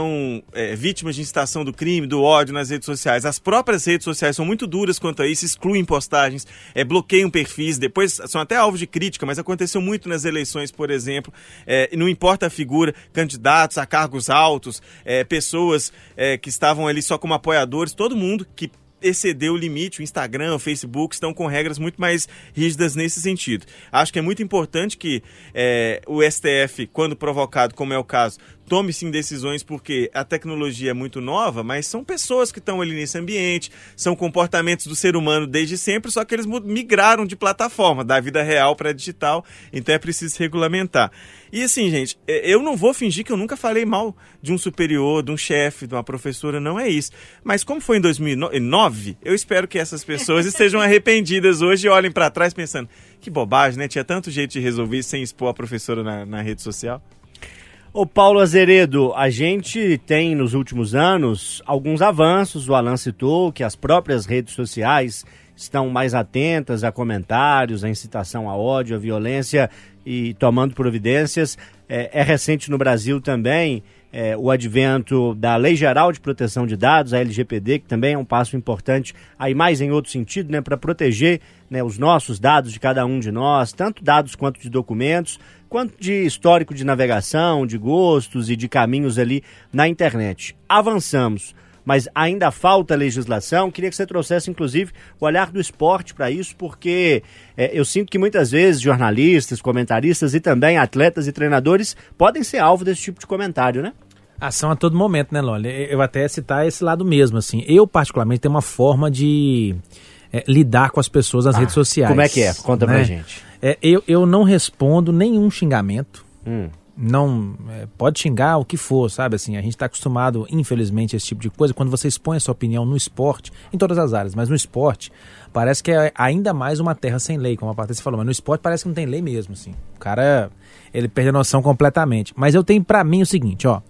é, 0.53 0.75
vítimas 0.75 1.15
de 1.15 1.23
incitação 1.23 1.65
do 1.65 1.73
crime, 1.73 2.07
do 2.07 2.23
ódio 2.23 2.55
nas 2.55 2.71
redes 2.71 2.87
sociais, 2.87 3.25
as 3.25 3.39
próprias 3.39 3.85
redes 3.85 4.05
sociais 4.05 4.37
são 4.37 4.45
muito 4.45 4.67
duras 4.67 4.99
quanto 4.99 5.23
a 5.23 5.27
isso, 5.27 5.45
excluem 5.45 5.85
postagens, 5.85 6.47
é, 6.75 6.83
bloqueiam 6.85 7.31
perfis, 7.31 7.79
depois 7.79 8.21
são 8.27 8.41
até 8.41 8.57
alvo 8.57 8.79
de 8.79 8.87
crítica, 8.87 9.27
mas 9.27 9.39
aconteceu 9.39 9.81
muito 9.81 10.09
nas 10.09 10.25
eleições, 10.25 10.73
por 10.73 10.91
exemplo. 10.91 11.33
É, 11.67 11.95
não 11.97 12.09
importa 12.09 12.47
a 12.47 12.51
figura, 12.51 12.95
candidatos 13.13 13.79
a 13.79 13.87
cargos 13.87 14.31
altos, 14.31 14.83
é, 15.05 15.23
pessoas 15.25 15.93
é, 16.17 16.39
que 16.39 16.49
estavam 16.49 16.87
ali 16.87 17.03
só 17.03 17.19
como 17.19 17.35
apoiadores, 17.35 17.93
todo 17.93 18.17
mundo 18.17 18.47
que 18.57 18.71
excedeu 19.05 19.53
o 19.53 19.57
limite, 19.57 20.01
o 20.01 20.03
Instagram, 20.03 20.55
o 20.55 20.59
Facebook 20.59 21.15
estão 21.15 21.35
com 21.35 21.47
regras 21.47 21.79
muito 21.79 22.01
mais 22.01 22.27
rígidas 22.55 22.97
nesse 22.97 23.21
sentido. 23.21 23.67
Acho 23.93 24.13
que 24.13 24.19
é 24.19 24.23
muito 24.23 24.43
importante 24.43 24.97
que 24.97 25.23
é, 25.53 26.01
o 26.07 26.23
STF, 26.23 26.87
quando 26.87 27.15
provocado, 27.15 27.75
como 27.75 27.93
é 27.93 27.99
o 27.99 28.05
caso, 28.05 28.39
tome 28.69 28.93
sim 28.93 29.11
decisões 29.11 29.63
porque 29.63 30.11
a 30.15 30.25
tecnologia 30.25 30.91
é 30.91 30.95
muito 30.95 31.21
nova, 31.21 31.63
mas 31.63 31.87
são 31.87 32.03
pessoas 32.05 32.51
que 32.51 32.59
estão 32.59 32.81
ali 32.81 32.95
nesse 32.95 33.19
ambiente, 33.19 33.71
são 33.97 34.17
comportamentos 34.17 34.87
do 34.87 34.95
ser 34.95 35.17
humano 35.17 35.47
desde 35.47 35.77
sempre, 35.77 36.11
só 36.11 36.25
que 36.25 36.35
eles 36.35 36.47
migraram 36.47 37.27
de 37.27 37.37
plataforma, 37.37 38.05
da 38.05 38.19
vida 38.21 38.43
real 38.43 38.75
para 38.75 38.93
digital, 38.93 39.45
então 39.73 39.95
é 39.95 39.99
preciso 39.99 40.39
regulamentar. 40.39 41.11
E 41.53 41.63
assim, 41.63 41.89
gente, 41.89 42.19
é, 42.27 42.53
eu 42.53 42.61
não 42.61 42.77
vou 42.77 42.93
fingir 42.93 43.25
que 43.25 43.31
eu 43.31 43.37
nunca 43.37 43.57
falei 43.57 43.85
mal 43.85 44.17
de 44.43 44.53
um 44.53 44.59
superior, 44.59 45.23
de 45.23 45.31
um 45.31 45.37
chefe, 45.37 45.87
de 45.87 45.95
uma 45.95 46.03
professora, 46.03 46.59
não 46.59 46.81
é 46.81 46.89
isso. 46.89 47.13
Mas 47.45 47.63
como 47.63 47.81
foi 47.81 47.99
em 47.99 48.01
2009, 48.01 49.17
eu 49.25 49.35
espero 49.35 49.69
que 49.69 49.79
essas 49.79 50.03
pessoas 50.03 50.47
estejam 50.47 50.81
arrependidas 50.81 51.63
hoje 51.63 51.87
e 51.87 51.91
olhem 51.91 52.11
para 52.11 52.29
trás 52.29 52.53
pensando, 52.53 52.89
que 53.21 53.31
bobagem, 53.31 53.79
né? 53.79 53.87
Tinha 53.87 54.05
tanto 54.05 54.33
jeito 54.33 54.51
de 54.51 54.61
resolver 54.61 54.99
isso 54.99 55.11
sem 55.11 55.23
expor 55.23 55.49
a 55.49 55.55
professora 55.55 56.03
na, 56.03 56.27
na 56.27 56.43
rede 56.43 56.61
social. 56.61 57.01
Ô 57.97 58.05
Paulo 58.05 58.41
Azeredo, 58.41 59.15
a 59.15 59.31
gente 59.31 59.99
tem 60.05 60.35
nos 60.35 60.53
últimos 60.53 60.97
anos 60.97 61.63
alguns 61.65 62.03
avanços. 62.03 62.69
O 62.69 62.75
Alan 62.75 62.97
citou 62.97 63.53
que 63.53 63.63
as 63.63 63.77
próprias 63.77 64.27
redes 64.27 64.53
sociais 64.53 65.25
estão 65.55 65.89
mais 65.91 66.13
atentas 66.13 66.83
a 66.83 66.91
comentários, 66.91 67.85
a 67.85 67.89
incitação 67.89 68.51
a 68.51 68.57
ódio, 68.57 68.97
a 68.97 68.99
violência 68.99 69.71
e 70.05 70.35
tomando 70.35 70.75
providências. 70.75 71.57
É, 71.89 72.11
é 72.19 72.23
recente 72.25 72.69
no 72.69 72.77
Brasil 72.77 73.21
também 73.21 73.85
é, 74.17 74.37
o 74.37 74.49
advento 74.49 75.35
da 75.35 75.57
Lei 75.57 75.75
Geral 75.75 76.13
de 76.13 76.21
Proteção 76.21 76.69
de 76.69 76.77
Dados, 76.77 77.13
a 77.13 77.19
LGPD, 77.19 77.81
que 77.81 77.87
também 77.87 78.15
é 78.15 78.19
um 78.19 78.25
passo 78.25 78.57
importante, 78.57 79.13
aí 79.37 79.57
mais 79.57 79.81
em 79.81 79.91
outro 79.91 80.09
sentido, 80.09 80.53
né, 80.53 80.61
para 80.61 80.77
proteger 80.77 81.41
né, 81.69 81.83
os 81.83 81.99
nossos 81.99 82.39
dados 82.39 82.73
de 82.73 82.79
cada 82.79 83.05
um 83.05 83.19
de 83.19 83.33
nós, 83.33 83.73
tanto 83.73 84.05
dados 84.05 84.37
quanto 84.37 84.61
de 84.61 84.71
documentos, 84.71 85.41
quanto 85.75 85.93
de 85.99 86.25
histórico 86.25 86.73
de 86.73 86.85
navegação, 86.85 87.67
de 87.67 87.77
gostos 87.77 88.49
e 88.49 88.55
de 88.55 88.69
caminhos 88.69 89.19
ali 89.19 89.43
na 89.73 89.89
internet. 89.89 90.57
Avançamos 90.69 91.53
mas 91.85 92.09
ainda 92.15 92.51
falta 92.51 92.95
legislação. 92.95 93.71
Queria 93.71 93.91
que 93.91 93.97
você 93.97 94.07
trouxesse, 94.07 94.49
inclusive, 94.51 94.91
o 95.21 95.27
olhar 95.27 95.51
do 95.51 95.61
esporte 95.61 96.15
para 96.15 96.31
isso, 96.31 96.57
porque 96.57 97.23
é, 97.59 97.79
eu 97.79 97.85
sinto 97.85 98.11
que 98.11 98.19
muitas 98.19 98.53
vezes 98.53 98.81
jornalistas, 98.81 99.61
comentaristas 99.61 100.33
e 100.33 100.41
também 100.41 100.79
atletas 100.79 101.27
e 101.29 101.33
treinadores 101.33 101.95
podem 102.17 102.43
ser 102.43 102.57
alvo 102.57 102.87
desse 102.87 103.03
tipo 103.03 103.21
de 103.21 103.27
comentário, 103.27 103.83
né? 103.83 103.93
Ação 104.41 104.71
a 104.71 104.77
todo 104.77 104.97
momento, 104.97 105.35
né, 105.35 105.43
Loli? 105.43 105.69
Eu 105.91 106.01
até 106.01 106.27
citar 106.27 106.67
esse 106.67 106.83
lado 106.83 107.05
mesmo, 107.05 107.37
assim. 107.37 107.63
Eu, 107.69 107.87
particularmente, 107.87 108.41
tenho 108.41 108.55
uma 108.55 108.63
forma 108.63 109.11
de 109.11 109.77
é, 110.33 110.43
lidar 110.49 110.91
com 110.91 111.01
as 111.01 111.09
pessoas 111.09 111.45
nas 111.45 111.57
ah, 111.57 111.59
redes 111.59 111.75
sociais. 111.75 112.09
Como 112.09 112.23
é 112.23 112.29
que 112.31 112.43
é? 112.43 112.55
Conta 112.55 112.87
né? 112.87 112.95
pra 112.95 113.03
gente. 113.03 113.45
É, 113.67 113.79
eu, 113.81 114.05
eu 114.07 114.27
não 114.27 114.43
respondo 114.43 115.11
nenhum 115.11 115.51
xingamento. 115.51 116.25
Hum 116.47 116.69
não 116.97 117.55
é, 117.71 117.89
pode 117.99 118.21
xingar 118.21 118.59
o 118.59 118.65
que 118.65 118.77
for, 118.77 119.11
sabe? 119.11 119.37
Assim, 119.37 119.57
a 119.57 119.61
gente 119.61 119.75
está 119.75 119.87
acostumado, 119.87 120.47
infelizmente, 120.51 121.15
a 121.15 121.17
esse 121.17 121.27
tipo 121.27 121.41
de 121.41 121.51
coisa. 121.51 121.75
Quando 121.75 121.91
você 121.91 122.07
expõe 122.07 122.37
a 122.37 122.41
sua 122.41 122.53
opinião 122.53 122.85
no 122.85 122.97
esporte, 122.97 123.53
em 123.73 123.79
todas 123.79 123.99
as 123.99 124.15
áreas, 124.15 124.35
mas 124.35 124.49
no 124.49 124.55
esporte, 124.55 125.11
parece 125.53 125.83
que 125.83 125.91
é 125.91 126.13
ainda 126.15 126.55
mais 126.55 126.79
uma 126.79 126.95
terra 126.95 127.19
sem 127.19 127.37
lei, 127.37 127.57
como 127.57 127.71
a 127.71 127.75
Patrícia 127.75 128.03
falou. 128.03 128.19
Mas 128.19 128.27
no 128.27 128.33
esporte 128.33 128.61
parece 128.61 128.85
que 128.85 128.89
não 128.89 128.95
tem 128.95 129.07
lei 129.07 129.21
mesmo, 129.21 129.55
assim. 129.55 129.73
O 129.97 129.99
cara, 129.99 130.51
ele 130.93 131.09
perde 131.09 131.31
a 131.31 131.33
noção 131.33 131.61
completamente. 131.63 132.33
Mas 132.37 132.55
eu 132.55 132.63
tenho 132.63 132.83
para 132.85 133.03
mim 133.03 133.23
o 133.23 133.27
seguinte, 133.27 133.67
ó. 133.67 133.81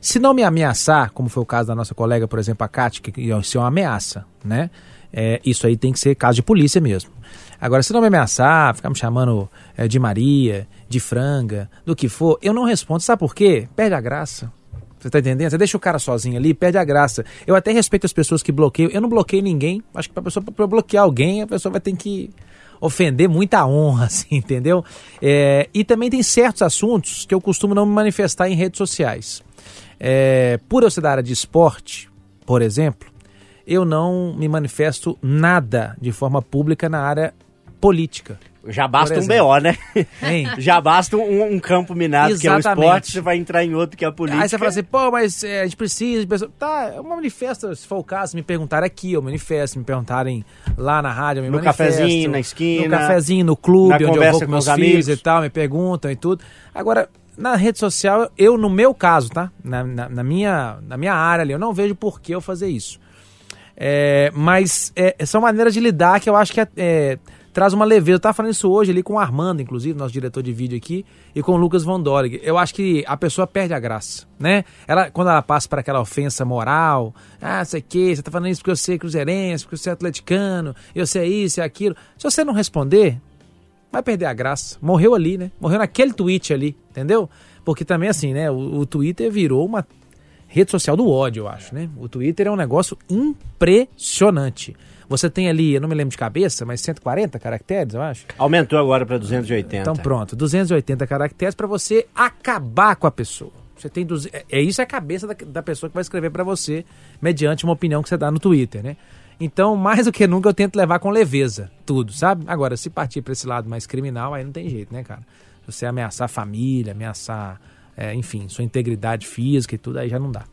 Se 0.00 0.18
não 0.18 0.34
me 0.34 0.42
ameaçar, 0.42 1.10
como 1.12 1.28
foi 1.28 1.42
o 1.42 1.46
caso 1.46 1.68
da 1.68 1.74
nossa 1.74 1.94
colega, 1.94 2.26
por 2.26 2.38
exemplo, 2.38 2.64
a 2.64 2.68
Kátia, 2.68 3.02
que 3.02 3.20
isso 3.20 3.58
é 3.58 3.60
uma 3.60 3.68
ameaça, 3.68 4.24
né? 4.44 4.70
É, 5.12 5.40
isso 5.44 5.66
aí 5.66 5.76
tem 5.76 5.92
que 5.92 6.00
ser 6.00 6.14
caso 6.14 6.36
de 6.36 6.42
polícia 6.42 6.80
mesmo. 6.80 7.10
Agora, 7.62 7.80
se 7.80 7.92
não 7.92 8.00
me 8.00 8.08
ameaçar, 8.08 8.74
ficar 8.74 8.90
me 8.90 8.98
chamando 8.98 9.48
é, 9.76 9.86
de 9.86 9.96
Maria, 9.96 10.66
de 10.88 10.98
franga, 10.98 11.70
do 11.86 11.94
que 11.94 12.08
for, 12.08 12.36
eu 12.42 12.52
não 12.52 12.64
respondo. 12.64 13.00
Sabe 13.00 13.20
por 13.20 13.36
quê? 13.36 13.68
Perde 13.76 13.94
a 13.94 14.00
graça. 14.00 14.52
Você 14.98 15.08
tá 15.08 15.20
entendendo? 15.20 15.48
Você 15.48 15.56
deixa 15.56 15.76
o 15.76 15.80
cara 15.80 16.00
sozinho 16.00 16.36
ali, 16.36 16.54
perde 16.54 16.76
a 16.76 16.82
graça. 16.82 17.24
Eu 17.46 17.54
até 17.54 17.70
respeito 17.70 18.04
as 18.04 18.12
pessoas 18.12 18.42
que 18.42 18.50
bloqueiam. 18.50 18.90
Eu 18.90 19.00
não 19.00 19.08
bloqueio 19.08 19.44
ninguém. 19.44 19.80
Acho 19.94 20.08
que 20.08 20.12
pra 20.12 20.24
pessoa 20.24 20.44
pra 20.44 20.66
bloquear 20.66 21.04
alguém, 21.04 21.40
a 21.40 21.46
pessoa 21.46 21.70
vai 21.70 21.80
ter 21.80 21.94
que 21.94 22.30
ofender 22.80 23.28
muita 23.28 23.64
honra, 23.64 24.06
assim, 24.10 24.34
entendeu? 24.34 24.84
É, 25.22 25.68
e 25.72 25.84
também 25.84 26.10
tem 26.10 26.20
certos 26.20 26.62
assuntos 26.62 27.24
que 27.26 27.32
eu 27.32 27.40
costumo 27.40 27.76
não 27.76 27.86
me 27.86 27.92
manifestar 27.92 28.48
em 28.48 28.56
redes 28.56 28.78
sociais. 28.78 29.40
É, 30.00 30.58
por 30.68 30.82
eu 30.82 30.90
ser 30.90 31.00
da 31.00 31.12
área 31.12 31.22
de 31.22 31.32
esporte, 31.32 32.10
por 32.44 32.60
exemplo, 32.60 33.08
eu 33.64 33.84
não 33.84 34.34
me 34.36 34.48
manifesto 34.48 35.16
nada 35.22 35.96
de 36.00 36.10
forma 36.10 36.42
pública 36.42 36.88
na 36.88 37.00
área 37.00 37.32
política. 37.82 38.38
Já 38.68 38.86
basta 38.86 39.18
um 39.18 39.26
BO, 39.26 39.58
né? 39.58 39.76
Hein? 40.22 40.48
Já 40.56 40.80
basta 40.80 41.16
um, 41.16 41.54
um 41.54 41.58
campo 41.58 41.96
minado 41.96 42.30
Exatamente. 42.30 42.62
que 42.62 42.68
é 42.68 42.70
o 42.70 42.74
esporte, 42.74 43.10
você 43.10 43.20
vai 43.20 43.36
entrar 43.36 43.64
em 43.64 43.74
outro 43.74 43.96
que 43.96 44.04
é 44.04 44.08
a 44.08 44.12
política. 44.12 44.40
Aí 44.40 44.48
você 44.48 44.56
fala 44.56 44.70
assim, 44.70 44.84
pô, 44.84 45.10
mas 45.10 45.42
é, 45.42 45.62
a 45.62 45.64
gente 45.64 45.76
precisa. 45.76 46.24
Tá, 46.56 46.92
uma 47.00 47.16
manifesta, 47.16 47.74
se 47.74 47.84
for 47.84 47.98
o 47.98 48.04
caso, 48.04 48.36
me 48.36 48.42
perguntarem 48.42 48.86
aqui, 48.86 49.14
eu 49.14 49.20
manifesto, 49.20 49.80
me 49.80 49.84
perguntarem 49.84 50.44
lá 50.78 51.02
na 51.02 51.10
rádio, 51.10 51.40
eu 51.40 51.42
me 51.42 51.50
no 51.50 51.56
manifesto. 51.56 51.82
No 51.82 51.88
cafezinho, 51.88 52.30
na 52.30 52.38
esquina. 52.38 52.84
No 52.84 52.90
cafezinho, 52.90 53.44
no 53.44 53.56
clube, 53.56 54.04
onde 54.04 54.18
eu 54.18 54.30
vou 54.30 54.40
com 54.40 54.46
meus 54.52 54.68
com 54.68 54.74
filhos 54.76 55.08
e 55.08 55.16
tal, 55.16 55.42
me 55.42 55.50
perguntam 55.50 56.08
e 56.08 56.14
tudo. 56.14 56.44
Agora, 56.72 57.08
na 57.36 57.56
rede 57.56 57.80
social, 57.80 58.30
eu, 58.38 58.56
no 58.56 58.70
meu 58.70 58.94
caso, 58.94 59.28
tá? 59.28 59.50
Na, 59.64 59.82
na, 59.82 60.08
na 60.08 60.22
minha, 60.22 60.78
na 60.86 60.96
minha 60.96 61.14
área 61.14 61.42
ali, 61.42 61.52
eu 61.52 61.58
não 61.58 61.72
vejo 61.72 61.96
por 61.96 62.20
que 62.20 62.32
eu 62.32 62.40
fazer 62.40 62.68
isso. 62.68 63.00
É, 63.76 64.30
mas 64.32 64.92
é, 64.94 65.16
são 65.26 65.40
maneiras 65.40 65.74
de 65.74 65.80
lidar 65.80 66.20
que 66.20 66.30
eu 66.30 66.36
acho 66.36 66.52
que 66.52 66.60
é, 66.60 66.68
é 66.76 67.18
traz 67.52 67.72
uma 67.72 67.84
leveza. 67.84 68.16
Eu 68.16 68.20
tava 68.20 68.34
falando 68.34 68.52
isso 68.52 68.70
hoje 68.70 68.90
ali 68.90 69.02
com 69.02 69.14
o 69.14 69.18
Armando, 69.18 69.62
inclusive, 69.62 69.98
nosso 69.98 70.12
diretor 70.12 70.42
de 70.42 70.52
vídeo 70.52 70.76
aqui, 70.76 71.04
e 71.34 71.42
com 71.42 71.52
o 71.52 71.56
Lucas 71.56 71.84
Von 71.84 72.00
Dorig. 72.00 72.40
Eu 72.42 72.58
acho 72.58 72.74
que 72.74 73.04
a 73.06 73.16
pessoa 73.16 73.46
perde 73.46 73.74
a 73.74 73.78
graça, 73.78 74.26
né? 74.38 74.64
Ela, 74.86 75.10
quando 75.10 75.28
ela 75.28 75.42
passa 75.42 75.68
para 75.68 75.80
aquela 75.80 76.00
ofensa 76.00 76.44
moral, 76.44 77.14
ah, 77.40 77.64
sei 77.64 77.80
que, 77.80 78.16
você 78.16 78.22
tá 78.22 78.30
falando 78.30 78.48
isso 78.48 78.60
porque 78.60 78.70
eu 78.70 78.76
sei 78.76 78.98
cruzeirense, 78.98 79.64
porque 79.64 79.74
eu 79.74 79.78
sei 79.78 79.92
atleticano, 79.92 80.74
eu 80.94 81.06
sei 81.06 81.44
isso 81.44 81.60
e 81.60 81.62
aquilo. 81.62 81.94
Se 82.16 82.24
você 82.24 82.44
não 82.44 82.52
responder, 82.52 83.20
vai 83.90 84.02
perder 84.02 84.26
a 84.26 84.32
graça. 84.32 84.78
Morreu 84.80 85.14
ali, 85.14 85.36
né? 85.36 85.50
Morreu 85.60 85.78
naquele 85.78 86.12
tweet 86.12 86.52
ali, 86.52 86.76
entendeu? 86.90 87.28
Porque 87.64 87.84
também 87.84 88.08
assim, 88.08 88.32
né? 88.32 88.50
O, 88.50 88.78
o 88.78 88.86
Twitter 88.86 89.30
virou 89.30 89.64
uma 89.64 89.86
rede 90.52 90.70
social 90.70 90.96
do 90.96 91.08
ódio, 91.08 91.42
eu 91.42 91.48
acho, 91.48 91.74
né? 91.74 91.88
O 91.96 92.08
Twitter 92.08 92.46
é 92.46 92.50
um 92.50 92.56
negócio 92.56 92.96
impressionante. 93.08 94.76
Você 95.08 95.28
tem 95.28 95.48
ali, 95.48 95.74
eu 95.74 95.80
não 95.80 95.88
me 95.88 95.94
lembro 95.94 96.10
de 96.10 96.18
cabeça, 96.18 96.64
mas 96.64 96.80
140 96.80 97.38
caracteres, 97.38 97.94
eu 97.94 98.02
acho. 98.02 98.26
Aumentou 98.38 98.78
agora 98.78 99.04
para 99.04 99.18
280. 99.18 99.76
Então 99.76 99.94
pronto, 99.94 100.34
280 100.36 101.06
caracteres 101.06 101.54
para 101.54 101.66
você 101.66 102.06
acabar 102.14 102.96
com 102.96 103.06
a 103.06 103.10
pessoa. 103.10 103.52
Você 103.76 103.88
tem 103.88 104.06
200, 104.06 104.34
é, 104.34 104.44
é 104.58 104.60
isso 104.60 104.80
é 104.80 104.84
a 104.84 104.86
cabeça 104.86 105.26
da, 105.26 105.34
da 105.46 105.62
pessoa 105.62 105.90
que 105.90 105.94
vai 105.94 106.02
escrever 106.02 106.30
para 106.30 106.44
você 106.44 106.84
mediante 107.20 107.64
uma 107.64 107.72
opinião 107.72 108.02
que 108.02 108.08
você 108.08 108.16
dá 108.16 108.30
no 108.30 108.38
Twitter, 108.38 108.82
né? 108.82 108.96
Então, 109.40 109.74
mais 109.76 110.06
do 110.06 110.12
que 110.12 110.24
nunca, 110.24 110.48
eu 110.48 110.54
tento 110.54 110.76
levar 110.76 111.00
com 111.00 111.10
leveza 111.10 111.68
tudo, 111.84 112.12
sabe? 112.12 112.44
Agora, 112.46 112.76
se 112.76 112.88
partir 112.88 113.22
para 113.22 113.32
esse 113.32 113.44
lado 113.44 113.68
mais 113.68 113.86
criminal, 113.86 114.34
aí 114.34 114.44
não 114.44 114.52
tem 114.52 114.68
jeito, 114.68 114.94
né, 114.94 115.02
cara? 115.02 115.22
Você 115.66 115.84
ameaçar 115.84 116.26
a 116.26 116.28
família, 116.28 116.92
ameaçar, 116.92 117.60
é, 117.96 118.14
enfim, 118.14 118.48
sua 118.48 118.64
integridade 118.64 119.26
física 119.26 119.74
e 119.74 119.78
tudo, 119.78 119.98
aí 119.98 120.08
já 120.08 120.18
não 120.18 120.30
dá. 120.30 120.44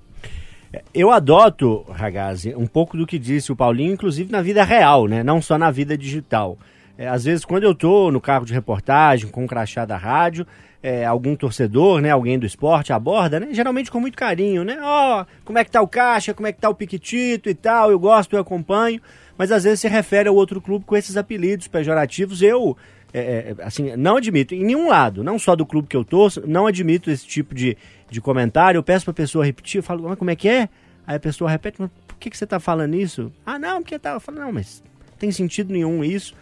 Eu 0.93 1.11
adoto, 1.11 1.83
Ragazzi, 1.89 2.55
um 2.55 2.67
pouco 2.67 2.95
do 2.95 3.07
que 3.07 3.17
disse 3.17 3.51
o 3.51 3.55
Paulinho, 3.55 3.93
inclusive 3.93 4.31
na 4.31 4.41
vida 4.41 4.63
real, 4.63 5.07
né? 5.07 5.23
Não 5.23 5.41
só 5.41 5.57
na 5.57 5.71
vida 5.71 5.97
digital. 5.97 6.57
É, 6.97 7.07
às 7.07 7.23
vezes, 7.23 7.45
quando 7.45 7.63
eu 7.63 7.71
estou 7.71 8.11
no 8.11 8.19
carro 8.19 8.45
de 8.45 8.53
reportagem, 8.53 9.29
com 9.29 9.45
um 9.45 9.47
crachá 9.47 9.85
da 9.85 9.97
rádio, 9.97 10.45
é, 10.81 11.05
algum 11.05 11.35
torcedor, 11.35 12.01
né, 12.01 12.09
alguém 12.09 12.37
do 12.37 12.45
esporte 12.45 12.93
aborda, 12.93 13.39
né? 13.39 13.49
Geralmente 13.51 13.91
com 13.91 13.99
muito 13.99 14.17
carinho, 14.17 14.63
né? 14.63 14.77
Ó, 14.81 15.21
oh, 15.21 15.25
como 15.43 15.57
é 15.57 15.63
que 15.63 15.71
tá 15.71 15.81
o 15.81 15.87
Caixa, 15.87 16.33
como 16.33 16.47
é 16.47 16.51
que 16.51 16.59
tá 16.59 16.69
o 16.69 16.75
Piquitito 16.75 17.49
e 17.49 17.53
tal, 17.53 17.91
eu 17.91 17.99
gosto, 17.99 18.35
eu 18.35 18.39
acompanho. 18.39 19.01
Mas 19.37 19.51
às 19.51 19.63
vezes 19.63 19.79
se 19.79 19.87
refere 19.87 20.27
ao 20.27 20.35
outro 20.35 20.59
clube 20.61 20.85
com 20.85 20.95
esses 20.95 21.15
apelidos 21.15 21.67
pejorativos. 21.67 22.41
Eu, 22.41 22.75
é, 23.13 23.55
é 23.57 23.63
assim, 23.63 23.95
não 23.95 24.17
admito, 24.17 24.53
em 24.53 24.63
nenhum 24.63 24.87
lado, 24.89 25.23
não 25.23 25.39
só 25.39 25.55
do 25.55 25.65
clube 25.65 25.87
que 25.87 25.97
eu 25.97 26.03
torço, 26.03 26.43
não 26.47 26.67
admito 26.67 27.09
esse 27.09 27.25
tipo 27.25 27.55
de, 27.55 27.77
de 28.09 28.21
comentário, 28.21 28.77
eu 28.77 28.83
peço 28.83 29.05
para 29.05 29.11
a 29.11 29.15
pessoa 29.15 29.45
repetir, 29.45 29.79
eu 29.79 29.83
falo, 29.83 30.07
mas 30.07 30.17
como 30.17 30.31
é 30.31 30.35
que 30.35 30.47
é? 30.47 30.69
Aí 31.05 31.15
a 31.15 31.19
pessoa 31.19 31.49
repete, 31.49 31.77
mas 31.79 31.89
por 32.07 32.17
que, 32.17 32.29
que 32.29 32.37
você 32.37 32.43
está 32.43 32.59
falando 32.59 32.93
isso? 32.93 33.31
Ah, 33.45 33.57
não, 33.57 33.81
porque 33.81 33.97
tá. 33.97 34.11
Eu 34.11 34.19
falo, 34.19 34.39
não, 34.39 34.51
mas 34.51 34.83
não 35.09 35.17
tem 35.17 35.31
sentido 35.31 35.73
nenhum 35.73 36.03
isso. 36.03 36.35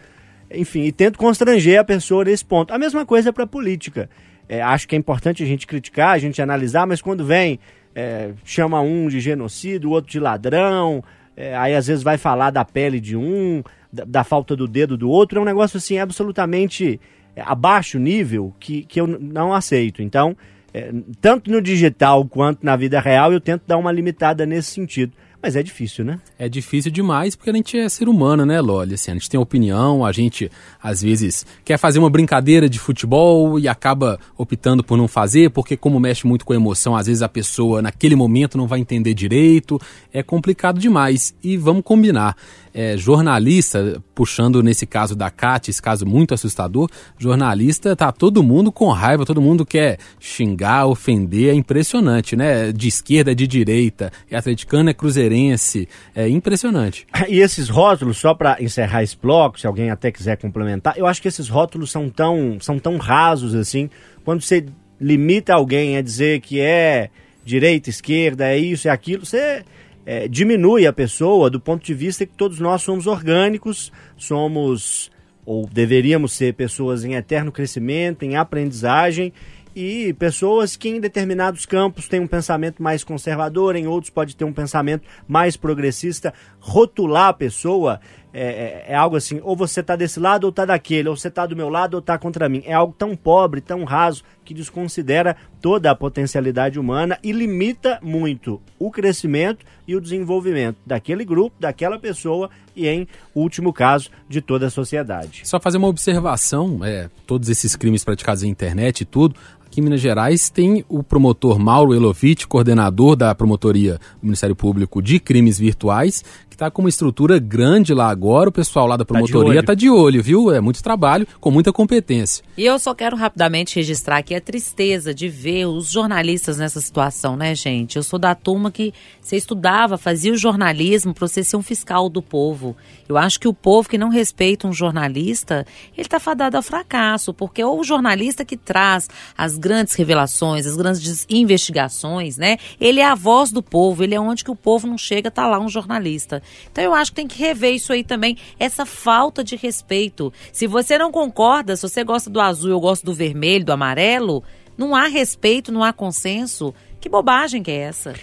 Enfim, 0.50 0.82
e 0.82 0.92
tento 0.92 1.18
constranger 1.18 1.80
a 1.80 1.84
pessoa 1.84 2.24
nesse 2.24 2.44
ponto. 2.44 2.72
A 2.74 2.78
mesma 2.78 3.06
coisa 3.06 3.32
para 3.32 3.44
a 3.44 3.46
política. 3.46 4.10
É, 4.46 4.60
acho 4.60 4.86
que 4.86 4.94
é 4.94 4.98
importante 4.98 5.42
a 5.42 5.46
gente 5.46 5.66
criticar, 5.66 6.10
a 6.10 6.18
gente 6.18 6.42
analisar, 6.42 6.86
mas 6.86 7.00
quando 7.00 7.24
vem, 7.24 7.58
é, 7.94 8.32
chama 8.44 8.80
um 8.80 9.08
de 9.08 9.20
genocídio, 9.20 9.88
o 9.88 9.92
outro 9.92 10.10
de 10.10 10.20
ladrão, 10.20 11.02
é, 11.40 11.56
aí 11.56 11.76
às 11.76 11.86
vezes 11.86 12.02
vai 12.02 12.18
falar 12.18 12.50
da 12.50 12.64
pele 12.64 12.98
de 12.98 13.16
um, 13.16 13.62
da, 13.92 14.04
da, 14.04 14.24
falta 14.24 14.56
do 14.56 14.66
dedo 14.66 14.96
do 14.96 15.08
outro, 15.08 15.38
é 15.38 15.40
um 15.40 15.44
negócio 15.44 15.76
assim 15.76 15.96
absolutamente 15.96 17.00
é, 17.36 17.42
abaixo 17.46 17.96
nível 17.96 18.52
que, 18.58 18.82
que 18.82 19.00
eu 19.00 19.06
não 19.06 19.54
aceito. 19.54 20.02
Então, 20.02 20.36
é, 20.74 20.92
tanto 21.20 21.48
no 21.48 21.62
digital 21.62 22.24
quanto 22.24 22.66
na 22.66 22.74
vida 22.74 22.98
real, 22.98 23.32
eu 23.32 23.40
tento 23.40 23.62
dar 23.68 23.76
uma 23.76 23.92
limitada 23.92 24.44
nesse 24.44 24.72
sentido. 24.72 25.12
Mas 25.40 25.54
é 25.54 25.62
difícil, 25.62 26.04
né? 26.04 26.18
É 26.36 26.48
difícil 26.48 26.90
demais 26.90 27.36
porque 27.36 27.50
a 27.50 27.52
gente 27.52 27.78
é 27.78 27.88
ser 27.88 28.08
humano, 28.08 28.44
né, 28.44 28.60
Loli? 28.60 28.94
Assim, 28.94 29.12
a 29.12 29.14
gente 29.14 29.30
tem 29.30 29.38
opinião, 29.38 30.04
a 30.04 30.10
gente 30.10 30.50
às 30.82 31.00
vezes 31.00 31.46
quer 31.64 31.78
fazer 31.78 32.00
uma 32.00 32.10
brincadeira 32.10 32.68
de 32.68 32.78
futebol 32.78 33.56
e 33.58 33.68
acaba 33.68 34.18
optando 34.36 34.82
por 34.82 34.98
não 34.98 35.06
fazer, 35.06 35.50
porque 35.50 35.76
como 35.76 36.00
mexe 36.00 36.26
muito 36.26 36.44
com 36.44 36.52
a 36.52 36.56
emoção, 36.56 36.96
às 36.96 37.06
vezes 37.06 37.22
a 37.22 37.28
pessoa 37.28 37.80
naquele 37.80 38.16
momento 38.16 38.58
não 38.58 38.66
vai 38.66 38.80
entender 38.80 39.14
direito. 39.14 39.80
É 40.12 40.24
complicado 40.24 40.80
demais. 40.80 41.32
E 41.42 41.56
vamos 41.56 41.84
combinar 41.84 42.36
é, 42.78 42.96
jornalista, 42.96 44.00
puxando 44.14 44.62
nesse 44.62 44.86
caso 44.86 45.16
da 45.16 45.30
Cat, 45.30 45.68
esse 45.68 45.82
caso 45.82 46.06
muito 46.06 46.32
assustador, 46.32 46.88
jornalista, 47.18 47.96
tá 47.96 48.12
todo 48.12 48.40
mundo 48.40 48.70
com 48.70 48.88
raiva, 48.92 49.26
todo 49.26 49.42
mundo 49.42 49.66
quer 49.66 49.98
xingar, 50.20 50.86
ofender, 50.86 51.48
é 51.50 51.54
impressionante, 51.54 52.36
né? 52.36 52.70
De 52.70 52.86
esquerda, 52.86 53.34
de 53.34 53.48
direita, 53.48 54.12
é 54.30 54.36
atleticano, 54.36 54.90
é 54.90 54.94
cruzeirense, 54.94 55.88
é 56.14 56.28
impressionante. 56.28 57.04
E 57.28 57.40
esses 57.40 57.68
rótulos, 57.68 58.18
só 58.18 58.32
para 58.32 58.62
encerrar 58.62 59.02
esse 59.02 59.18
bloco, 59.20 59.58
se 59.58 59.66
alguém 59.66 59.90
até 59.90 60.12
quiser 60.12 60.36
complementar, 60.36 60.96
eu 60.96 61.04
acho 61.04 61.20
que 61.20 61.26
esses 61.26 61.48
rótulos 61.48 61.90
são 61.90 62.08
tão, 62.08 62.58
são 62.60 62.78
tão 62.78 62.96
rasos 62.96 63.56
assim, 63.56 63.90
quando 64.24 64.40
você 64.40 64.64
limita 65.00 65.52
alguém 65.52 65.96
a 65.96 66.00
dizer 66.00 66.40
que 66.40 66.60
é 66.60 67.10
direita, 67.44 67.90
esquerda, 67.90 68.46
é 68.46 68.56
isso, 68.56 68.86
é 68.86 68.90
aquilo, 68.92 69.26
você 69.26 69.64
é, 70.10 70.26
diminui 70.26 70.86
a 70.86 70.92
pessoa 70.92 71.50
do 71.50 71.60
ponto 71.60 71.84
de 71.84 71.92
vista 71.92 72.24
que 72.24 72.34
todos 72.34 72.58
nós 72.58 72.80
somos 72.80 73.06
orgânicos, 73.06 73.92
somos 74.16 75.10
ou 75.44 75.66
deveríamos 75.66 76.32
ser 76.32 76.54
pessoas 76.54 77.04
em 77.04 77.12
eterno 77.12 77.52
crescimento, 77.52 78.22
em 78.22 78.34
aprendizagem 78.34 79.34
e 79.76 80.14
pessoas 80.14 80.76
que 80.76 80.88
em 80.88 80.98
determinados 80.98 81.66
campos 81.66 82.08
têm 82.08 82.20
um 82.20 82.26
pensamento 82.26 82.82
mais 82.82 83.04
conservador, 83.04 83.76
em 83.76 83.86
outros 83.86 84.08
pode 84.08 84.34
ter 84.34 84.46
um 84.46 84.52
pensamento 84.52 85.06
mais 85.28 85.58
progressista. 85.58 86.32
Rotular 86.58 87.28
a 87.28 87.34
pessoa 87.34 88.00
é, 88.38 88.84
é, 88.88 88.92
é 88.92 88.94
algo 88.94 89.16
assim, 89.16 89.40
ou 89.42 89.56
você 89.56 89.80
está 89.80 89.96
desse 89.96 90.20
lado 90.20 90.44
ou 90.44 90.50
está 90.50 90.64
daquele, 90.64 91.08
ou 91.08 91.16
você 91.16 91.26
está 91.26 91.44
do 91.44 91.56
meu 91.56 91.68
lado 91.68 91.94
ou 91.94 92.00
está 92.00 92.16
contra 92.16 92.48
mim. 92.48 92.62
É 92.64 92.72
algo 92.72 92.94
tão 92.96 93.16
pobre, 93.16 93.60
tão 93.60 93.82
raso, 93.82 94.22
que 94.44 94.54
desconsidera 94.54 95.36
toda 95.60 95.90
a 95.90 95.94
potencialidade 95.94 96.78
humana 96.78 97.18
e 97.22 97.32
limita 97.32 97.98
muito 98.00 98.62
o 98.78 98.90
crescimento 98.90 99.66
e 99.86 99.96
o 99.96 100.00
desenvolvimento 100.00 100.76
daquele 100.86 101.24
grupo, 101.24 101.56
daquela 101.58 101.98
pessoa 101.98 102.48
e, 102.74 102.86
em 102.86 103.08
último 103.34 103.72
caso, 103.72 104.10
de 104.28 104.40
toda 104.40 104.68
a 104.68 104.70
sociedade. 104.70 105.42
Só 105.44 105.58
fazer 105.58 105.78
uma 105.78 105.88
observação, 105.88 106.84
é, 106.84 107.10
todos 107.26 107.48
esses 107.48 107.74
crimes 107.74 108.04
praticados 108.04 108.42
na 108.42 108.48
internet 108.48 109.00
e 109.00 109.04
tudo, 109.04 109.34
aqui 109.78 109.80
em 109.80 109.82
Minas 109.82 110.00
Gerais 110.00 110.50
tem 110.50 110.84
o 110.88 111.02
promotor 111.02 111.58
Mauro 111.58 111.94
Elovitch, 111.94 112.46
coordenador 112.46 113.16
da 113.16 113.34
promotoria 113.34 113.94
do 114.20 114.24
Ministério 114.24 114.56
Público 114.56 115.00
de 115.00 115.20
Crimes 115.20 115.58
Virtuais, 115.58 116.24
que 116.50 116.54
está 116.54 116.70
com 116.70 116.82
uma 116.82 116.88
estrutura 116.88 117.38
grande 117.38 117.94
lá 117.94 118.08
agora. 118.08 118.48
O 118.48 118.52
pessoal 118.52 118.86
lá 118.86 118.96
da 118.96 119.04
promotoria 119.04 119.60
está 119.60 119.74
de, 119.74 119.82
de, 119.82 119.90
olho, 119.90 120.22
viu? 120.22 120.50
É 120.50 120.60
muito 120.60 120.82
trabalho, 120.82 121.26
com 121.40 121.50
muita 121.50 121.72
competência. 121.72 122.44
E 122.56 122.64
eu 122.64 122.78
só 122.78 122.94
quero 122.94 123.16
rapidamente 123.16 123.76
registrar 123.76 124.18
aqui 124.18 124.34
a 124.34 124.40
tristeza 124.40 125.14
de 125.14 125.28
ver 125.28 125.66
os 125.66 125.90
jornalistas 125.90 126.58
nessa 126.58 126.80
situação, 126.80 127.36
né, 127.36 127.54
gente? 127.54 127.96
Eu 127.96 128.02
sou 128.02 128.18
da 128.18 128.34
turma 128.34 128.70
que 128.70 128.92
você 129.20 129.36
estudava, 129.36 129.96
fazia 129.96 130.32
o 130.32 130.36
jornalismo 130.36 131.14
para 131.14 131.28
você 131.28 131.44
ser 131.44 131.56
um 131.56 131.62
fiscal 131.62 132.08
do 132.08 132.20
povo. 132.20 132.76
Eu 133.08 133.16
acho 133.16 133.38
que 133.38 133.48
o 133.48 133.54
povo 133.54 133.88
que 133.88 133.98
não 133.98 134.08
respeita 134.08 134.66
um 134.66 134.72
jornalista, 134.72 135.64
ele 135.96 136.06
está 136.06 136.18
fadado 136.18 136.56
ao 136.56 136.62
fracasso, 136.62 137.32
porque 137.32 137.62
é 137.62 137.66
o 137.66 137.84
jornalista 137.84 138.44
que 138.44 138.56
traz 138.56 139.08
as 139.36 139.56
grandes 139.68 139.94
revelações, 139.94 140.66
as 140.66 140.74
grandes 140.74 141.26
investigações, 141.28 142.38
né? 142.38 142.56
Ele 142.80 143.00
é 143.00 143.04
a 143.04 143.14
voz 143.14 143.52
do 143.52 143.62
povo, 143.62 144.02
ele 144.02 144.14
é 144.14 144.20
onde 144.20 144.42
que 144.42 144.50
o 144.50 144.56
povo 144.56 144.86
não 144.86 144.96
chega, 144.96 145.30
tá 145.30 145.46
lá 145.46 145.58
um 145.58 145.68
jornalista. 145.68 146.42
Então 146.72 146.82
eu 146.82 146.94
acho 146.94 147.10
que 147.10 147.16
tem 147.16 147.28
que 147.28 147.38
rever 147.38 147.74
isso 147.74 147.92
aí 147.92 148.02
também, 148.02 148.38
essa 148.58 148.86
falta 148.86 149.44
de 149.44 149.56
respeito. 149.56 150.32
Se 150.50 150.66
você 150.66 150.96
não 150.96 151.12
concorda, 151.12 151.76
se 151.76 151.86
você 151.86 152.02
gosta 152.02 152.30
do 152.30 152.40
azul, 152.40 152.70
eu 152.70 152.80
gosto 152.80 153.04
do 153.04 153.12
vermelho, 153.12 153.66
do 153.66 153.72
amarelo, 153.72 154.42
não 154.76 154.96
há 154.96 155.06
respeito, 155.06 155.70
não 155.70 155.84
há 155.84 155.92
consenso. 155.92 156.74
Que 156.98 157.10
bobagem 157.10 157.62
que 157.62 157.70
é 157.70 157.80
essa? 157.80 158.14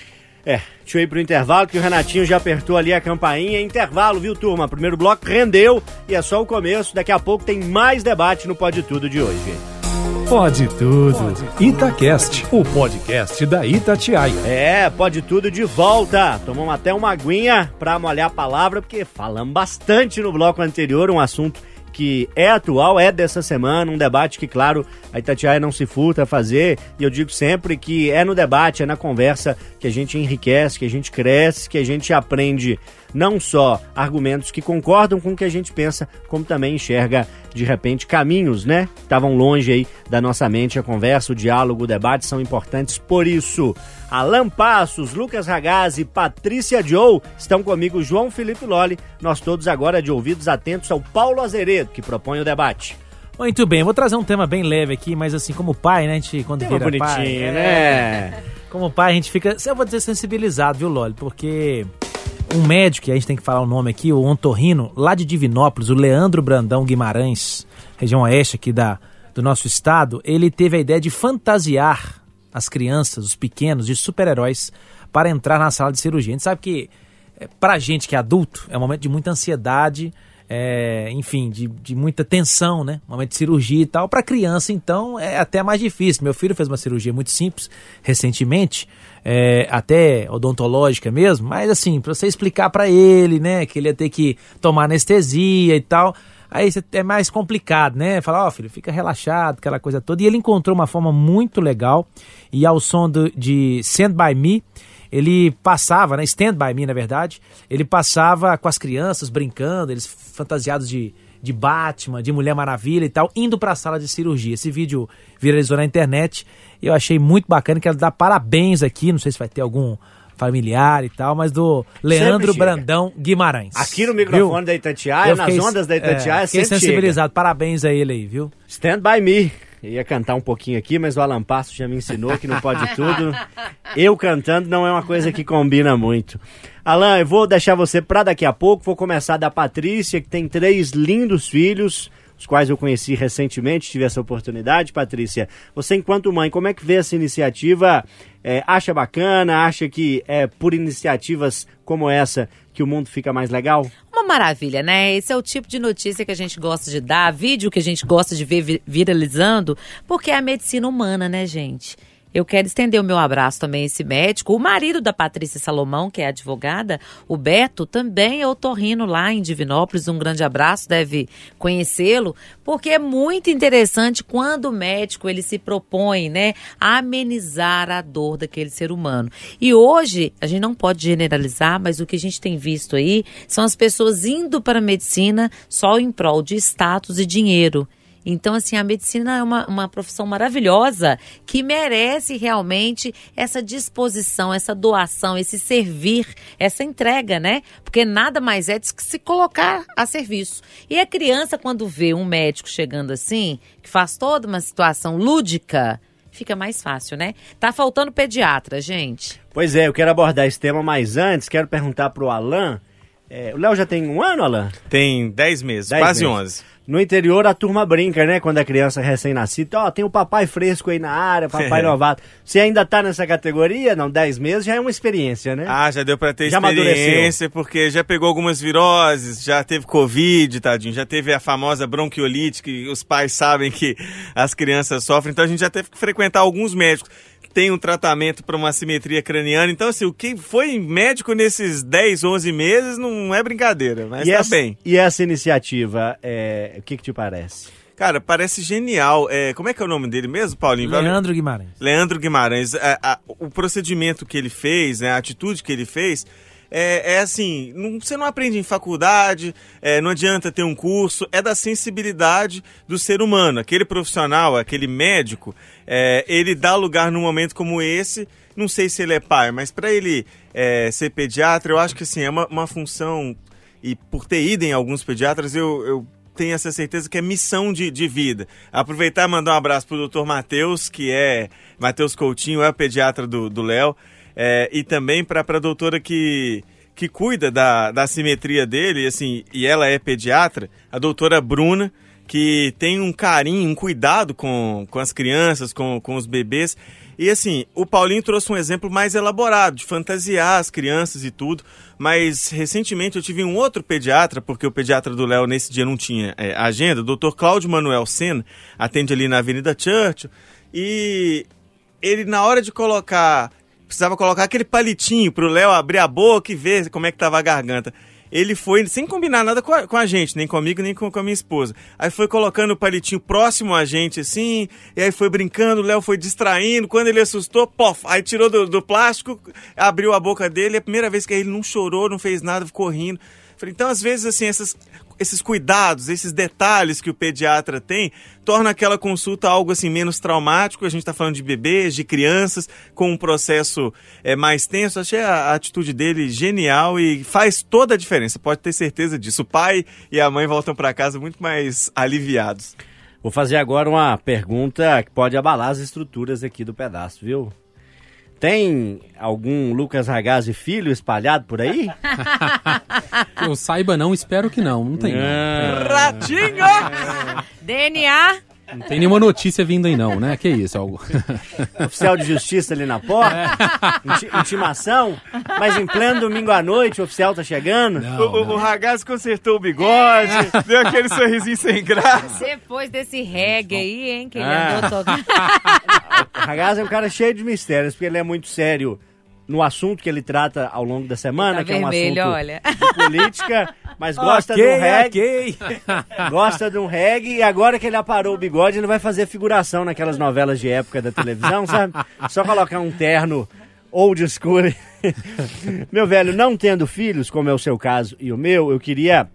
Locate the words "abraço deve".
170.43-171.29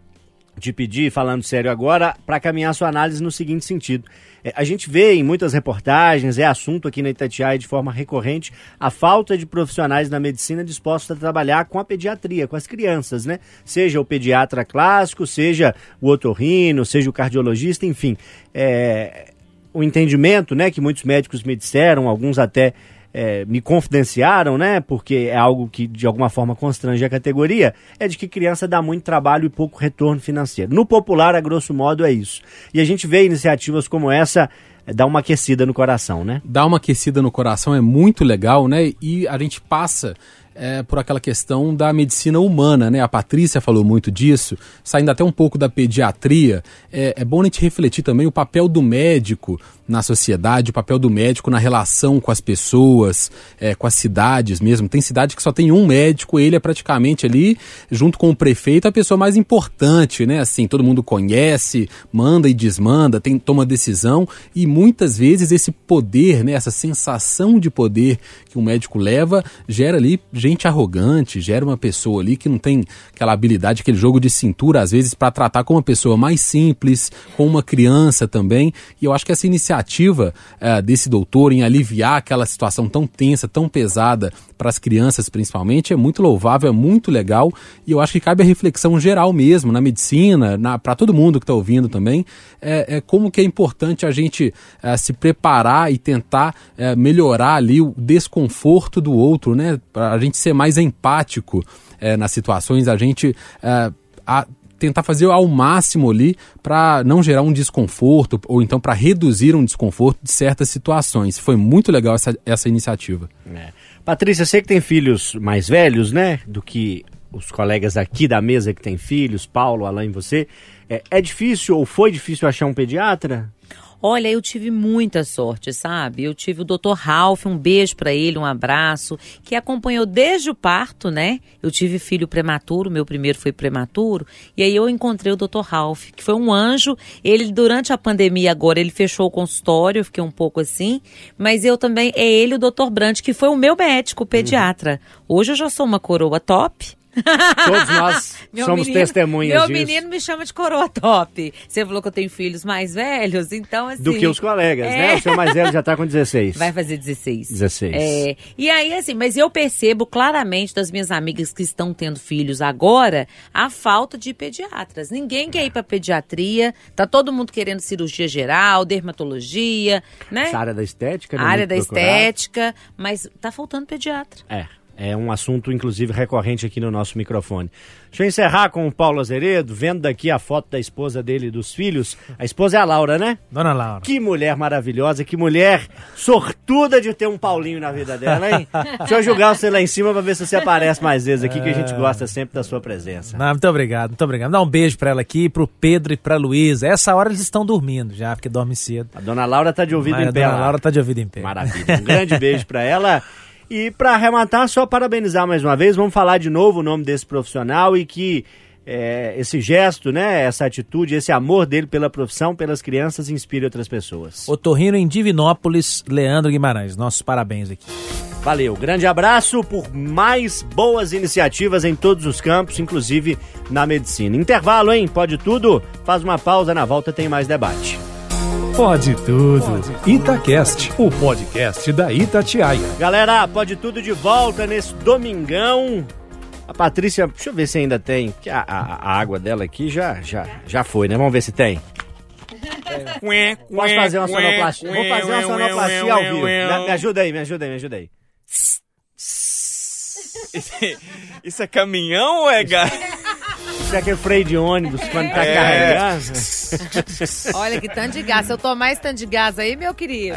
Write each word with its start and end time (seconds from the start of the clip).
te 0.59 0.73
pedir, 0.73 1.11
falando 1.11 1.43
sério 1.43 1.71
agora, 1.71 2.15
para 2.27 2.41
caminhar 2.41 2.75
sua 2.75 2.89
análise 2.89 3.23
no 3.23 3.31
seguinte 3.31 3.65
sentido. 3.65 4.05
É, 4.45 4.53
a 4.57 4.65
gente 4.65 4.91
vê 4.91 5.15
em 5.15 5.23
muitas 5.23 5.53
reportagens, 5.53 6.39
é 6.39 6.45
assunto 6.45 6.89
aqui 6.89 7.03
na 7.03 7.11
Itatiaia 7.11 7.59
de 7.59 7.67
forma 7.67 7.93
recorrente, 7.93 8.53
a 8.79 8.91
falta 8.91 9.37
de 9.37 9.47
profissionais 9.47 10.09
na 10.09 10.21
medicina 10.21 10.65
dispostos 10.65 11.17
a 11.17 11.21
trabalhar 11.21 11.65
com 11.67 11.79
a 11.79 11.85
pediatria, 11.85 12.49
com 12.49 12.57
as 12.57 12.67
crianças, 12.67 13.27
né? 13.27 13.39
Seja 13.65 14.01
o 14.01 14.05
pediatra 14.05 14.65
clássico, 14.65 15.27
seja 15.27 15.75
o 16.01 16.09
otorrino, 16.09 16.85
seja 16.85 17.09
o 17.11 17.13
cardiologista, 17.13 17.87
enfim. 17.87 18.17
É, 18.53 19.33
o 19.73 19.83
entendimento, 19.83 20.55
né, 20.55 20.71
que 20.71 20.81
muitos 20.81 21.05
médicos 21.05 21.43
me 21.43 21.55
disseram, 21.55 22.09
alguns 22.09 22.39
até 22.39 22.75
é, 23.13 23.45
me 23.45 23.61
confidenciaram, 23.61 24.57
né, 24.57 24.81
porque 24.81 25.29
é 25.31 25.37
algo 25.37 25.69
que 25.69 25.87
de 25.87 26.07
alguma 26.07 26.29
forma 26.29 26.55
constrange 26.55 27.05
a 27.05 27.09
categoria, 27.09 27.75
é 27.99 28.07
de 28.07 28.17
que 28.17 28.29
criança 28.29 28.69
dá 28.69 28.81
muito 28.81 29.03
trabalho 29.03 29.47
e 29.47 29.49
pouco 29.49 29.79
retorno 29.79 30.21
financeiro. 30.21 30.75
No 30.75 30.87
popular, 30.87 31.35
a 31.35 31.41
grosso 31.41 31.75
modo, 31.75 32.05
é 32.05 32.13
isso. 32.13 32.43
E 32.73 32.81
a 32.81 32.85
gente 32.85 33.07
vê 33.07 33.25
iniciativas 33.25 33.89
como 33.89 34.11
essa 34.11 34.49
é, 34.87 34.93
dar 34.93 35.07
uma 35.07 35.21
aquecida 35.21 35.67
no 35.67 35.75
coração, 35.75 36.25
né? 36.25 36.41
Dar 36.45 36.67
uma 36.67 36.77
aquecida 36.77 37.21
no 37.21 37.31
coração 37.31 37.75
é 37.75 37.81
muito 37.81 38.25
legal, 38.25 38.69
né? 38.69 38.93
E 39.01 39.27
a 39.29 39.39
gente 39.39 39.61
passa 39.61 40.15
é, 40.55 40.83
por 40.83 40.99
aquela 40.99 41.21
questão 41.21 41.75
da 41.75 41.93
medicina 41.93 42.39
humana, 42.39 42.91
né? 42.91 43.01
A 43.01 43.09
Patrícia 43.09 43.61
falou 43.61 43.85
muito 43.85 44.11
disso, 44.11 44.57
saindo 44.83 45.11
até 45.11 45.25
um 45.25 45.33
pouco 45.33 45.57
da 45.57 45.69
pediatria. 45.69 46.63
É, 46.93 47.15
é 47.17 47.25
bom 47.25 47.41
a 47.41 47.45
gente 47.45 47.61
refletir 47.61 48.03
também 48.03 48.27
o 48.27 48.33
papel 48.33 48.69
do 48.69 48.83
médico 48.83 49.61
na 49.91 50.03
sociedade, 50.03 50.71
o 50.71 50.73
papel 50.73 50.99
do 50.99 51.11
médico 51.11 51.51
na 51.51 51.59
relação 51.59 52.21
com 52.21 52.31
as 52.31 52.41
pessoas, 52.41 53.31
é, 53.61 53.75
com 53.75 53.87
as 53.87 53.95
cidades 53.95 54.61
mesmo. 54.61 54.89
Tem 54.89 55.01
cidade 55.01 55.35
que 55.35 55.43
só 55.43 55.51
tem 55.51 55.73
um 55.73 55.85
médico, 55.85 56.39
ele 56.39 56.55
é 56.55 56.61
praticamente 56.61 57.27
ali, 57.27 57.59
junto 57.91 58.17
com 58.17 58.31
o 58.31 58.37
prefeito, 58.37 58.87
a 58.87 58.93
pessoa 58.93 59.19
mais 59.19 59.37
importante, 59.37 60.25
né? 60.25 60.39
Assim, 60.39 60.69
todo 60.69 60.85
mundo 60.85 61.03
conhece, 61.03 61.89
manda 62.13 62.49
e 62.49 62.55
desmanda, 62.55 63.21
tem, 63.21 63.37
toma 63.37 63.67
decisão, 63.67 64.29
e 64.55 64.65
muitas 64.65 65.19
vezes 65.19 65.51
esse 65.51 65.73
poder, 65.73 66.45
né? 66.45 66.53
Essa 66.53 66.71
sensação 66.71 67.59
de 67.59 67.69
poder 67.69 68.19
que 68.49 68.59
o 68.59 68.63
médico 68.63 68.99
leva, 68.99 69.45
gera 69.69 69.97
ali 69.97 70.21
gente 70.33 70.69
arrogante, 70.69 71.41
gera 71.41 71.65
uma 71.65 71.77
pessoa 71.77 72.23
ali 72.23 72.37
que 72.37 72.49
não 72.49 72.59
tem 72.59 72.85
aquela 73.13 73.33
habilidade, 73.33 73.83
aquele 73.83 73.99
jogo 73.99 74.21
de 74.21 74.31
cintura, 74.31 74.83
às 74.83 74.93
vezes, 74.93 75.15
para 75.15 75.33
tratar 75.33 75.65
com 75.65 75.75
uma 75.75 75.83
pessoa 75.83 76.17
mais 76.17 76.41
simples, 76.41 77.11
com 77.37 77.45
uma 77.45 77.63
criança 77.63 78.29
também. 78.29 78.73
E 79.03 79.05
eu 79.05 79.13
acho 79.13 79.27
que 79.27 79.33
essa 79.33 79.47
iniciativa 79.47 79.80
eh, 80.61 80.83
desse 80.83 81.09
doutor 81.09 81.53
em 81.53 81.63
aliviar 81.63 82.17
aquela 82.17 82.47
situação 82.47 82.89
tão 82.89 83.07
tensa, 83.07 83.49
tão 83.49 83.69
pesada 83.69 84.33
para 84.57 84.69
as 84.69 84.79
crianças 84.79 85.29
principalmente, 85.29 85.93
é 85.93 85.97
muito 85.97 86.23
louvável, 86.23 86.69
é 86.69 86.73
muito 86.73 87.11
legal. 87.11 87.53
E 87.87 87.93
eu 87.93 88.01
acho 88.01 88.13
que 88.13 88.21
cabe 88.21 88.43
a 88.43 88.47
reflexão 88.47 88.99
geral 89.01 89.33
mesmo, 89.33 89.73
na 89.73 89.81
medicina, 89.81 90.59
para 90.79 90.95
todo 90.95 91.15
mundo 91.15 91.41
que 91.41 91.45
está 91.45 91.55
ouvindo 91.55 91.89
também, 91.89 92.25
é, 92.61 92.97
é 92.97 93.01
como 93.01 93.31
que 93.31 93.41
é 93.41 93.45
importante 93.45 94.05
a 94.05 94.11
gente 94.11 94.53
eh, 94.83 94.97
se 94.97 95.13
preparar 95.13 95.93
e 95.93 95.99
tentar 95.99 96.55
eh, 96.77 96.95
melhorar 96.97 97.55
ali 97.55 97.81
o 97.81 97.95
desconforto 97.97 99.01
do 99.01 99.13
outro, 99.13 99.55
né? 99.55 99.81
Para 99.93 100.13
a 100.13 100.19
gente 100.19 100.37
ser 100.37 100.53
mais 100.53 100.77
empático 100.79 101.65
nas 102.19 102.33
situações, 102.33 102.89
a 102.89 102.97
gente 102.97 103.37
a- 104.27 104.47
tentar 104.81 105.03
fazer 105.03 105.27
ao 105.27 105.47
máximo 105.47 106.11
ali 106.11 106.37
para 106.63 107.05
não 107.05 107.23
gerar 107.23 107.43
um 107.43 107.53
desconforto 107.53 108.41
ou 108.49 108.61
então 108.63 108.81
para 108.81 108.93
reduzir 108.93 109.55
um 109.55 109.65
desconforto 109.65 110.19
de 110.23 110.33
certas 110.33 110.69
situações. 110.69 111.39
Foi 111.39 111.55
muito 111.55 111.93
legal 111.93 112.15
essa, 112.15 112.37
essa 112.45 112.69
iniciativa. 112.69 113.29
É. 113.55 113.69
Patrícia, 114.05 114.45
você 114.45 114.61
que 114.61 114.69
tem 114.69 114.81
filhos 114.81 115.35
mais 115.35 115.69
velhos, 115.69 116.11
né, 116.11 116.41
do 116.47 116.61
que 116.61 117.05
os 117.33 117.51
colegas 117.51 117.97
aqui 117.97 118.27
da 118.27 118.41
mesa 118.41 118.75
que 118.75 118.83
têm 118.83 118.97
filhos, 118.97 119.47
Paulo, 119.47 119.87
Alain, 119.87 120.11
você, 120.11 120.49
é, 120.89 121.03
é 121.11 121.21
difícil 121.21 121.77
ou 121.77 121.87
foi 121.87 122.11
difícil 122.11 122.49
achar 122.49 122.67
um 122.67 122.75
pediatra? 122.75 123.49
Olha, 124.03 124.29
eu 124.29 124.41
tive 124.41 124.71
muita 124.71 125.25
sorte, 125.25 125.75
sabe? 125.75 126.25
Eu 126.25 126.35
tive 126.35 126.63
o 126.63 126.65
Dr. 126.65 126.95
Ralph, 126.95 127.45
um 127.45 127.57
beijo 127.57 127.95
para 127.97 128.15
ele, 128.15 128.39
um 128.39 128.45
abraço, 128.45 129.19
que 129.43 129.55
acompanhou 129.55 130.07
desde 130.07 130.49
o 130.49 130.55
parto, 130.55 131.11
né? 131.11 131.39
Eu 131.63 131.71
tive 131.71 131.99
filho 131.99 132.27
prematuro, 132.27 132.91
meu 132.91 133.05
primeiro 133.05 133.39
foi 133.39 133.53
prematuro, 133.53 134.27
e 134.57 134.63
aí 134.63 134.75
eu 134.75 134.89
encontrei 134.89 135.33
o 135.33 135.37
Dr. 135.37 135.61
Ralph, 135.61 136.13
que 136.17 136.25
foi 136.25 136.35
um 136.35 136.51
anjo. 136.51 136.97
Ele 137.23 137.53
durante 137.53 137.93
a 137.93 137.99
pandemia 137.99 138.51
agora 138.51 138.81
ele 138.81 138.91
fechou 138.91 139.27
o 139.27 139.31
consultório, 139.31 140.01
eu 140.01 140.05
fiquei 140.05 140.25
um 140.25 140.31
pouco 140.31 140.61
assim, 140.61 141.03
mas 141.37 141.65
eu 141.65 141.77
também 141.77 142.11
é 142.17 142.27
ele 142.27 142.55
o 142.55 142.59
Dr. 142.59 142.89
Brandt, 142.91 143.23
que 143.23 143.35
foi 143.35 143.49
o 143.49 143.57
meu 143.57 143.77
médico, 143.77 144.25
o 144.25 144.27
pediatra. 144.27 144.99
Hoje 145.29 145.53
eu 145.53 145.57
já 145.57 145.69
sou 145.69 145.85
uma 145.85 146.01
coroa 146.01 146.41
top. 146.41 147.00
Todos 147.15 147.89
nós 147.97 148.35
Meu 148.53 148.67
somos 148.67 148.87
menino- 148.87 149.01
testemunhas 149.05 149.59
Meu 149.59 149.67
disso. 149.67 149.73
menino 149.87 150.09
me 150.09 150.21
chama 150.21 150.45
de 150.45 150.53
coroa 150.55 150.89
top. 150.89 151.53
Você 151.69 151.85
falou 151.85 152.01
que 152.01 152.09
eu 152.09 152.13
tenho 152.13 152.31
filhos 152.31 152.65
mais 152.65 152.95
velhos, 152.95 153.53
então 153.53 153.89
assim. 153.89 154.03
Do 154.03 154.15
que 154.17 154.27
os 154.27 154.39
colegas, 154.39 154.87
É. 154.87 154.97
né? 154.99 155.15
O 155.17 155.21
seu 155.23 155.35
mais 155.37 155.53
velho 155.55 155.73
já 155.73 155.83
tá 155.83 155.97
com 155.97 156.07
16. 156.07 156.57
Vai 156.57 156.73
fazer 156.73 156.97
16. 156.97 157.49
16. 157.51 157.95
É, 157.95 158.37
e 158.57 158.71
aí, 158.71 158.95
assim, 158.95 159.15
mas 159.15 159.37
eu 159.37 159.51
percebo 159.51 160.07
claramente 160.07 160.75
das 160.75 160.91
minhas 160.91 161.11
amigas 161.11 161.53
que 161.53 161.63
estão 161.63 161.93
tendo 161.93 162.19
filhos 162.19 162.61
agora 162.63 163.27
a 163.53 163.69
falta 163.71 164.17
de 164.17 164.33
pediatras. 164.33 165.11
Ninguém 165.11 165.51
quer 165.51 165.65
ir 165.65 165.71
pra 165.71 165.83
pediatria, 165.83 166.75
tá 166.95 167.07
todo 167.07 167.33
mundo 167.33 167.53
querendo 167.53 167.81
cirurgia 167.81 168.29
geral, 168.29 168.85
dermatologia, 168.85 170.03
né? 170.31 170.45
Essa 170.49 170.59
área 170.59 170.75
da 170.75 170.83
estética, 170.83 171.37
né? 171.37 171.43
A 171.43 171.47
área 171.47 171.67
Muito 171.67 171.71
da 171.93 172.01
estética, 172.01 172.75
mas 172.97 173.29
tá 173.41 173.51
faltando 173.51 173.87
pediatra. 173.87 174.41
É. 174.49 174.67
É 175.03 175.17
um 175.17 175.33
assunto, 175.33 175.73
inclusive, 175.73 176.13
recorrente 176.13 176.67
aqui 176.67 176.79
no 176.79 176.91
nosso 176.91 177.17
microfone. 177.17 177.71
Deixa 178.11 178.23
eu 178.23 178.27
encerrar 178.29 178.69
com 178.69 178.87
o 178.87 178.93
Paulo 178.93 179.19
Azeredo, 179.19 179.75
vendo 179.75 180.01
daqui 180.03 180.31
a 180.31 180.39
foto 180.39 180.69
da 180.71 180.79
esposa 180.79 181.23
dele 181.23 181.47
e 181.47 181.51
dos 181.51 181.73
filhos. 181.73 182.19
A 182.39 182.45
esposa 182.45 182.77
é 182.77 182.81
a 182.81 182.85
Laura, 182.85 183.17
né? 183.17 183.39
Dona 183.51 183.73
Laura. 183.73 184.03
Que 184.03 184.21
mulher 184.21 184.55
maravilhosa, 184.57 185.25
que 185.25 185.39
mulher 185.39 185.87
sortuda 186.15 187.01
de 187.01 187.15
ter 187.15 187.27
um 187.27 187.39
Paulinho 187.39 187.81
na 187.81 187.91
vida 187.91 188.19
dela, 188.19 188.51
hein? 188.51 188.69
Deixa 188.99 189.15
eu 189.15 189.23
julgar 189.23 189.55
você 189.57 189.71
lá 189.71 189.81
em 189.81 189.87
cima 189.87 190.13
pra 190.13 190.21
ver 190.21 190.37
se 190.37 190.47
você 190.47 190.57
aparece 190.57 191.03
mais 191.03 191.25
vezes 191.25 191.45
aqui, 191.45 191.63
que 191.63 191.69
a 191.71 191.73
gente 191.73 191.95
gosta 191.95 192.27
sempre 192.27 192.55
da 192.55 192.63
sua 192.63 192.79
presença. 192.81 193.39
Não, 193.39 193.49
muito 193.49 193.67
obrigado, 193.69 194.11
muito 194.11 194.25
obrigado. 194.25 194.51
Dá 194.51 194.61
um 194.61 194.69
beijo 194.69 194.99
pra 194.99 195.11
ela 195.11 195.23
aqui, 195.23 195.49
pro 195.49 195.67
Pedro 195.67 196.13
e 196.13 196.17
pra 196.19 196.37
Luísa. 196.37 196.87
Essa 196.89 197.15
hora 197.15 197.31
eles 197.31 197.41
estão 197.41 197.65
dormindo 197.65 198.15
já, 198.15 198.37
porque 198.37 198.51
dormem 198.51 198.75
cedo. 198.75 199.09
A 199.15 199.21
dona 199.21 199.47
Laura 199.47 199.73
tá 199.73 199.87
de 199.87 199.95
ouvido 199.95 200.17
Mas 200.17 200.27
em 200.27 200.29
a 200.29 200.33
pé 200.33 200.41
Dona 200.43 200.53
lá. 200.53 200.61
Laura 200.61 200.79
tá 200.79 200.91
de 200.91 200.99
ouvido 200.99 201.21
em 201.21 201.27
pé. 201.29 201.41
Maravilha. 201.41 201.97
Um 201.99 202.05
grande 202.05 202.39
beijo 202.39 202.67
pra 202.67 202.83
ela. 202.83 203.23
E 203.71 203.93
pra 203.93 204.15
arrematar, 204.15 204.69
só 204.69 204.85
parabenizar 204.85 205.47
mais 205.47 205.63
uma 205.63 205.77
vez, 205.77 205.95
vamos 205.95 206.13
falar 206.13 206.39
de 206.39 206.51
novo 206.51 206.81
o 206.81 206.83
nome 206.83 207.05
desse 207.05 207.25
profissional 207.25 207.97
e 207.97 208.05
que 208.05 208.45
é, 208.85 209.35
esse 209.39 209.61
gesto, 209.61 210.11
né, 210.11 210.43
essa 210.43 210.67
atitude, 210.67 211.15
esse 211.15 211.31
amor 211.31 211.67
dele 211.67 211.87
pela 211.87 212.11
profissão, 212.11 212.57
pelas 212.57 212.83
crianças, 212.83 213.31
inspire 213.31 213.65
outras 213.65 213.87
pessoas. 213.87 214.49
Otorrino 214.49 214.97
em 214.97 215.07
Divinópolis, 215.07 216.03
Leandro 216.09 216.51
Guimarães. 216.51 216.97
Nossos 216.97 217.23
parabéns 217.23 217.71
aqui. 217.71 217.87
Valeu, 218.43 218.75
grande 218.75 219.07
abraço 219.07 219.63
por 219.63 219.95
mais 219.95 220.63
boas 220.63 221.13
iniciativas 221.13 221.85
em 221.85 221.95
todos 221.95 222.27
os 222.27 222.41
campos, 222.41 222.81
inclusive 222.81 223.39
na 223.71 223.87
medicina. 223.87 224.35
Intervalo, 224.35 224.93
hein? 224.93 225.07
Pode 225.07 225.39
tudo? 225.39 225.81
Faz 226.05 226.25
uma 226.25 226.39
pausa, 226.39 226.75
na 226.75 226.85
volta 226.85 227.13
tem 227.13 227.29
mais 227.29 227.47
debate. 227.47 227.97
Pode 228.77 229.15
tudo. 229.17 229.83
Itacast, 230.07 230.91
o 230.99 231.11
podcast 231.11 231.93
da 231.93 232.13
Itatiaia. 232.13 232.81
Galera, 232.99 233.47
pode 233.47 233.77
tudo 233.77 234.01
de 234.01 234.13
volta 234.13 234.67
nesse 234.67 234.95
domingão. 234.95 236.07
A 236.67 236.73
Patrícia, 236.73 237.27
deixa 237.27 237.51
eu 237.51 237.55
ver 237.55 237.67
se 237.67 237.79
ainda 237.79 237.99
tem, 237.99 238.35
que 238.41 238.49
a, 238.49 238.61
a- 238.67 238.99
a 239.03 239.19
água 239.21 239.39
dela 239.39 239.65
aqui 239.65 239.89
já, 239.91 240.21
já, 240.23 240.47
já 240.67 240.83
foi, 240.85 241.09
né? 241.09 241.17
Vamos 241.17 241.33
ver 241.33 241.43
se 241.43 241.53
tem. 241.53 241.81
Posso 243.75 243.95
fazer 243.95 244.19
uma 244.19 244.29
sonoplastia? 244.29 244.93
Vou 244.93 245.09
fazer 245.09 245.33
uma 245.33 245.43
sonoplastia 245.43 246.13
ao 246.15 246.23
vivo. 246.23 246.37
Me, 246.47 246.85
me 246.87 246.91
ajuda 246.93 247.21
aí, 247.23 247.33
me 247.33 247.39
ajuda 247.41 247.65
aí, 247.65 247.71
me 247.71 247.77
ajuda 247.77 247.97
aí. 247.97 248.11
Isso 251.45 251.63
é 251.63 251.67
caminhão 251.67 252.43
ou 252.43 252.51
é 252.51 252.65
gás? 252.65 252.93
Isso 253.81 253.95
é 253.95 253.99
aquele 253.99 254.17
freio 254.17 254.45
de 254.45 254.57
ônibus 254.57 255.01
quando 255.11 255.31
tá 255.33 255.45
É. 255.45 255.55
carregando. 255.55 256.33
Olha 257.55 257.81
que 257.81 257.89
tanto 257.89 258.13
de 258.13 258.23
gás. 258.23 258.47
Se 258.47 258.53
eu 258.53 258.59
tomar 258.59 258.93
esse 258.93 259.01
tanto 259.01 259.17
de 259.19 259.27
gás 259.27 259.59
aí, 259.59 259.77
meu 259.77 259.95
querido. 259.95 260.37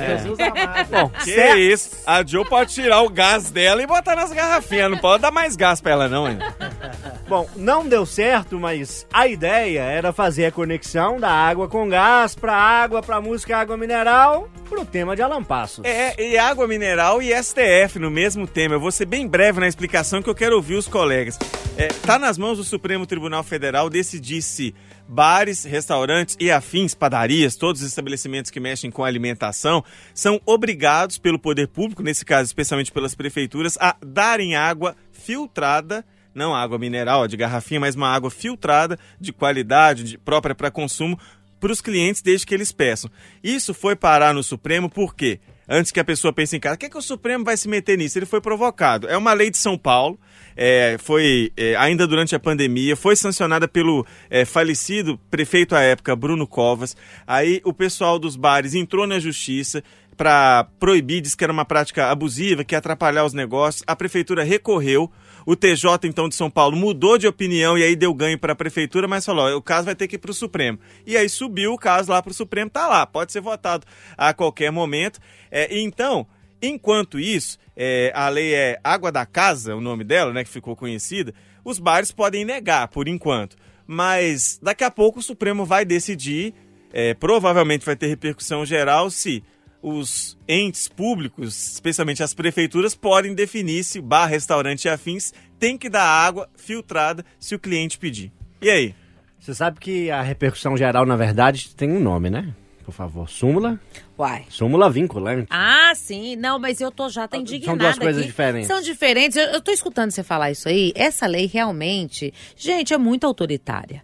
Bom, 0.89 1.09
Que 1.09 1.33
certo. 1.35 1.57
isso? 1.59 1.89
A 2.05 2.23
Jo 2.23 2.45
pode 2.45 2.73
tirar 2.73 3.01
o 3.01 3.09
gás 3.09 3.49
dela 3.51 3.81
e 3.81 3.87
botar 3.87 4.15
nas 4.15 4.31
garrafinhas. 4.31 4.91
Não 4.91 4.97
pode 4.97 5.21
dar 5.21 5.31
mais 5.31 5.55
gás 5.55 5.81
pra 5.81 5.91
ela, 5.93 6.07
não, 6.09 6.29
hein? 6.29 6.37
Bom, 7.27 7.49
não 7.55 7.87
deu 7.87 8.05
certo, 8.05 8.59
mas 8.59 9.07
a 9.11 9.27
ideia 9.27 9.81
era 9.81 10.11
fazer 10.13 10.45
a 10.45 10.51
conexão 10.51 11.19
da 11.19 11.29
água 11.31 11.67
com 11.67 11.87
gás 11.87 12.35
pra 12.35 12.53
água, 12.53 13.01
pra 13.01 13.21
música 13.21 13.57
água 13.57 13.77
mineral, 13.77 14.49
pro 14.69 14.85
tema 14.85 15.15
de 15.15 15.21
Alan 15.21 15.43
Passos. 15.43 15.83
É, 15.85 16.13
e 16.21 16.37
água 16.37 16.67
mineral 16.67 17.21
e 17.21 17.31
STF 17.41 17.97
no 17.97 18.11
mesmo 18.11 18.45
tema. 18.45 18.75
Eu 18.75 18.79
vou 18.79 18.91
ser 18.91 19.05
bem 19.05 19.27
breve 19.27 19.59
na 19.59 19.67
explicação 19.67 20.21
que 20.21 20.29
eu 20.29 20.35
quero 20.35 20.55
ouvir 20.55 20.75
os 20.75 20.87
colegas. 20.87 21.39
É, 21.77 21.87
tá 21.87 22.19
nas 22.19 22.37
mãos 22.37 22.57
do 22.57 22.63
Supremo 22.63 23.05
Tribunal 23.07 23.41
Federal 23.43 23.89
decidir 23.89 24.41
se 24.41 24.75
bares, 25.13 25.63
restaurantes 25.63 26.35
e 26.39 26.49
afins, 26.49 26.95
padarias, 26.95 27.55
todos 27.55 27.81
os 27.81 27.87
estabelecimentos 27.87 28.49
que 28.49 28.59
mexem 28.59 28.89
com 28.89 29.03
alimentação, 29.03 29.83
são 30.13 30.41
obrigados 30.45 31.19
pelo 31.19 31.37
poder 31.37 31.67
público, 31.67 32.01
nesse 32.01 32.25
caso 32.25 32.47
especialmente 32.47 32.91
pelas 32.91 33.13
prefeituras, 33.13 33.77
a 33.79 33.95
darem 34.03 34.55
água 34.55 34.95
filtrada 35.11 36.03
não 36.33 36.55
água 36.55 36.79
mineral 36.79 37.27
de 37.27 37.37
garrafinha, 37.37 37.79
mas 37.79 37.93
uma 37.93 38.09
água 38.09 38.31
filtrada, 38.31 38.97
de 39.21 39.31
qualidade, 39.31 40.03
de- 40.03 40.17
própria 40.17 40.55
para 40.55 40.71
consumo, 40.71 41.15
para 41.59 41.71
os 41.71 41.79
clientes 41.79 42.23
desde 42.23 42.43
que 42.43 42.55
eles 42.55 42.71
peçam. 42.71 43.07
Isso 43.43 43.71
foi 43.71 43.95
parar 43.95 44.33
no 44.33 44.41
Supremo 44.41 44.89
por 44.89 45.13
quê? 45.15 45.39
Antes 45.67 45.91
que 45.91 45.99
a 45.99 46.03
pessoa 46.03 46.33
pense 46.33 46.55
em 46.55 46.59
casa, 46.59 46.75
o 46.75 46.77
que, 46.77 46.87
é 46.87 46.89
que 46.89 46.97
o 46.97 47.01
Supremo 47.01 47.45
vai 47.45 47.55
se 47.55 47.67
meter 47.69 47.97
nisso? 47.97 48.17
Ele 48.17 48.25
foi 48.25 48.41
provocado. 48.41 49.07
É 49.07 49.17
uma 49.17 49.33
lei 49.33 49.49
de 49.49 49.57
São 49.57 49.77
Paulo, 49.77 50.19
é, 50.55 50.97
foi 50.99 51.51
é, 51.55 51.75
ainda 51.75 52.05
durante 52.05 52.35
a 52.35 52.39
pandemia, 52.39 52.95
foi 52.95 53.15
sancionada 53.15 53.67
pelo 53.67 54.05
é, 54.29 54.45
falecido 54.45 55.17
prefeito 55.31 55.75
à 55.75 55.81
época, 55.81 56.15
Bruno 56.15 56.45
Covas. 56.45 56.95
Aí 57.25 57.61
o 57.63 57.73
pessoal 57.73 58.19
dos 58.19 58.35
bares 58.35 58.73
entrou 58.75 59.07
na 59.07 59.19
justiça 59.19 59.83
para 60.15 60.65
proibir, 60.79 61.21
disse 61.21 61.35
que 61.35 61.43
era 61.43 61.53
uma 61.53 61.65
prática 61.65 62.09
abusiva, 62.09 62.63
que 62.63 62.75
ia 62.75 62.79
atrapalhar 62.79 63.25
os 63.25 63.33
negócios. 63.33 63.83
A 63.87 63.95
prefeitura 63.95 64.43
recorreu. 64.43 65.11
O 65.45 65.55
TJ, 65.55 66.07
então, 66.07 66.29
de 66.29 66.35
São 66.35 66.49
Paulo 66.49 66.75
mudou 66.75 67.17
de 67.17 67.27
opinião 67.27 67.77
e 67.77 67.83
aí 67.83 67.95
deu 67.95 68.13
ganho 68.13 68.37
para 68.37 68.53
a 68.53 68.55
prefeitura, 68.55 69.07
mas 69.07 69.25
falou: 69.25 69.55
o 69.55 69.61
caso 69.61 69.85
vai 69.85 69.95
ter 69.95 70.07
que 70.07 70.15
ir 70.15 70.19
para 70.19 70.31
o 70.31 70.33
Supremo. 70.33 70.79
E 71.05 71.17
aí 71.17 71.27
subiu 71.27 71.73
o 71.73 71.77
caso 71.77 72.11
lá 72.11 72.21
para 72.21 72.31
o 72.31 72.33
Supremo, 72.33 72.69
tá 72.69 72.87
lá, 72.87 73.05
pode 73.05 73.31
ser 73.31 73.41
votado 73.41 73.85
a 74.17 74.33
qualquer 74.33 74.71
momento. 74.71 75.19
É, 75.51 75.77
então, 75.79 76.25
enquanto 76.61 77.19
isso, 77.19 77.57
é, 77.75 78.11
a 78.15 78.29
lei 78.29 78.53
é 78.53 78.79
Água 78.83 79.11
da 79.11 79.25
Casa, 79.25 79.75
o 79.75 79.81
nome 79.81 80.03
dela, 80.03 80.31
né, 80.31 80.43
que 80.43 80.49
ficou 80.49 80.75
conhecida, 80.75 81.33
os 81.63 81.79
bares 81.79 82.11
podem 82.11 82.45
negar 82.45 82.87
por 82.87 83.07
enquanto. 83.07 83.55
Mas 83.85 84.59
daqui 84.61 84.83
a 84.83 84.91
pouco 84.91 85.19
o 85.19 85.23
Supremo 85.23 85.65
vai 85.65 85.83
decidir, 85.83 86.53
é, 86.91 87.13
provavelmente 87.13 87.85
vai 87.85 87.95
ter 87.95 88.07
repercussão 88.07 88.65
geral 88.65 89.09
se 89.09 89.43
os 89.83 90.37
entes 90.47 90.87
públicos, 90.87 91.73
especialmente 91.73 92.23
as 92.23 92.33
prefeituras, 92.33 92.95
podem 92.95 93.35
definir 93.35 93.83
se 93.83 93.99
bar, 93.99 94.27
restaurante 94.27 94.85
e 94.85 94.89
afins 94.89 95.33
tem 95.59 95.77
que 95.77 95.89
dar 95.89 96.03
água 96.05 96.49
filtrada 96.55 97.23
se 97.37 97.53
o 97.53 97.59
cliente 97.59 97.97
pedir. 97.97 98.31
E 98.61 98.69
aí? 98.69 98.95
Você 99.39 99.53
sabe 99.53 99.79
que 99.79 100.09
a 100.09 100.21
repercussão 100.21 100.77
geral, 100.77 101.05
na 101.05 101.17
verdade, 101.17 101.75
tem 101.75 101.91
um 101.91 101.99
nome, 101.99 102.29
né? 102.29 102.53
Por 102.85 102.93
favor, 102.93 103.29
súmula. 103.29 103.79
Uai. 104.17 104.45
Súmula 104.49 104.89
vinculante. 104.89 105.47
Ah, 105.49 105.93
sim. 105.95 106.35
Não, 106.35 106.59
mas 106.59 106.81
eu 106.81 106.91
tô 106.91 107.09
já 107.09 107.27
tá 107.27 107.37
São 107.37 107.41
indignada 107.41 107.77
duas 107.77 107.97
coisas 107.99 108.21
aqui. 108.21 108.27
diferentes. 108.27 108.67
São 108.67 108.81
diferentes. 108.81 109.37
Eu, 109.37 109.45
eu 109.45 109.61
tô 109.61 109.71
escutando 109.71 110.11
você 110.11 110.23
falar 110.23 110.51
isso 110.51 110.67
aí. 110.67 110.91
Essa 110.95 111.25
lei 111.27 111.45
realmente, 111.45 112.33
gente, 112.55 112.93
é 112.93 112.97
muito 112.97 113.25
autoritária. 113.25 114.03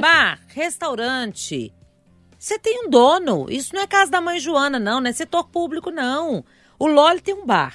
Bar, 0.00 0.40
restaurante. 0.48 1.72
Você 2.44 2.58
tem 2.58 2.84
um 2.86 2.90
dono. 2.90 3.46
Isso 3.48 3.74
não 3.74 3.80
é 3.80 3.86
casa 3.86 4.10
da 4.10 4.20
mãe 4.20 4.38
Joana, 4.38 4.78
não. 4.78 5.00
Não 5.00 5.08
é 5.08 5.12
setor 5.14 5.44
público, 5.44 5.90
não. 5.90 6.44
O 6.78 6.86
Loli 6.86 7.22
tem 7.22 7.32
um 7.34 7.46
bar. 7.46 7.74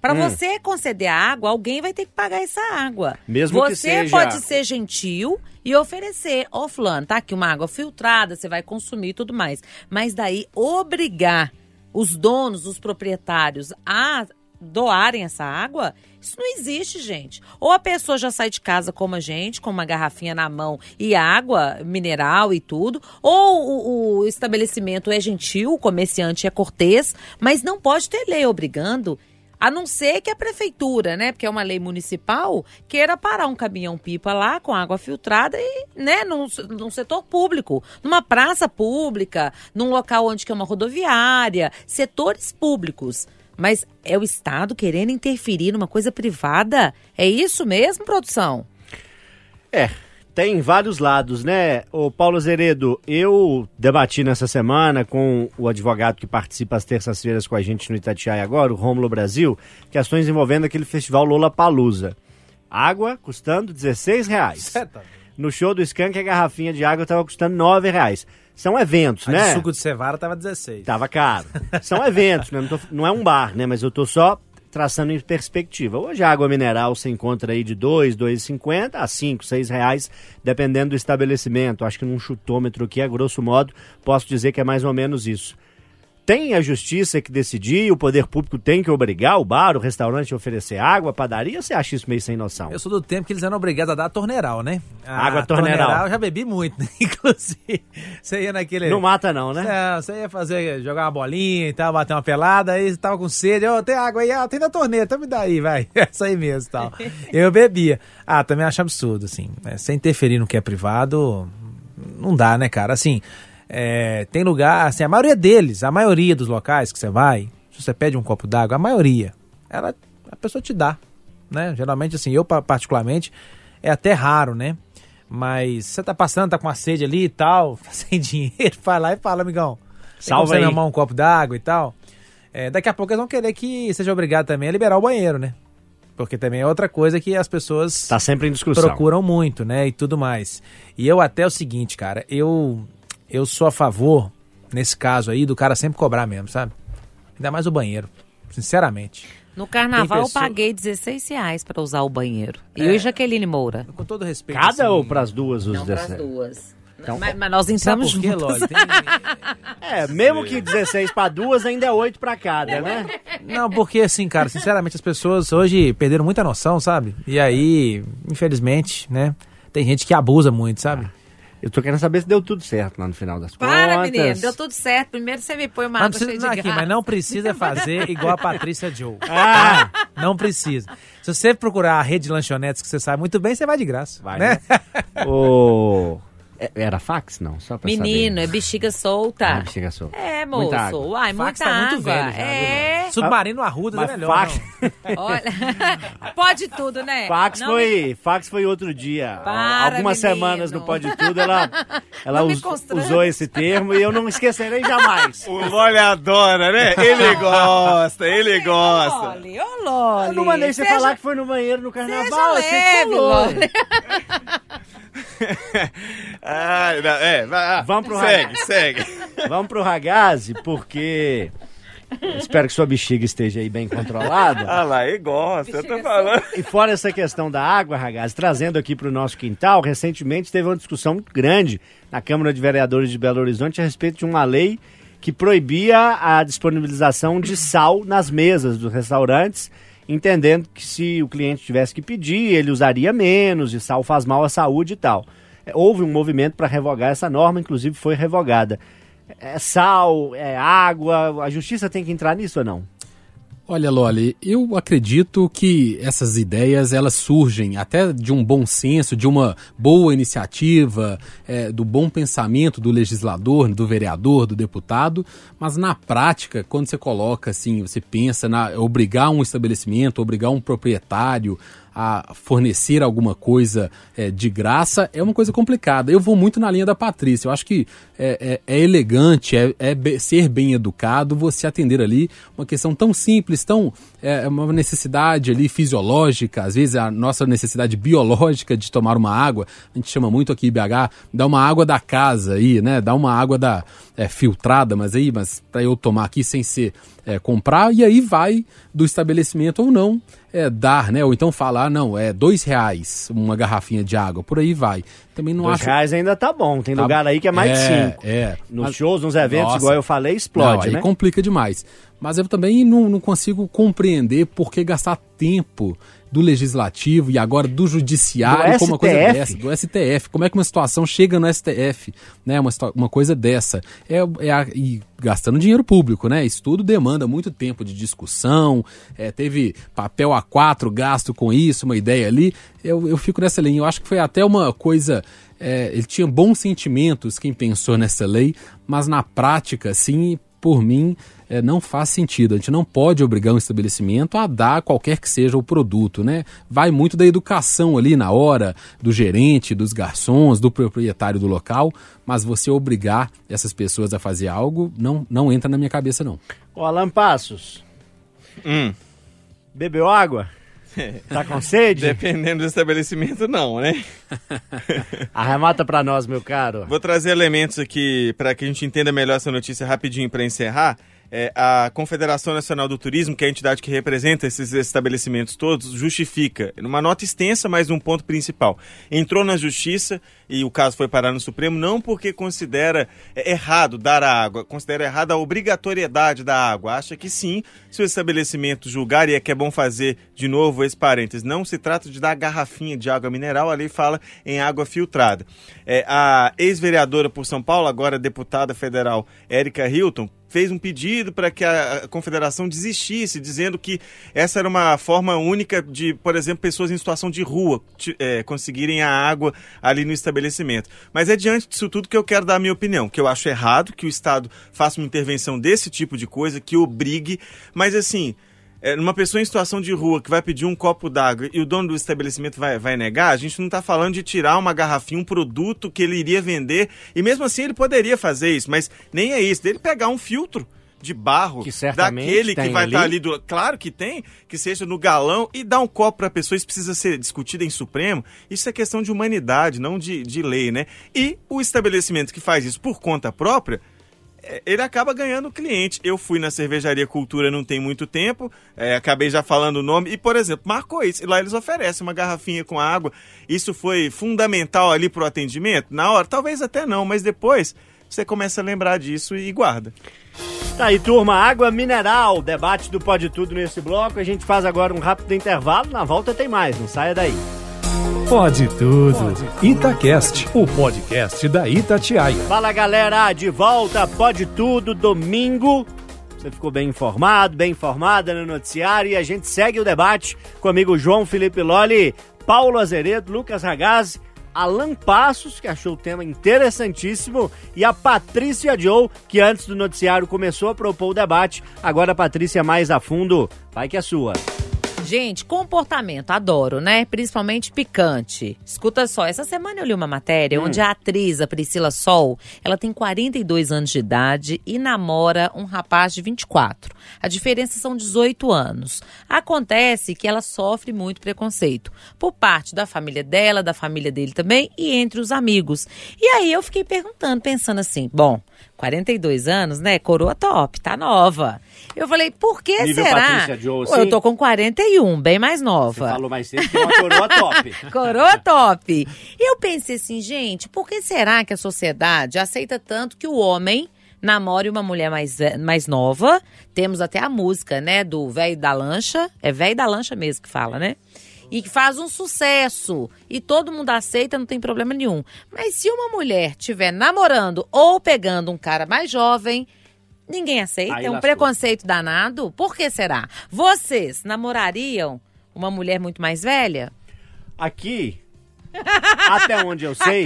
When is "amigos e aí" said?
515.30-516.52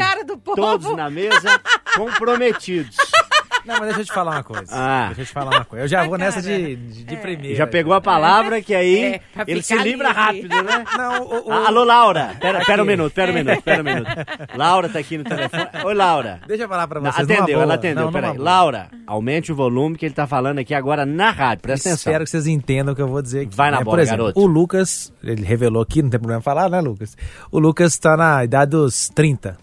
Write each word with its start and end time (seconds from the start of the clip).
todos 0.56 0.96
na 0.96 1.08
mesa 1.08 1.60
comprometidos. 1.96 2.96
Não, 3.64 3.74
mas 3.78 3.84
deixa 3.84 4.00
eu 4.00 4.04
te 4.06 4.12
falar 4.12 4.32
uma 4.32 4.42
coisa. 4.44 4.66
Ah. 4.72 5.04
Deixa 5.08 5.20
eu 5.22 5.26
te 5.26 5.32
falar 5.32 5.50
uma 5.56 5.64
coisa. 5.64 5.84
Eu 5.84 5.88
já 5.88 6.04
vou 6.04 6.16
nessa 6.18 6.40
de, 6.42 6.76
de, 6.76 7.04
de 7.04 7.16
primeira. 7.16 7.56
Já 7.56 7.66
pegou 7.66 7.92
a 7.94 8.00
palavra 8.00 8.60
que 8.62 8.74
aí 8.74 9.14
É, 9.14 9.20
ele 9.46 9.62
se 9.62 9.74
livra 9.76 10.08
livre. 10.08 10.12
rápido, 10.12 10.48
né? 10.62 10.84
Não, 10.96 11.22
o, 11.22 11.48
o- 11.48 11.52
Ah, 11.52 11.66
Alô, 11.68 11.84
Laura. 11.84 12.34
Pera, 12.40 12.64
pera 12.64 12.82
um 12.82 12.86
minuto, 12.86 13.12
pera 13.12 13.30
um 13.32 13.34
minuto, 13.34 13.62
pera 13.64 13.80
um 13.82 13.84
minuto. 13.84 14.08
Laura 14.56 14.88
tá 14.88 14.98
aqui 14.98 15.18
no 15.18 15.24
telefone. 15.24 15.68
Oi, 15.84 15.94
Laura. 15.94 16.40
Deixa 16.46 16.64
eu 16.64 16.68
falar 16.68 16.86
pra 16.88 17.00
vocês. 17.00 17.30
atendeu, 17.30 17.60
ela 17.60 17.74
atendeu. 17.74 18.04
Não, 18.04 18.12
Peraí. 18.12 18.36
Laura, 18.38 18.88
aumente 19.06 19.52
o 19.52 19.54
volume 19.54 19.96
que 19.96 20.06
ele 20.06 20.14
tá 20.14 20.26
falando 20.26 20.58
aqui 20.58 20.74
agora 20.74 21.04
na 21.06 21.30
rádio. 21.30 21.62
Presta 21.62 21.90
atenção. 21.90 22.10
Espero 22.10 22.24
que 22.24 22.30
vocês 22.30 22.46
entendam 22.46 22.92
o 22.92 22.96
que 22.96 23.02
eu 23.02 23.08
vou 23.08 23.20
dizer 23.22 23.40
aqui. 23.46 23.54
Vai 23.56 23.70
na 23.70 23.78
né? 23.78 23.84
bola, 23.84 23.96
Por 23.96 24.00
exemplo, 24.02 24.24
garoto. 24.24 24.40
o 24.40 24.46
Lucas, 24.46 25.12
ele 25.22 25.44
revelou 25.44 25.82
aqui, 25.82 26.02
não 26.02 26.10
tem 26.10 26.18
problema 26.18 26.40
falar, 26.42 26.68
né, 26.70 26.80
Lucas? 26.80 27.16
O 27.50 27.58
Lucas 27.58 27.96
tá 27.98 28.16
na 28.16 28.42
idade 28.44 28.70
dos 28.72 29.08
30. 29.10 29.56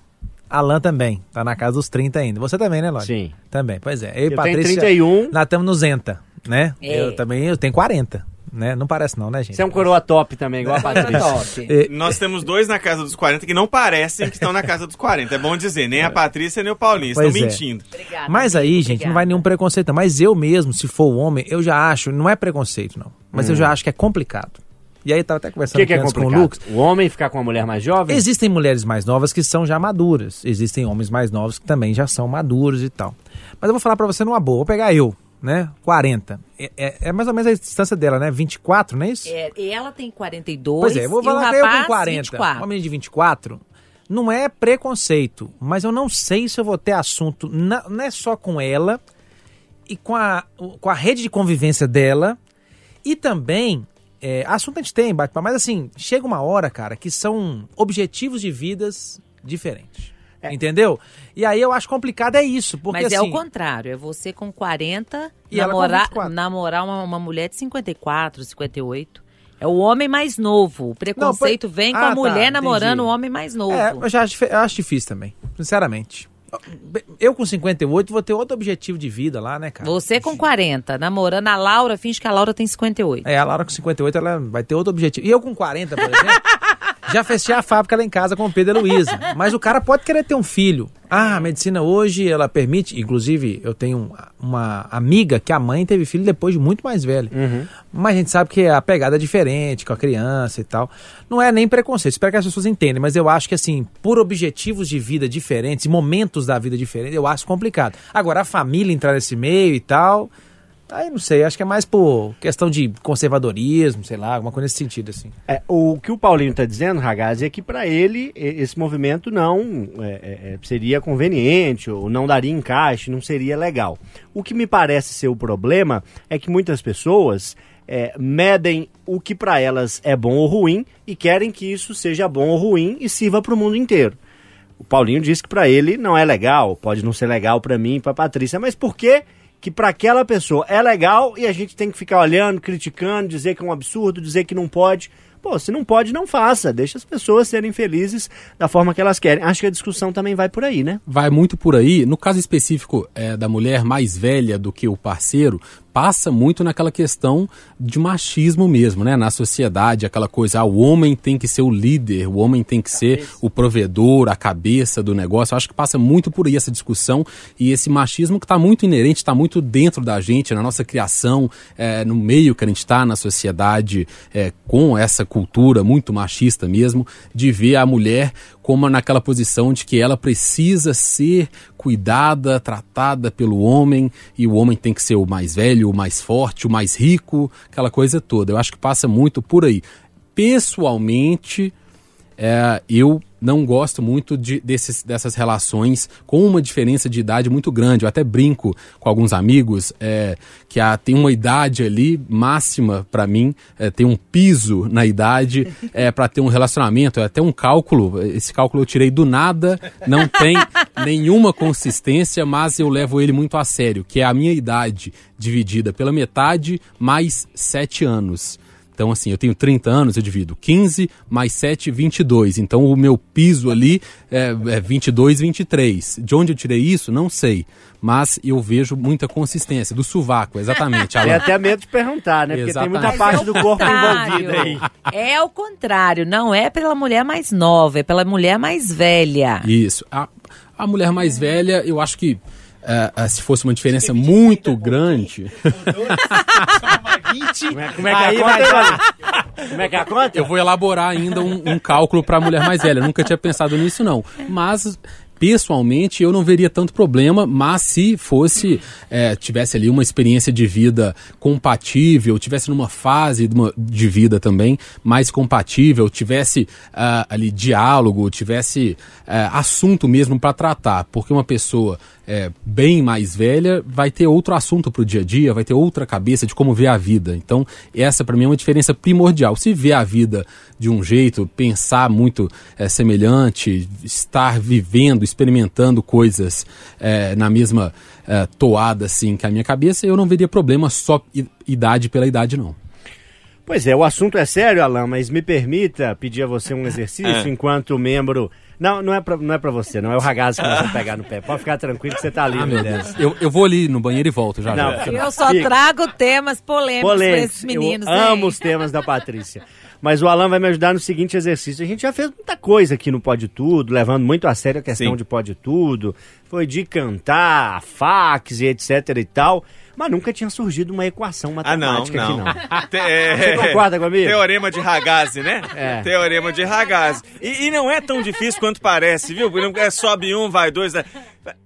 Alan 0.50 0.80
também, 0.80 1.22
tá 1.34 1.44
na 1.44 1.56
casa 1.56 1.74
dos 1.74 1.90
30 1.90 2.20
ainda. 2.20 2.40
Você 2.40 2.58
também, 2.58 2.82
né, 2.82 2.90
Lógico? 2.92 3.14
Sim. 3.14 3.32
Também, 3.50 3.80
pois 3.80 4.04
é. 4.04 4.12
Eu, 4.16 4.16
e 4.16 4.24
Eu 4.24 4.28
tenho 4.30 4.36
Patrícia, 4.38 4.82
31. 4.82 5.30
Nós 5.32 5.44
estamos 5.44 5.66
nos 5.66 5.80
30, 5.80 6.20
né? 6.48 6.74
É. 6.82 7.02
Eu 7.02 7.16
também, 7.16 7.44
eu 7.46 7.58
tenho 7.58 7.74
40. 7.74 8.26
né? 8.52 8.76
Não 8.76 8.88
parece 8.88 9.20
não, 9.20 9.30
né, 9.30 9.44
gente? 9.44 9.56
Você 9.56 9.62
é 9.62 9.66
um 9.66 9.70
coroa 9.70 10.00
top 10.02 10.36
também, 10.36 10.62
igual 10.62 10.78
a 10.78 10.82
Patrícia. 10.82 11.66
É, 11.70 11.88
Nós 11.92 12.18
temos 12.18 12.44
dois 12.44 12.68
na 12.68 12.80
casa 12.80 13.04
dos 13.04 13.16
40 13.16 13.46
que 13.46 13.54
não 13.54 13.68
parecem 13.68 14.28
que 14.30 14.36
estão 14.36 14.52
na 14.54 14.64
casa 14.64 14.88
dos 14.88 14.96
40. 14.96 15.36
É 15.36 15.38
bom 15.38 15.56
dizer, 15.58 15.88
nem 15.88 16.02
a 16.02 16.10
Patrícia 16.10 16.64
nem 16.64 16.72
o 16.72 16.76
Paulinho. 16.76 17.12
Estão 17.12 17.24
Pois 17.30 17.36
é. 17.36 17.40
mentindo. 17.46 17.84
Obrigada, 17.94 18.30
Mas 18.30 18.56
aí, 18.56 18.68
amigo, 18.76 18.88
gente, 18.88 19.06
não 19.06 19.14
vai 19.14 19.26
nenhum 19.26 19.42
preconceito. 19.42 19.90
não. 19.90 19.96
Mas 19.96 20.20
eu 20.22 20.34
mesmo, 20.34 20.74
se 20.74 20.88
for 20.88 21.14
homem, 21.16 21.46
eu 21.48 21.62
já 21.62 21.90
acho, 21.92 22.12
não 22.12 22.28
é 22.30 22.36
preconceito, 22.36 22.98
não. 22.98 23.12
Mas 23.32 23.50
eu 23.50 23.56
já 23.56 23.70
acho 23.72 23.84
que 23.84 23.90
é 23.90 23.94
complicado. 23.94 24.66
E 25.08 25.14
aí, 25.14 25.20
eu 25.20 25.24
tava 25.24 25.38
até 25.38 25.48
O 25.48 25.54
conversando 25.54 25.80
que, 25.80 25.86
que 25.88 25.94
é 25.94 26.00
com 26.02 26.20
o? 26.26 26.30
Lucas. 26.30 26.60
O 26.70 26.76
homem 26.76 27.08
ficar 27.08 27.30
com 27.30 27.38
uma 27.38 27.44
mulher 27.46 27.66
mais 27.66 27.82
jovem? 27.82 28.16
Existem 28.16 28.50
mulheres 28.50 28.84
mais 28.84 29.06
novas 29.06 29.32
que 29.32 29.42
são 29.42 29.66
já 29.66 29.80
maduras. 29.80 30.44
Existem 30.44 30.86
homens 30.86 31.10
mais 31.10 31.32
novos 31.32 31.58
que 31.58 31.66
também 31.66 31.94
já 31.94 32.06
são 32.08 32.28
maduros 32.28 32.84
e 32.84 32.90
tal. 32.90 33.16
Mas 33.62 33.70
eu 33.70 33.74
vou 33.74 33.80
falar 33.80 33.96
pra 33.96 34.06
você 34.06 34.26
numa 34.26 34.40
boa. 34.40 34.58
Vou 34.58 34.66
pegar 34.66 34.94
eu, 34.94 35.16
né? 35.42 35.70
40. 35.84 36.40
É, 36.60 36.72
é- 36.76 36.98
é 37.10 37.12
mais 37.14 37.28
ou 37.30 37.34
menos 37.34 37.50
a 37.50 37.54
distância 37.56 37.96
dela, 37.96 38.20
né? 38.20 38.30
24, 38.30 38.98
não 38.98 39.06
é 39.06 39.10
isso? 39.12 39.30
É, 39.30 39.50
e 39.56 39.70
ela 39.70 39.94
tem 39.94 40.12
42 40.12 40.82
Pois 40.82 40.98
é, 40.98 41.06
eu 41.06 41.10
vou 41.10 41.22
e 41.22 41.24
falar 41.24 41.52
que 41.52 41.56
eu 41.56 41.62
com 41.66 41.86
40. 41.86 42.22
24. 42.24 42.60
Uma 42.60 42.68
menina 42.68 42.84
de 42.84 42.90
24. 42.90 43.62
Não 44.10 44.30
é 44.32 44.50
preconceito, 44.50 45.50
mas 45.60 45.84
eu 45.86 45.92
não 45.92 46.10
sei 46.10 46.48
se 46.50 46.60
eu 46.60 46.66
vou 46.66 46.78
ter 46.78 46.92
assunto, 46.94 47.48
na- 47.50 47.88
não 47.90 48.04
é 48.04 48.12
só 48.12 48.36
com 48.36 48.60
ela 48.60 49.00
e 49.90 49.96
com 49.96 50.16
a, 50.16 50.44
com 50.82 50.90
a 50.90 50.94
rede 50.94 51.22
de 51.22 51.30
convivência 51.30 51.88
dela. 51.88 52.38
E 53.06 53.16
também, 53.16 53.86
é, 54.22 54.44
assunto 54.48 54.80
a 54.80 54.82
gente 54.82 54.94
tem, 54.94 55.14
bate 55.14 55.34
mas 55.42 55.56
assim, 55.56 55.92
chega 55.96 56.26
uma 56.26 56.42
hora, 56.42 56.70
cara, 56.70 56.96
que 56.96 57.12
são 57.12 57.68
objetivos 57.76 58.42
de 58.42 58.52
vidas 58.52 59.22
diferentes. 59.44 60.18
Entendeu? 60.52 61.00
E 61.36 61.46
aí 61.46 61.60
eu 61.60 61.72
acho 61.72 61.90
complicado 61.90 62.36
é 62.36 62.44
isso, 62.44 62.78
porque 62.78 63.04
Mas 63.04 63.12
é 63.12 63.18
assim, 63.18 63.30
o 63.30 63.32
contrário, 63.32 63.92
é 63.92 63.96
você 63.96 64.32
com 64.32 64.52
40 64.52 65.32
E 65.52 65.58
namorar, 65.58 66.04
24. 66.04 66.34
namorar 66.34 66.86
uma, 66.86 67.04
uma 67.04 67.20
mulher 67.20 67.50
de 67.50 67.56
54, 67.58 68.44
58. 68.44 69.24
É 69.60 69.66
o 69.66 69.78
homem 69.78 70.08
mais 70.08 70.38
novo. 70.38 70.92
O 70.92 70.96
preconceito 70.96 71.68
Não, 71.68 71.74
vem 71.74 71.92
com 71.92 71.98
ah, 71.98 72.08
a 72.08 72.10
tá, 72.10 72.16
mulher 72.16 72.52
namorando 72.52 73.00
entendi. 73.00 73.10
o 73.10 73.14
homem 73.14 73.30
mais 73.30 73.56
novo. 73.56 73.74
É, 73.74 73.92
eu 73.92 74.08
já 74.08 74.22
acho, 74.22 74.46
eu 74.46 74.58
acho 74.60 74.76
difícil 74.76 75.10
também, 75.10 75.36
sinceramente. 75.56 76.30
Eu 77.20 77.34
com 77.34 77.46
58 77.46 78.12
vou 78.12 78.22
ter 78.22 78.34
outro 78.34 78.56
objetivo 78.56 78.98
de 78.98 79.10
vida 79.10 79.40
lá, 79.40 79.58
né, 79.58 79.72
cara? 79.72 79.90
Você 79.90 80.20
com 80.20 80.36
40, 80.38 80.98
namorando 80.98 81.48
a 81.48 81.56
Laura, 81.56 81.98
finge 81.98 82.20
que 82.20 82.28
a 82.28 82.32
Laura 82.32 82.54
tem 82.54 82.66
58. 82.66 83.28
É, 83.28 83.38
a 83.38 83.44
Laura 83.44 83.64
com 83.64 83.72
58 83.72 84.18
ela 84.18 84.40
vai 84.40 84.64
ter 84.64 84.76
outro 84.76 84.92
objetivo. 84.92 85.26
E 85.26 85.30
eu 85.30 85.40
com 85.42 85.56
40, 85.56 85.96
por 85.96 86.04
exemplo, 86.04 86.42
já 87.12 87.24
fechei 87.24 87.54
a 87.54 87.62
fábrica 87.62 87.96
lá 87.96 88.04
em 88.04 88.10
casa 88.10 88.36
com 88.36 88.46
o 88.46 88.52
Pedro 88.52 88.82
Luísa. 88.82 89.20
Mas 89.36 89.54
o 89.54 89.60
cara 89.60 89.82
pode 89.82 90.04
querer 90.04 90.24
ter 90.24 90.36
um 90.36 90.44
filho. 90.44 90.90
Ah, 91.10 91.38
a 91.38 91.40
medicina 91.40 91.82
hoje, 91.82 92.28
ela 92.28 92.50
permite. 92.50 93.00
Inclusive, 93.00 93.62
eu 93.64 93.74
tenho 93.74 94.12
uma 94.40 94.88
amiga 94.92 95.40
que 95.40 95.54
a 95.54 95.60
mãe 95.60 95.86
teve 95.86 96.06
filho 96.06 96.26
depois 96.26 96.54
de 96.54 96.60
muito 96.60 96.82
mais 96.82 97.04
velha. 97.04 97.30
Mas 97.92 98.14
a 98.14 98.18
gente 98.18 98.30
sabe 98.30 98.50
que 98.50 98.68
a 98.68 98.82
pegada 98.82 99.16
é 99.16 99.20
diferente 99.20 99.86
com 99.86 99.94
a 99.94 99.98
criança 99.98 100.60
e 100.60 100.64
tal. 100.64 100.90
Não 101.30 101.42
é 101.42 101.52
nem 101.52 101.68
preconceito, 101.68 102.14
espero 102.14 102.32
que 102.32 102.38
as 102.38 102.46
pessoas 102.46 102.66
entendam. 102.66 103.02
Mas 103.02 103.16
eu 103.16 103.30
acho 103.30 103.48
que, 103.48 103.56
assim, 103.56 103.88
por 104.02 104.20
objetivos 104.20 104.90
de 104.90 105.00
vida 105.00 105.30
diferentes 105.30 105.88
momentos 105.88 106.46
da 106.46 106.60
vida 106.60 106.78
diferentes, 106.78 107.16
eu 107.16 107.26
acho 107.26 107.46
complicado. 107.46 107.98
Agora, 108.14 108.42
a 108.42 108.46
família 108.46 108.94
entrar 108.94 109.14
nesse 109.14 109.36
meio 109.36 109.76
e 109.76 109.80
tal. 109.80 110.30
Aí 110.90 111.10
não 111.10 111.18
sei, 111.18 111.44
acho 111.44 111.58
que 111.58 111.64
é 111.64 111.66
mais 111.66 111.84
por 111.84 112.34
questão 112.40 112.70
de 112.70 112.92
conservadorismo, 113.04 114.04
sei 114.06 114.16
lá, 114.16 114.36
alguma 114.36 114.52
coisa 114.52 114.66
nesse 114.66 114.78
sentido, 114.78 115.10
assim. 115.10 115.32
É, 115.48 115.62
o 115.68 116.00
que 116.00 116.12
o 116.12 116.18
Paulinho 116.18 116.52
está 116.52 116.64
dizendo, 116.64 117.02
Ragazzi, 117.02 117.46
é 117.46 117.50
que 117.50 117.62
para 117.62 117.86
ele 117.86 118.32
esse 118.36 118.80
movimento 118.80 119.30
não 119.30 119.90
é, 120.00 120.06
é, 120.06 120.54
é, 120.54 120.60
seria 120.62 121.02
conveniente 121.02 121.92
ou 121.92 122.10
não 122.10 122.26
daria 122.26 122.52
encaixe, 122.52 123.12
não 123.12 123.22
seria 123.22 123.58
legal. 123.58 123.98
O 124.34 124.42
que 124.42 124.54
me 124.54 124.66
parece 124.66 125.14
ser 125.14 125.28
o 125.28 125.36
problema 125.36 126.02
é 126.30 126.40
que 126.40 126.50
muitas 126.50 126.82
pessoas 126.82 127.58
é, 127.86 128.14
medem 128.18 128.90
o 129.06 129.20
que 129.20 129.36
para 129.36 129.60
elas 129.60 130.02
é 130.06 130.16
bom 130.16 130.36
ou 130.36 130.48
ruim 130.48 130.86
e 131.06 131.16
querem 131.16 131.52
que 131.52 131.72
isso 131.72 131.94
seja 131.94 132.30
bom 132.30 132.48
ou 132.48 132.58
ruim 132.58 132.98
e 133.00 133.10
sirva 133.10 133.42
para 133.42 133.54
o 133.54 133.58
mundo 133.58 133.76
inteiro. 133.76 134.18
O 134.80 134.84
Paulinho 134.84 135.22
disse 135.22 135.42
que 135.42 135.50
para 135.50 135.68
ele 135.68 135.98
não 135.98 136.18
é 136.18 136.24
legal, 136.24 136.76
pode 136.76 137.04
não 137.04 137.12
ser 137.12 137.28
legal 137.28 137.60
para 137.60 137.78
mim 137.78 137.96
e 137.96 138.00
para 138.00 138.14
Patrícia, 138.14 138.60
mas 138.60 138.76
por 138.76 138.96
que 138.96 139.24
que 139.60 139.72
para 139.72 139.90
aquela 139.90 140.24
pessoa 140.24 140.66
é 140.68 140.82
legal 140.82 141.34
e 141.38 141.48
a 141.48 141.52
gente 141.52 141.76
tem 141.76 141.92
que 141.92 141.98
ficar 141.98 142.20
olhando, 142.20 142.62
criticando, 142.62 143.30
dizer 143.30 143.56
que 143.56 143.64
é 143.64 143.66
um 143.66 143.72
absurdo, 143.72 144.22
dizer 144.22 144.44
que 144.44 144.56
não 144.56 144.68
pode? 144.68 145.10
Pô, 145.42 145.58
se 145.58 145.72
não 145.72 145.84
pode, 145.84 146.12
não 146.12 146.28
faça. 146.28 146.74
Deixa 146.74 146.98
as 146.98 147.06
pessoas 147.06 147.48
serem 147.48 147.72
felizes 147.72 148.30
da 148.58 148.68
forma 148.68 148.94
que 148.94 149.00
elas 149.00 149.20
querem. 149.20 149.44
Acho 149.44 149.62
que 149.62 149.68
a 149.68 149.72
discussão 149.72 150.12
também 150.12 150.36
vai 150.36 150.50
por 150.50 150.64
aí, 150.64 150.84
né? 150.84 151.00
vai 151.06 151.30
muito 151.30 151.56
por 151.56 151.76
aí. 151.76 152.06
No 152.06 152.18
caso 152.18 152.40
específico 152.40 153.08
é, 153.14 153.38
da 153.38 153.48
mulher 153.48 153.84
mais 153.84 154.18
velha 154.18 154.58
do 154.58 154.74
que 154.74 154.88
o 154.88 154.98
parceiro, 154.98 155.62
passa 155.98 156.30
muito 156.30 156.64
naquela 156.64 156.92
questão 156.92 157.50
de 157.80 157.98
machismo 157.98 158.68
mesmo, 158.68 159.04
né? 159.04 159.18
Na 159.18 159.32
sociedade, 159.32 160.06
aquela 160.06 160.28
coisa, 160.28 160.60
ah, 160.60 160.64
o 160.64 160.78
homem 160.78 161.16
tem 161.16 161.40
que 161.40 161.48
ser 161.48 161.64
o 161.64 161.72
líder, 161.72 162.28
o 162.28 162.36
homem 162.36 162.62
tem 162.62 162.84
que 162.84 162.92
ser 162.92 163.28
o 163.42 163.50
provedor, 163.50 164.30
a 164.30 164.36
cabeça 164.36 165.02
do 165.02 165.16
negócio. 165.16 165.56
Eu 165.56 165.58
acho 165.58 165.68
que 165.68 165.74
passa 165.74 165.98
muito 165.98 166.30
por 166.30 166.46
aí 166.46 166.56
essa 166.56 166.70
discussão 166.70 167.26
e 167.60 167.72
esse 167.72 167.90
machismo 167.90 168.40
que 168.40 168.46
está 168.46 168.60
muito 168.60 168.86
inerente, 168.86 169.18
está 169.18 169.34
muito 169.34 169.60
dentro 169.60 170.06
da 170.06 170.22
gente, 170.22 170.54
na 170.54 170.62
nossa 170.62 170.86
criação, 170.86 171.50
é, 171.76 172.06
no 172.06 172.14
meio 172.14 172.54
que 172.54 172.64
a 172.64 172.68
gente 172.68 172.78
está 172.78 173.04
na 173.04 173.16
sociedade, 173.16 174.08
é, 174.32 174.54
com 174.68 174.96
essa 174.96 175.26
cultura 175.26 175.84
muito 175.84 176.14
machista 176.14 176.68
mesmo, 176.68 177.08
de 177.34 177.52
ver 177.52 177.76
a 177.76 177.88
mulher 177.88 178.34
como 178.68 178.90
naquela 178.90 179.22
posição 179.22 179.72
de 179.72 179.86
que 179.86 179.98
ela 179.98 180.18
precisa 180.18 180.94
ser 180.94 181.48
cuidada, 181.78 182.60
tratada 182.60 183.32
pelo 183.32 183.60
homem, 183.60 184.12
e 184.38 184.46
o 184.46 184.56
homem 184.56 184.76
tem 184.76 184.94
que 184.94 185.02
ser 185.02 185.16
o 185.16 185.26
mais 185.26 185.56
velho, 185.56 185.90
o 185.90 185.96
mais 185.96 186.22
forte, 186.22 186.68
o 186.68 186.70
mais 186.70 186.94
rico, 186.94 187.50
aquela 187.72 187.90
coisa 187.90 188.20
toda. 188.20 188.52
Eu 188.52 188.58
acho 188.58 188.74
que 188.74 188.78
passa 188.78 189.08
muito 189.08 189.42
por 189.42 189.64
aí. 189.64 189.82
Pessoalmente, 190.36 191.74
é, 192.38 192.84
eu 192.90 193.22
não 193.40 193.66
gosto 193.66 194.02
muito 194.02 194.38
de, 194.38 194.60
desses, 194.60 195.04
dessas 195.04 195.36
relações 195.36 196.10
com 196.26 196.46
uma 196.46 196.62
diferença 196.62 197.10
de 197.10 197.20
idade 197.20 197.50
muito 197.50 197.72
grande. 197.72 198.06
Eu 198.06 198.10
até 198.10 198.24
brinco 198.24 198.76
com 199.00 199.10
alguns 199.10 199.34
amigos 199.34 199.94
é, 200.00 200.36
que 200.68 200.80
há, 200.80 200.98
tem 200.98 201.16
uma 201.16 201.32
idade 201.32 201.84
ali 201.84 202.20
máxima 202.28 203.06
para 203.12 203.28
mim, 203.28 203.54
é, 203.78 203.90
tem 203.90 204.06
um 204.06 204.16
piso 204.16 204.88
na 204.92 205.06
idade 205.06 205.68
é, 205.94 206.12
para 206.12 206.28
ter 206.28 206.42
um 206.42 206.48
relacionamento. 206.48 207.20
É 207.20 207.26
até 207.26 207.42
um 207.42 207.52
cálculo, 207.52 208.22
esse 208.24 208.54
cálculo 208.54 208.84
eu 208.84 208.86
tirei 208.86 209.12
do 209.12 209.26
nada, 209.26 209.80
não 210.08 210.28
tem 210.28 210.56
nenhuma 211.06 211.54
consistência, 211.54 212.46
mas 212.46 212.80
eu 212.80 212.90
levo 212.90 213.22
ele 213.22 213.32
muito 213.32 213.58
a 213.58 213.64
sério, 213.64 214.06
que 214.08 214.20
é 214.20 214.24
a 214.24 214.34
minha 214.34 214.52
idade 214.52 215.14
dividida 215.38 215.94
pela 215.94 216.12
metade 216.12 216.82
mais 217.00 217.48
sete 217.54 218.04
anos. 218.04 218.60
Então, 218.98 219.12
assim, 219.12 219.30
eu 219.30 219.38
tenho 219.38 219.54
30 219.54 219.92
anos, 219.92 220.18
eu 220.18 220.24
divido 220.24 220.56
15 220.56 221.08
mais 221.30 221.54
7, 221.54 221.92
22. 221.92 222.58
Então, 222.58 222.84
o 222.84 222.96
meu 222.96 223.16
piso 223.16 223.70
ali 223.70 224.02
é, 224.32 224.56
é 224.70 224.80
22, 224.82 225.40
23. 225.40 226.20
De 226.24 226.34
onde 226.34 226.52
eu 226.52 226.56
tirei 226.56 226.80
isso, 226.80 227.12
não 227.12 227.30
sei. 227.30 227.64
Mas 228.02 228.40
eu 228.44 228.60
vejo 228.60 228.96
muita 228.96 229.28
consistência. 229.28 229.96
Do 229.96 230.04
sovaco, 230.04 230.58
exatamente. 230.58 231.14
Tem 231.14 231.22
Alan. 231.30 231.36
até 231.36 231.60
medo 231.60 231.82
de 231.82 231.88
perguntar, 231.88 232.48
né? 232.48 232.58
Porque 232.58 232.74
tem 232.74 232.90
muita 232.90 233.10
Exatamente. 233.10 233.18
parte 233.20 233.46
do 233.46 233.54
corpo 233.54 233.84
envolvida 233.84 234.62
aí. 234.64 234.80
É 235.14 235.40
o 235.44 235.50
contrário, 235.50 236.26
não 236.26 236.52
é 236.52 236.72
pela 236.72 236.96
mulher 236.96 237.24
mais 237.24 237.52
nova, 237.52 238.00
é 238.00 238.04
pela 238.04 238.26
mulher 238.26 238.58
mais 238.58 238.92
velha. 238.92 239.62
Isso. 239.64 240.04
A, 240.12 240.28
a 240.76 240.88
mulher 240.88 241.12
mais 241.12 241.38
velha, 241.38 241.84
eu 241.86 242.02
acho 242.02 242.18
que 242.18 242.40
é, 242.88 243.28
se 243.28 243.42
fosse 243.42 243.66
uma 243.66 243.74
diferença 243.74 244.14
muito 244.14 244.76
grande. 244.76 245.52
Como 247.70 247.80
é, 247.80 247.92
como 247.94 248.08
é 248.08 248.16
que 248.16 248.24
é 248.24 248.28
a 248.28 248.44
conta? 248.44 249.68
Como 249.70 249.82
é 249.82 249.90
que 249.90 249.96
é 249.96 250.00
a 250.00 250.06
conta? 250.06 250.32
Eu 250.38 250.46
vou 250.46 250.58
elaborar 250.58 251.10
ainda 251.10 251.42
um, 251.42 251.62
um 251.74 251.80
cálculo 251.80 252.24
para 252.24 252.38
a 252.38 252.42
mulher 252.42 252.66
mais 252.66 252.82
velha. 252.82 253.02
Nunca 253.02 253.24
tinha 253.24 253.38
pensado 253.38 253.78
nisso, 253.78 254.04
não. 254.04 254.24
Mas. 254.50 254.98
Pessoalmente, 255.40 256.24
eu 256.24 256.32
não 256.32 256.44
veria 256.44 256.68
tanto 256.68 256.92
problema, 256.92 257.46
mas 257.46 257.84
se 257.84 258.18
fosse, 258.18 258.82
é, 259.08 259.36
tivesse 259.36 259.78
ali 259.78 259.88
uma 259.88 260.02
experiência 260.02 260.52
de 260.52 260.66
vida 260.66 261.16
compatível, 261.40 262.40
tivesse 262.40 262.72
numa 262.72 262.90
fase 262.90 263.48
de, 263.48 263.54
uma- 263.54 263.72
de 263.78 264.08
vida 264.10 264.40
também 264.40 264.80
mais 265.04 265.30
compatível, 265.30 266.10
tivesse 266.10 266.68
ah, 266.92 267.24
ali 267.30 267.52
diálogo, 267.52 268.28
tivesse 268.32 268.98
ah, 269.28 269.60
assunto 269.60 270.08
mesmo 270.08 270.40
para 270.40 270.54
tratar, 270.54 271.04
porque 271.12 271.32
uma 271.32 271.44
pessoa 271.44 272.00
é, 272.28 272.52
bem 272.66 273.02
mais 273.02 273.34
velha 273.34 273.82
vai 273.88 274.12
ter 274.12 274.28
outro 274.28 274.54
assunto 274.54 274.92
para 274.92 275.02
o 275.02 275.06
dia 275.06 275.22
a 275.22 275.24
dia, 275.24 275.54
vai 275.54 275.64
ter 275.64 275.74
outra 275.74 276.06
cabeça 276.06 276.46
de 276.46 276.54
como 276.54 276.74
ver 276.74 276.88
a 276.88 276.98
vida. 276.98 277.36
Então, 277.36 277.66
essa 277.96 278.26
para 278.26 278.36
mim 278.36 278.44
é 278.44 278.48
uma 278.48 278.58
diferença 278.58 278.94
primordial. 278.94 279.56
Se 279.56 279.74
ver 279.74 279.94
a 279.94 280.04
vida 280.04 280.46
de 280.78 280.90
um 280.90 281.02
jeito, 281.02 281.50
pensar 281.56 282.10
muito 282.10 282.50
é, 282.78 282.90
semelhante, 282.90 283.88
estar 284.04 284.60
vivendo, 284.60 285.24
experimentando 285.24 286.04
coisas 286.04 286.66
é, 287.00 287.34
na 287.36 287.50
mesma 287.50 287.94
é, 288.28 288.46
toada 288.60 289.06
assim 289.06 289.38
que 289.38 289.46
a 289.46 289.50
minha 289.50 289.64
cabeça, 289.64 290.06
eu 290.06 290.18
não 290.18 290.26
veria 290.26 290.50
problema 290.50 290.90
só 290.90 291.24
idade 291.66 292.10
pela 292.10 292.28
idade, 292.28 292.58
não. 292.58 292.76
Pois 293.66 293.86
é, 293.86 293.96
o 293.96 294.04
assunto 294.04 294.38
é 294.38 294.46
sério, 294.46 294.82
Alain, 294.84 295.08
mas 295.08 295.30
me 295.30 295.42
permita 295.42 296.16
pedir 296.16 296.44
a 296.44 296.48
você 296.48 296.74
um 296.74 296.84
exercício 296.88 297.48
enquanto 297.48 297.98
membro 297.98 298.52
Não, 298.80 299.02
não 299.02 299.14
é, 299.14 299.20
pra, 299.20 299.36
não 299.38 299.54
é 299.54 299.58
pra 299.58 299.72
você, 299.72 300.00
não 300.00 300.12
é 300.12 300.16
o 300.16 300.20
ragazzo 300.20 300.62
que 300.62 300.68
nós 300.68 300.78
vamos 300.78 300.94
pegar 300.94 301.18
no 301.18 301.24
pé. 301.24 301.42
Pode 301.42 301.60
ficar 301.60 301.78
tranquilo 301.80 302.16
que 302.16 302.22
você 302.22 302.30
tá 302.30 302.44
Ah, 302.44 302.48
livre 302.48 302.68
meu. 302.76 302.84
Deus. 302.84 303.20
Eu, 303.20 303.36
eu 303.42 303.50
vou 303.50 303.66
ali 303.66 303.88
no 303.88 304.00
banheiro 304.00 304.28
e 304.28 304.32
volto 304.32 304.62
já 304.62 304.76
Não, 304.76 304.92
já. 304.92 305.06
Eu 305.08 305.32
só 305.32 305.48
fica. 305.50 305.68
trago 305.68 306.08
temas 306.10 306.62
polêmicos 306.62 307.16
pra 307.16 307.38
esses 307.40 307.64
meninos. 307.64 308.08
Eu 308.08 308.14
amo 308.14 308.46
os 308.48 308.60
temas 308.60 308.92
da 308.92 309.02
Patrícia. 309.02 309.64
Mas 310.00 310.22
o 310.22 310.28
Alan 310.28 310.48
vai 310.48 310.60
me 310.60 310.68
ajudar 310.68 310.94
no 310.94 311.00
seguinte 311.00 311.36
exercício. 311.36 311.84
A 311.84 311.88
gente 311.88 312.04
já 312.04 312.14
fez 312.14 312.30
muita 312.30 312.56
coisa 312.56 312.94
aqui 312.94 313.10
no 313.10 313.20
Pode 313.20 313.48
Tudo, 313.48 313.92
levando 313.92 314.24
muito 314.24 314.48
a 314.48 314.54
sério 314.54 314.80
a 314.80 314.84
questão 314.84 315.10
Sim. 315.10 315.16
de 315.16 315.26
Pode 315.26 315.56
Tudo. 315.56 316.16
Foi 316.46 316.68
de 316.68 316.86
cantar, 316.86 317.82
fax 317.82 318.62
e 318.62 318.68
etc 318.68 319.10
e 319.18 319.26
tal. 319.26 319.64
Mas 319.98 320.12
nunca 320.12 320.32
tinha 320.32 320.50
surgido 320.50 320.94
uma 320.94 321.08
equação 321.08 321.54
Ah, 321.64 321.76
não, 321.76 321.92
matemática 321.94 322.18
não. 322.30 322.48
aqui, 322.48 322.60
não. 322.70 322.82
Te- 322.88 322.98
é- 322.98 323.36
Você 323.36 323.58
concorda 323.68 323.98
comigo? 324.00 324.28
Teorema 324.28 324.70
de 324.70 324.80
Ragazzi, 324.80 325.42
né? 325.42 325.62
É. 325.76 326.02
Teorema 326.04 326.54
de 326.54 326.64
Ragazzi. 326.64 327.24
E, 327.42 327.66
e 327.66 327.72
não 327.72 327.90
é 327.90 328.00
tão 328.00 328.22
difícil 328.22 328.60
quanto 328.60 328.80
parece, 328.80 329.34
viu? 329.34 329.50
Não 329.50 329.74
É 329.76 329.90
sobe 329.90 330.36
um, 330.36 330.52
vai 330.52 330.70
dois. 330.70 330.94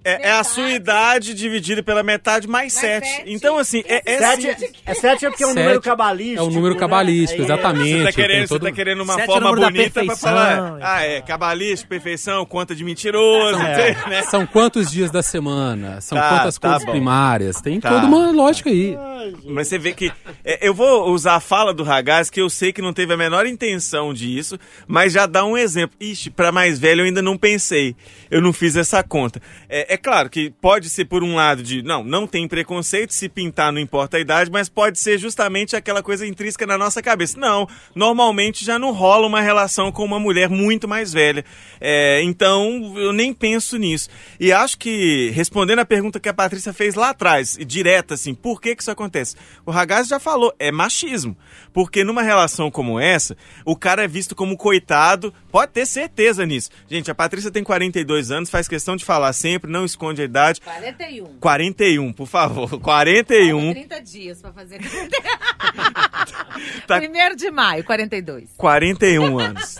É, 0.04 0.12
é- 0.14 0.28
é 0.28 0.32
a 0.32 0.44
sua 0.44 0.70
idade 0.70 1.34
dividida 1.34 1.82
pela 1.84 2.04
metade 2.04 2.48
mais 2.48 2.74
sete. 2.74 3.08
sete. 3.08 3.24
Então, 3.34 3.58
assim, 3.58 3.84
é, 3.88 4.02
é 4.06 4.18
Sete, 4.18 4.60
sim- 4.60 4.68
é 4.86 4.94
sete 4.94 5.26
é 5.26 5.30
porque 5.30 5.44
é 5.44 5.48
um 5.48 5.54
Sete 5.54 5.60
número 5.64 5.82
cabalístico. 5.82 6.40
É 6.40 6.44
um 6.44 6.50
número 6.52 6.74
né? 6.74 6.80
cabalístico, 6.80 7.42
Aí 7.42 7.42
é- 7.42 7.44
exatamente. 7.54 7.90
Você 7.92 7.98
tá 7.98 8.04
tem 8.04 8.14
querendo, 8.14 8.42
você 8.42 8.48
todo- 8.48 8.64
tá 8.64 8.72
querendo 8.72 9.02
uma 9.02 9.14
Sete 9.14 9.24
é 9.24 9.26
forma 9.28 9.50
da 9.56 9.66
bonita 9.68 9.92
pra 9.92 10.02
perfeição. 10.04 10.30
falar. 10.30 10.78
Ah, 10.82 11.02
é, 11.04 11.22
cabalístico, 11.22 11.90
perfeição, 11.90 12.46
conta 12.46 12.76
de 12.76 12.84
mentiroso, 12.84 13.62
É. 13.62 13.96
né? 14.10 14.22
São 14.24 14.46
quantos 14.46 14.92
dias 14.92 15.12
da 15.12 15.22
semana? 15.24 16.02
São 16.02 16.18
Tá, 16.18 16.30
quantas 16.30 16.58
tá 16.58 16.70
cores 16.70 16.86
bom. 16.86 16.92
primárias? 16.92 17.62
Tem 17.62 17.80
Tá. 17.80 17.90
toda 17.90 18.06
uma 18.08 18.32
lógica 18.32 18.70
aí. 18.70 18.98
Mas 19.46 19.68
você 19.68 19.78
vê 19.78 19.94
que. 19.94 20.12
é, 20.44 20.68
eu 20.68 20.74
vou 20.74 21.10
usar 21.12 21.36
a 21.36 21.40
fala 21.40 21.74
do 21.74 21.84
Ragaz, 21.84 22.30
que 22.30 22.42
eu 22.42 22.50
sei 22.50 22.74
que 22.74 22.82
não 22.82 22.92
teve 22.94 23.14
a 23.14 23.18
menor 23.18 23.46
intenção 23.46 24.14
disso, 24.14 24.58
mas 24.88 25.14
já 25.14 25.26
dá 25.26 25.46
um 25.46 25.56
exemplo. 25.58 25.96
Ixi, 26.00 26.30
pra 26.32 26.52
mais 26.52 26.80
velho 26.80 27.02
eu 27.02 27.06
ainda 27.06 27.22
não 27.22 27.38
pensei. 27.38 27.96
Eu 28.30 28.42
não 28.42 28.52
fiz 28.52 28.76
essa 28.76 29.04
conta. 29.04 29.42
É, 29.74 29.94
é 29.94 29.98
claro 29.98 30.30
que 30.30 30.50
pode 30.50 30.90
ser 30.90 31.06
por 31.06 31.24
um 31.24 31.36
lado 31.36 31.64
de. 31.64 31.82
Não, 31.82 32.04
não 32.04 32.28
tem 32.28 32.46
preconceito, 32.46 33.14
se 33.14 33.30
pintar 33.30 33.72
não 33.72 33.80
importa 33.80 34.18
a 34.18 34.20
idade, 34.20 34.52
mas 34.52 34.68
pode 34.68 35.00
ser 35.00 35.18
justamente 35.18 35.78
aquela 35.78 36.04
coisa 36.04 36.28
intrínseca 36.28 36.68
na 36.68 36.78
nossa 36.78 37.02
cabeça. 37.02 37.40
Não, 37.40 37.66
normalmente 37.96 38.66
já 38.66 38.78
não 38.78 38.92
rola 38.92 39.26
uma 39.26 39.40
relação 39.40 39.90
com 39.90 40.04
uma 40.04 40.20
mulher 40.20 40.50
muito 40.50 40.90
mais 40.90 41.14
velha. 41.14 41.46
É, 41.80 42.22
então 42.22 42.94
eu 42.98 43.14
nem 43.14 43.34
penso 43.34 43.78
nisso. 43.78 44.10
E 44.38 44.52
acho 44.52 44.78
que, 44.78 45.32
respondendo 45.34 45.80
a 45.80 45.86
pergunta 45.86 46.20
que 46.20 46.28
a 46.28 46.34
Patrícia 46.34 46.74
fez 46.74 46.96
lá 46.96 47.12
atrás, 47.12 47.58
direta 47.66 48.16
assim, 48.16 48.34
por 48.34 48.60
que, 48.60 48.76
que 48.76 48.82
isso 48.82 48.92
acontece? 48.92 49.38
O 49.66 49.72
Ragazzi 49.72 50.10
já 50.10 50.20
falou, 50.20 50.54
é 50.60 50.70
machismo. 50.70 51.38
Porque 51.72 52.04
numa 52.04 52.22
relação 52.22 52.70
como 52.70 53.00
essa, 53.00 53.38
o 53.64 53.78
cara 53.78 54.04
é 54.04 54.08
visto 54.08 54.36
como 54.36 54.58
coitado, 54.58 55.34
pode 55.50 55.72
ter 55.72 55.86
certeza 55.86 56.46
nisso. 56.46 56.70
Gente, 56.90 57.10
a 57.10 57.16
Patrícia 57.16 57.50
tem 57.50 57.64
42 57.64 58.32
anos, 58.32 58.50
faz 58.50 58.68
questão 58.68 58.98
de 58.98 59.06
falar 59.06 59.32
sempre, 59.32 59.61
não 59.68 59.86
esconde 59.86 60.22
a 60.22 60.26
idade. 60.26 60.62
41. 60.62 61.38
41, 61.40 62.14
por 62.14 62.28
favor, 62.28 62.80
41. 62.80 63.72
30 63.74 64.02
dias 64.02 64.42
pra 64.42 64.52
fazer. 64.52 64.80
Tá- 66.88 66.98
Primeiro 67.00 67.36
de 67.36 67.50
maio, 67.50 67.84
42. 67.84 68.50
41 68.58 69.40
anos. 69.40 69.78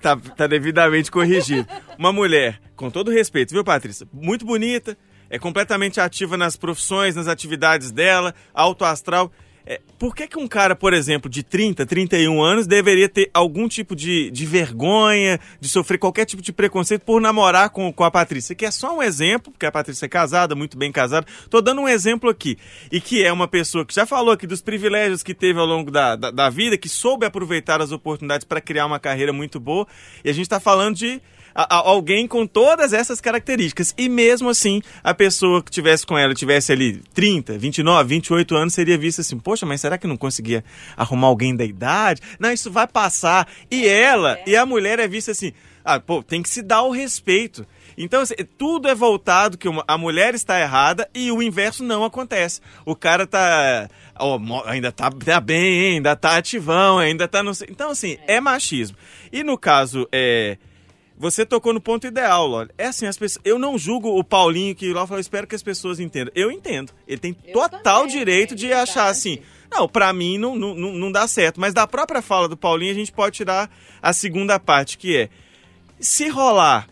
Tá, 0.00 0.16
tá 0.16 0.46
devidamente 0.46 1.10
corrigido. 1.10 1.66
Uma 1.98 2.12
mulher, 2.12 2.60
com 2.76 2.90
todo 2.90 3.10
respeito, 3.10 3.52
viu, 3.52 3.64
Patrícia? 3.64 4.06
Muito 4.12 4.44
bonita, 4.44 4.96
é 5.30 5.38
completamente 5.38 6.00
ativa 6.00 6.36
nas 6.36 6.56
profissões, 6.56 7.16
nas 7.16 7.26
atividades 7.26 7.90
dela, 7.90 8.34
alto 8.52 8.84
astral. 8.84 9.32
É, 9.66 9.80
por 9.98 10.14
que, 10.14 10.26
que 10.26 10.38
um 10.38 10.46
cara, 10.46 10.76
por 10.76 10.92
exemplo, 10.92 11.30
de 11.30 11.42
30, 11.42 11.86
31 11.86 12.42
anos 12.42 12.66
deveria 12.66 13.08
ter 13.08 13.30
algum 13.32 13.66
tipo 13.66 13.96
de, 13.96 14.30
de 14.30 14.44
vergonha, 14.44 15.40
de 15.58 15.68
sofrer 15.68 15.98
qualquer 15.98 16.26
tipo 16.26 16.42
de 16.42 16.52
preconceito 16.52 17.02
por 17.02 17.20
namorar 17.20 17.70
com, 17.70 17.90
com 17.92 18.04
a 18.04 18.10
Patrícia? 18.10 18.54
Que 18.54 18.66
é 18.66 18.70
só 18.70 18.96
um 18.98 19.02
exemplo, 19.02 19.50
porque 19.50 19.64
a 19.64 19.72
Patrícia 19.72 20.04
é 20.04 20.08
casada, 20.08 20.54
muito 20.54 20.76
bem 20.76 20.92
casada. 20.92 21.26
Tô 21.48 21.62
dando 21.62 21.80
um 21.80 21.88
exemplo 21.88 22.28
aqui. 22.28 22.58
E 22.92 23.00
que 23.00 23.24
é 23.24 23.32
uma 23.32 23.48
pessoa 23.48 23.86
que 23.86 23.94
já 23.94 24.04
falou 24.04 24.32
aqui 24.32 24.46
dos 24.46 24.60
privilégios 24.60 25.22
que 25.22 25.34
teve 25.34 25.58
ao 25.58 25.66
longo 25.66 25.90
da, 25.90 26.14
da, 26.14 26.30
da 26.30 26.50
vida, 26.50 26.76
que 26.76 26.88
soube 26.88 27.24
aproveitar 27.24 27.80
as 27.80 27.90
oportunidades 27.90 28.44
para 28.44 28.60
criar 28.60 28.84
uma 28.84 29.00
carreira 29.00 29.32
muito 29.32 29.58
boa. 29.58 29.86
E 30.22 30.28
a 30.28 30.32
gente 30.32 30.44
está 30.44 30.60
falando 30.60 30.96
de 30.96 31.22
a- 31.54 31.76
a- 31.76 31.88
alguém 31.88 32.26
com 32.26 32.46
todas 32.46 32.92
essas 32.92 33.20
características. 33.20 33.94
E 33.96 34.08
mesmo 34.08 34.48
assim, 34.48 34.82
a 35.02 35.14
pessoa 35.14 35.62
que 35.62 35.70
tivesse 35.70 36.04
com 36.06 36.16
ela, 36.18 36.34
tivesse 36.34 36.72
ali 36.72 37.02
30, 37.14 37.56
29, 37.58 38.08
28 38.08 38.56
anos, 38.56 38.74
seria 38.74 38.98
vista 38.98 39.20
assim: 39.20 39.38
poxa, 39.38 39.64
mas 39.64 39.80
será 39.80 39.96
que 39.98 40.06
não 40.06 40.16
conseguia 40.16 40.64
arrumar 40.96 41.28
alguém 41.28 41.54
da 41.54 41.64
idade? 41.64 42.20
Não, 42.38 42.52
isso 42.52 42.70
vai 42.70 42.86
passar. 42.86 43.46
E 43.70 43.86
ela, 43.86 44.38
e 44.46 44.56
a 44.56 44.66
mulher 44.66 44.98
é 44.98 45.06
vista 45.06 45.30
assim: 45.30 45.52
ah, 45.84 46.00
pô, 46.00 46.22
tem 46.22 46.42
que 46.42 46.48
se 46.48 46.62
dar 46.62 46.82
o 46.82 46.90
respeito. 46.90 47.66
Então, 47.96 48.22
assim, 48.22 48.34
tudo 48.58 48.88
é 48.88 48.94
voltado 48.94 49.56
que 49.56 49.68
a 49.86 49.96
mulher 49.96 50.34
está 50.34 50.58
errada 50.60 51.08
e 51.14 51.30
o 51.30 51.40
inverso 51.40 51.84
não 51.84 52.02
acontece. 52.04 52.60
O 52.84 52.96
cara 52.96 53.24
tá. 53.24 53.88
mo- 54.40 54.64
ainda 54.66 54.90
tá, 54.90 55.08
tá 55.12 55.40
bem, 55.40 55.94
ainda 55.96 56.16
tá 56.16 56.36
ativão, 56.36 56.98
ainda 56.98 57.28
tá. 57.28 57.40
No, 57.40 57.52
então, 57.68 57.90
assim, 57.90 58.16
é 58.26 58.40
machismo. 58.40 58.96
E 59.32 59.44
no 59.44 59.56
caso, 59.56 60.08
é. 60.10 60.58
Você 61.16 61.46
tocou 61.46 61.72
no 61.72 61.80
ponto 61.80 62.06
ideal, 62.06 62.46
Loli. 62.46 62.70
É 62.76 62.86
assim, 62.86 63.06
as 63.06 63.16
pessoas. 63.16 63.40
Eu 63.44 63.58
não 63.58 63.78
julgo 63.78 64.18
o 64.18 64.24
Paulinho 64.24 64.74
que 64.74 64.92
lá 64.92 65.06
falou, 65.06 65.20
espero 65.20 65.46
que 65.46 65.54
as 65.54 65.62
pessoas 65.62 66.00
entendam. 66.00 66.32
Eu 66.34 66.50
entendo. 66.50 66.92
Ele 67.06 67.18
tem 67.18 67.32
total 67.32 68.02
também, 68.02 68.18
direito 68.18 68.54
é 68.54 68.56
de 68.56 68.72
achar 68.72 69.06
assim. 69.06 69.38
Não, 69.70 69.88
pra 69.88 70.12
mim 70.12 70.38
não, 70.38 70.56
não 70.56 70.74
não 70.74 71.12
dá 71.12 71.26
certo. 71.28 71.60
Mas 71.60 71.72
da 71.72 71.86
própria 71.86 72.20
fala 72.20 72.48
do 72.48 72.56
Paulinho, 72.56 72.92
a 72.92 72.96
gente 72.96 73.12
pode 73.12 73.36
tirar 73.36 73.70
a 74.02 74.12
segunda 74.12 74.58
parte, 74.58 74.98
que 74.98 75.16
é. 75.16 75.28
Se 76.00 76.28
rolar 76.28 76.88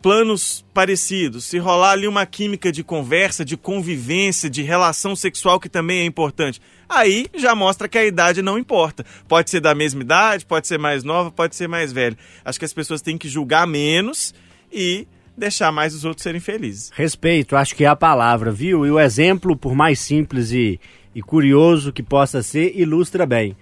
planos 0.00 0.64
parecidos, 0.72 1.44
se 1.44 1.58
rolar 1.58 1.90
ali 1.90 2.06
uma 2.06 2.24
química 2.24 2.70
de 2.70 2.84
conversa, 2.84 3.44
de 3.44 3.56
convivência, 3.56 4.48
de 4.48 4.62
relação 4.62 5.16
sexual 5.16 5.58
que 5.58 5.68
também 5.68 6.00
é 6.00 6.04
importante, 6.04 6.60
aí 6.88 7.26
já 7.34 7.54
mostra 7.54 7.88
que 7.88 7.98
a 7.98 8.04
idade 8.04 8.42
não 8.42 8.58
importa. 8.58 9.04
Pode 9.28 9.50
ser 9.50 9.60
da 9.60 9.74
mesma 9.74 10.02
idade, 10.02 10.46
pode 10.46 10.66
ser 10.66 10.78
mais 10.78 11.04
nova, 11.04 11.30
pode 11.30 11.56
ser 11.56 11.68
mais 11.68 11.92
velha. 11.92 12.16
Acho 12.44 12.58
que 12.58 12.64
as 12.64 12.72
pessoas 12.72 13.02
têm 13.02 13.18
que 13.18 13.28
julgar 13.28 13.66
menos 13.66 14.34
e 14.72 15.06
deixar 15.36 15.70
mais 15.70 15.94
os 15.94 16.04
outros 16.04 16.22
serem 16.22 16.40
felizes. 16.40 16.90
Respeito, 16.94 17.56
acho 17.56 17.74
que 17.74 17.84
é 17.84 17.88
a 17.88 17.96
palavra, 17.96 18.50
viu? 18.50 18.86
E 18.86 18.90
o 18.90 18.98
exemplo, 18.98 19.56
por 19.56 19.74
mais 19.74 20.00
simples 20.00 20.50
e, 20.50 20.80
e 21.14 21.22
curioso 21.22 21.92
que 21.92 22.02
possa 22.02 22.42
ser, 22.42 22.72
ilustra 22.78 23.26
bem. 23.26 23.56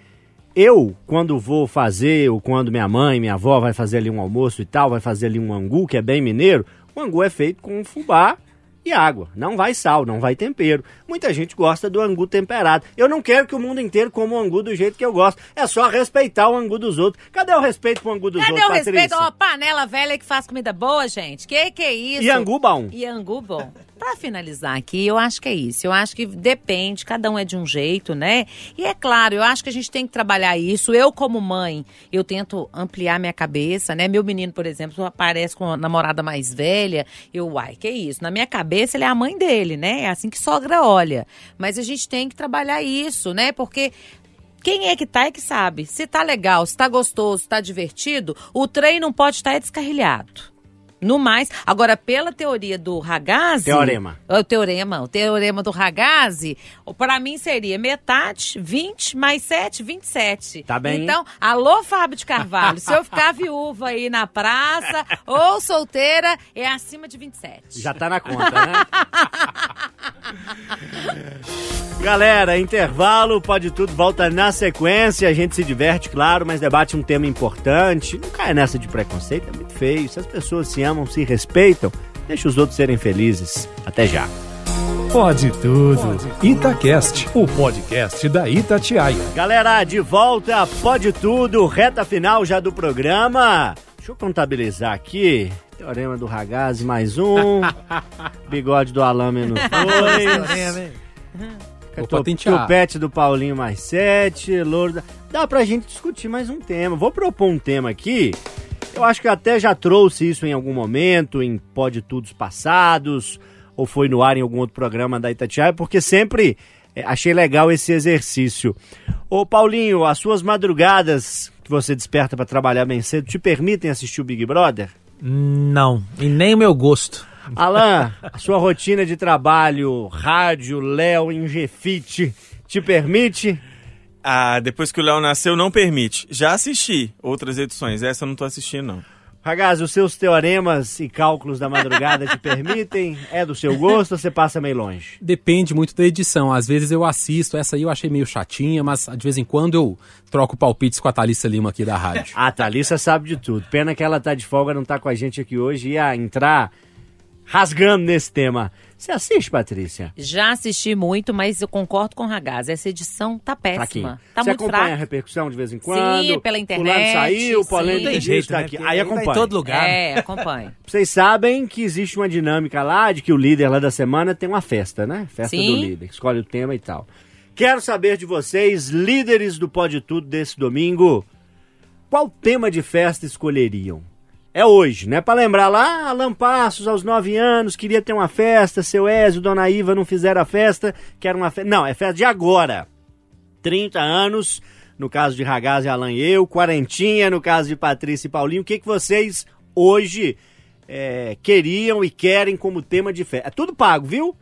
Eu, 0.55 0.97
quando 1.05 1.37
vou 1.37 1.67
fazer, 1.67 2.31
ou 2.31 2.41
quando 2.41 2.71
minha 2.71 2.87
mãe, 2.87 3.19
minha 3.19 3.35
avó 3.35 3.59
vai 3.59 3.73
fazer 3.73 3.97
ali 3.97 4.09
um 4.09 4.21
almoço 4.21 4.63
e 4.63 4.65
tal, 4.65 4.89
vai 4.89 5.01
fazer 5.01 5.27
ali 5.27 5.41
um 5.41 5.53
angu, 5.53 5.85
que 5.85 5.97
é 5.97 6.03
bem 6.03 6.23
mineiro, 6.23 6.65
o 6.95 7.01
angu 7.01 7.25
é 7.25 7.29
feito 7.29 7.61
com 7.61 7.85
fubá 7.85 8.39
e 8.85 8.93
água. 8.93 9.29
Não 9.35 9.57
vai 9.57 9.75
sal, 9.75 10.05
não 10.05 10.21
vai 10.21 10.37
tempero. 10.37 10.85
Muita 11.09 11.33
gente 11.33 11.57
gosta 11.57 11.89
do 11.89 12.01
angu 12.01 12.27
temperado. 12.27 12.85
Eu 12.97 13.09
não 13.09 13.23
quero 13.23 13.47
que 13.47 13.55
o 13.55 13.59
mundo 13.59 13.81
inteiro 13.81 14.11
coma 14.11 14.37
o 14.37 14.39
angu 14.39 14.63
do 14.63 14.75
jeito 14.75 14.99
que 14.99 15.05
eu 15.05 15.13
gosto. 15.13 15.41
É 15.57 15.67
só 15.67 15.89
respeitar 15.89 16.49
o 16.49 16.57
angu 16.57 16.79
dos 16.79 16.99
outros. 16.99 17.23
Cadê 17.33 17.55
o 17.55 17.61
respeito 17.61 18.03
pro 18.03 18.13
angu 18.13 18.31
dos 18.31 18.43
Cadê 18.43 18.53
outros, 18.53 18.71
o 18.71 18.73
respeito? 18.73 19.11
Patrícia? 19.11 19.27
Ó, 19.27 19.31
panela 19.31 19.87
velha 19.87 20.19
que 20.19 20.25
faz 20.25 20.47
comida 20.47 20.73
boa, 20.73 21.09
gente. 21.09 21.47
Que 21.47 21.71
que 21.71 21.83
é 21.83 21.95
isso? 21.95 22.23
E 22.23 22.31
angu 22.31 22.59
bom. 22.59 22.89
E 22.93 23.07
angu 23.07 23.41
bom. 23.41 23.73
Pra 23.99 24.17
finalizar 24.17 24.77
aqui, 24.77 25.07
eu 25.07 25.17
acho 25.17 25.41
que 25.41 25.49
é 25.49 25.55
isso. 25.55 25.87
Eu 25.87 25.93
acho 25.93 26.17
que 26.17 26.27
depende, 26.27 27.05
cada 27.05 27.31
um 27.31 27.39
é 27.39 27.45
de 27.45 27.57
um 27.57 27.65
jeito, 27.65 28.15
né? 28.15 28.47
E 28.77 28.85
é 28.85 28.93
claro, 28.93 29.37
eu 29.37 29.43
acho 29.43 29.63
que 29.63 29.71
a 29.71 29.73
gente 29.73 29.91
tem 29.91 30.05
que 30.05 30.13
trabalhar 30.13 30.59
isso. 30.59 30.93
Eu, 30.93 31.13
como 31.13 31.41
mãe, 31.41 31.87
eu 32.13 32.25
tento 32.25 32.69
ampliar 32.73 33.21
minha 33.21 33.33
cabeça, 33.33 33.95
né? 33.95 34.09
Meu 34.09 34.25
menino, 34.25 34.53
por 34.53 34.67
exemplo, 34.67 35.05
aparece 35.05 35.55
com 35.55 35.65
uma 35.65 35.77
namorada 35.77 36.23
mais 36.23 36.53
velha. 36.53 37.07
Eu, 37.33 37.49
uai, 37.53 37.77
que 37.77 37.89
isso? 37.89 38.23
Na 38.23 38.33
minha 38.33 38.47
cabeça, 38.47 38.97
ele 38.97 39.05
é 39.05 39.09
a 39.09 39.15
mãe 39.15 39.39
dele, 39.39 39.77
né? 39.77 40.03
É 40.03 40.09
assim 40.09 40.29
que 40.29 40.39
sogra 40.39 40.83
olha. 40.83 41.25
Mas 41.57 41.79
a 41.79 41.83
gente 41.83 42.09
tem 42.09 42.29
que 42.29 42.35
trabalhar 42.35 42.83
isso, 42.83 43.33
né? 43.33 43.53
Porque 43.53 43.93
quem 44.63 44.89
é 44.89 44.97
que 44.97 45.07
tá 45.07 45.27
é 45.27 45.31
que 45.31 45.41
sabe. 45.41 45.87
Se 45.87 46.07
tá 46.07 46.23
legal, 46.23 46.67
se 46.67 46.77
tá 46.77 46.89
gostoso, 46.89 47.45
se 47.45 47.49
tá 47.49 47.61
divertido, 47.61 48.37
o 48.53 48.67
trem 48.67 48.99
não 48.99 49.13
pode 49.13 49.37
estar 49.37 49.57
descarrilhado. 49.59 50.54
No 51.05 51.19
mais, 51.19 51.51
agora 51.67 51.99
pela 51.99 52.33
teoria 52.33 52.79
do 52.79 52.99
Ragazzi... 52.99 53.67
Teorema. 53.67 54.19
O 54.27 54.43
teorema, 54.43 55.03
o 55.03 55.07
teorema 55.07 55.63
do 55.63 55.71
Ragazzi, 55.71 56.57
para 56.97 57.21
mim 57.21 57.37
seria 57.37 57.79
metade, 57.79 58.59
20 58.59 59.15
mais 59.15 59.43
7, 59.43 59.83
27. 59.83 60.63
Tá 60.63 60.79
bem. 60.79 61.03
Então, 61.03 61.23
alô 61.39 61.85
Fábio 61.85 62.17
de 62.17 62.25
Carvalho, 62.25 62.81
se 62.81 62.91
eu 62.91 63.05
ficar 63.05 63.35
viúva 63.37 63.89
aí 63.89 64.09
na 64.09 64.27
praça 64.27 65.05
ou 65.27 65.61
solteira, 65.61 66.39
é 66.55 66.67
acima 66.67 67.07
de 67.07 67.19
27. 67.19 67.83
Já 67.83 67.93
tá 67.93 68.09
na 68.09 68.19
conta, 68.19 68.51
né? 68.51 68.73
Galera, 72.05 72.59
intervalo, 72.59 73.41
pode 73.41 73.71
tudo, 73.71 73.91
volta 73.95 74.29
na 74.29 74.53
sequência. 74.53 75.27
A 75.27 75.33
gente 75.33 75.55
se 75.55 75.65
diverte, 75.65 76.11
claro, 76.11 76.45
mas 76.45 76.61
debate 76.61 76.95
um 76.95 77.03
tema 77.03 77.27
importante. 77.27 78.19
Não 78.19 78.29
cai 78.29 78.53
nessa 78.53 78.79
de 78.79 78.87
preconceito, 78.87 79.49
é 79.49 79.57
muito 79.57 79.73
feio. 79.73 80.07
Se 80.07 80.21
as 80.21 80.27
pessoas 80.27 80.69
se 80.69 80.83
amam, 80.83 80.94
se 81.07 81.25
respeitam, 81.25 81.91
deixa 82.27 82.49
os 82.49 82.59
outros 82.59 82.77
serem 82.77 82.97
felizes. 82.97 83.69
Até 83.85 84.07
já. 84.07 84.29
Pode 85.13 85.51
tudo. 85.63 86.19
Itacast, 86.43 87.29
o 87.35 87.47
podcast 87.47 88.29
da 88.29 88.49
Itatiaia. 88.49 89.23
Galera, 89.35 89.85
de 89.85 90.01
volta, 90.01 90.67
pode 90.83 91.13
tudo, 91.13 91.67
reta 91.67 92.05
final 92.05 92.45
já 92.45 92.59
do 92.59 92.73
programa. 92.73 93.75
Deixa 93.97 94.13
eu 94.13 94.17
contabilizar 94.17 94.93
aqui. 94.93 95.53
Teorema 95.79 96.17
do 96.17 96.27
Ragazzi 96.27 96.85
mais 96.85 97.17
um. 97.17 97.61
Bigode 98.51 98.93
do 98.93 99.03
Alain 99.03 99.33
menos 99.33 99.59
dois. 99.71 100.25
Tupete 102.37 102.99
do 102.99 103.09
Paulinho 103.09 103.57
mais 103.57 103.81
sete. 103.81 104.63
Louro 104.63 104.95
da... 104.95 105.03
Dá 105.31 105.47
pra 105.47 105.65
gente 105.65 105.87
discutir 105.87 106.29
mais 106.29 106.51
um 106.51 106.61
tema. 106.61 106.97
Vou 106.97 107.11
propor 107.11 107.49
um 107.49 107.59
tema 107.59 107.91
aqui. 107.91 108.33
Eu 108.95 109.03
acho 109.03 109.21
que 109.21 109.27
eu 109.27 109.33
até 109.33 109.59
já 109.59 109.75
trouxe 109.75 110.31
isso 110.31 110.47
em 110.47 110.53
algum 110.53 110.73
momento, 110.73 111.43
em 111.43 111.59
Pode 111.59 112.01
Tudos 112.01 112.33
passados, 112.33 113.41
ou 113.77 113.87
foi 113.87 114.09
no 114.09 114.23
ar 114.23 114.37
em 114.37 114.41
algum 114.41 114.59
outro 114.59 114.75
programa 114.75 115.19
da 115.19 115.31
Itatiaia, 115.31 115.73
porque 115.73 116.01
sempre 116.01 116.57
é, 116.95 117.03
achei 117.03 117.35
legal 117.35 117.73
esse 117.73 117.93
exercício. 117.93 118.75
Ô 119.29 119.45
Paulinho, 119.45 120.05
as 120.05 120.19
suas 120.19 120.43
madrugadas 120.43 121.53
que 121.65 121.71
você 121.71 121.95
desperta 121.97 122.37
pra 122.37 122.45
trabalhar 122.45 122.85
bem 122.85 123.03
cedo 123.03 123.27
te 123.27 123.39
permitem 123.39 123.91
assistir 123.91 124.21
o 124.21 124.25
Big 124.25 124.47
Brother? 124.47 124.91
Não, 125.21 126.03
e 126.21 126.27
nem 126.27 126.55
o 126.55 126.59
meu 126.59 126.75
gosto. 126.75 127.27
Alan, 127.57 128.13
a 128.23 128.39
sua 128.39 128.59
rotina 128.59 129.05
de 129.05 129.17
trabalho, 129.17 130.07
rádio, 130.07 130.79
Léo, 130.79 131.33
Ingefit, 131.33 132.33
te 132.67 132.81
permite? 132.81 133.59
Ah, 134.25 134.59
depois 134.59 134.91
que 134.91 135.01
o 135.01 135.05
Léo 135.05 135.21
nasceu, 135.21 135.55
não 135.55 135.71
permite. 135.71 136.27
Já 136.31 136.55
assisti 136.55 137.15
outras 137.23 137.59
edições, 137.59 138.03
essa 138.03 138.25
eu 138.25 138.29
não 138.29 138.35
tô 138.35 138.45
assistindo, 138.45 138.87
não. 138.87 139.05
Ragazzi, 139.43 139.83
os 139.83 139.93
seus 139.93 140.17
teoremas 140.17 140.99
e 141.01 141.07
cálculos 141.07 141.59
da 141.59 141.69
madrugada 141.69 142.27
te 142.27 142.39
permitem? 142.39 143.19
É 143.31 143.45
do 143.45 143.55
seu 143.55 143.77
gosto 143.77 144.13
ou 144.13 144.19
você 144.19 144.31
passa 144.31 144.59
meio 144.59 144.79
longe? 144.79 145.19
Depende 145.21 145.75
muito 145.75 145.95
da 145.95 146.03
edição. 146.03 146.51
Às 146.51 146.67
vezes 146.67 146.91
eu 146.91 147.05
assisto, 147.05 147.59
essa 147.59 147.77
aí 147.77 147.83
eu 147.83 147.91
achei 147.91 148.09
meio 148.09 148.25
chatinha, 148.25 148.83
mas 148.83 149.07
de 149.15 149.23
vez 149.23 149.37
em 149.37 149.45
quando 149.45 149.75
eu 149.75 149.99
troco 150.31 150.57
palpites 150.57 150.99
com 150.99 151.09
a 151.09 151.13
Thalissa 151.13 151.47
Lima 151.47 151.69
aqui 151.69 151.85
da 151.85 151.95
rádio. 151.95 152.33
A 152.35 152.51
Thalissa 152.51 152.97
sabe 152.97 153.29
de 153.29 153.37
tudo. 153.37 153.67
Pena 153.71 153.95
que 153.95 154.03
ela 154.03 154.19
tá 154.19 154.35
de 154.35 154.47
folga, 154.47 154.73
não 154.73 154.83
tá 154.83 154.99
com 154.99 155.11
a 155.11 155.15
gente 155.15 155.43
aqui 155.43 155.59
hoje. 155.59 155.91
Ia 155.91 156.17
entrar 156.17 156.73
rasgando 157.45 158.07
nesse 158.07 158.33
tema. 158.33 158.73
Você 159.05 159.13
assiste, 159.13 159.51
Patrícia? 159.51 160.15
Já 160.17 160.53
assisti 160.53 160.95
muito, 160.95 161.35
mas 161.35 161.61
eu 161.61 161.69
concordo 161.69 162.17
com 162.17 162.25
o 162.25 162.27
Ragaz. 162.27 162.71
Essa 162.71 162.89
edição 162.89 163.39
tá 163.39 163.55
péssima. 163.55 163.85
Fraquinho. 163.85 164.19
Tá 164.35 164.43
Você 164.43 164.49
muito 164.49 164.63
acompanha 164.65 164.95
a 164.95 164.97
repercussão 164.97 165.51
de 165.51 165.57
vez 165.59 165.75
em 165.75 165.79
quando? 165.79 166.23
Sim, 166.23 166.41
pela 166.41 166.57
Fulano 166.57 166.59
internet, 166.59 167.13
saiu, 167.13 167.63
sim. 167.63 167.69
polêmica 167.69 168.11
Tem 168.11 168.21
jeito, 168.23 168.49
tá 168.49 168.61
né? 168.61 168.65
aqui. 168.65 168.77
Porque 168.79 168.91
Aí 168.91 168.99
aí 168.99 169.05
tá 169.07 169.11
em 169.11 169.13
acompanha. 169.13 169.35
todo 169.35 169.53
lugar. 169.53 169.87
É, 169.87 170.19
acompanho. 170.19 170.73
Vocês 170.87 171.11
sabem 171.11 171.67
que 171.67 171.83
existe 171.83 172.17
uma 172.17 172.27
dinâmica 172.27 172.83
lá 172.83 173.13
de 173.13 173.21
que 173.21 173.31
o 173.31 173.37
líder 173.37 173.69
lá 173.69 173.79
da 173.79 173.91
semana 173.91 174.35
tem 174.35 174.49
uma 174.49 174.63
festa, 174.63 175.07
né? 175.07 175.29
Festa 175.31 175.55
Sim. 175.55 175.67
do 175.67 175.83
líder, 175.83 176.07
escolhe 176.07 176.39
o 176.39 176.45
tema 176.45 176.75
e 176.75 176.79
tal. 176.79 177.07
Quero 177.55 177.83
saber 177.83 178.17
de 178.17 178.25
vocês, 178.25 178.89
líderes 178.89 179.59
do 179.59 179.69
Pode 179.69 180.01
Tudo 180.01 180.27
desse 180.27 180.59
domingo, 180.59 181.27
qual 182.09 182.31
tema 182.31 182.71
de 182.71 182.81
festa 182.81 183.27
escolheriam? 183.27 184.03
É 184.57 184.65
hoje, 184.65 185.09
né? 185.09 185.21
Pra 185.21 185.35
lembrar 185.35 185.67
lá, 185.67 186.09
Alan 186.09 186.33
Passos, 186.33 186.87
aos 186.87 187.03
9 187.03 187.37
anos, 187.37 187.75
queria 187.75 188.01
ter 188.01 188.13
uma 188.13 188.29
festa, 188.29 188.85
seu 188.85 189.09
Ézio, 189.09 189.41
Dona 189.41 189.69
Iva 189.69 189.97
não 189.97 190.05
fizeram 190.05 190.41
a 190.41 190.45
festa, 190.45 190.95
quero 191.19 191.37
uma 191.37 191.51
festa. 191.51 191.69
Não, 191.69 191.85
é 191.85 191.93
festa 191.93 192.15
de 192.15 192.25
agora. 192.25 192.87
30 193.63 193.99
anos, 193.99 194.63
no 194.97 195.11
caso 195.11 195.35
de 195.35 195.43
Ragaz 195.43 195.85
e 195.85 195.89
Alan 195.89 196.13
e 196.13 196.21
eu, 196.21 196.47
quarentinha 196.47 197.31
no 197.31 197.41
caso 197.41 197.69
de 197.69 197.75
Patrícia 197.75 198.29
e 198.29 198.31
Paulinho. 198.31 198.63
O 198.63 198.65
que, 198.65 198.79
que 198.79 198.87
vocês 198.87 199.45
hoje 199.75 200.37
é, 200.87 201.37
queriam 201.43 202.05
e 202.05 202.09
querem 202.09 202.57
como 202.57 202.81
tema 202.81 203.13
de 203.13 203.25
festa? 203.25 203.49
É 203.49 203.51
tudo 203.51 203.75
pago, 203.75 204.07
viu? 204.07 204.37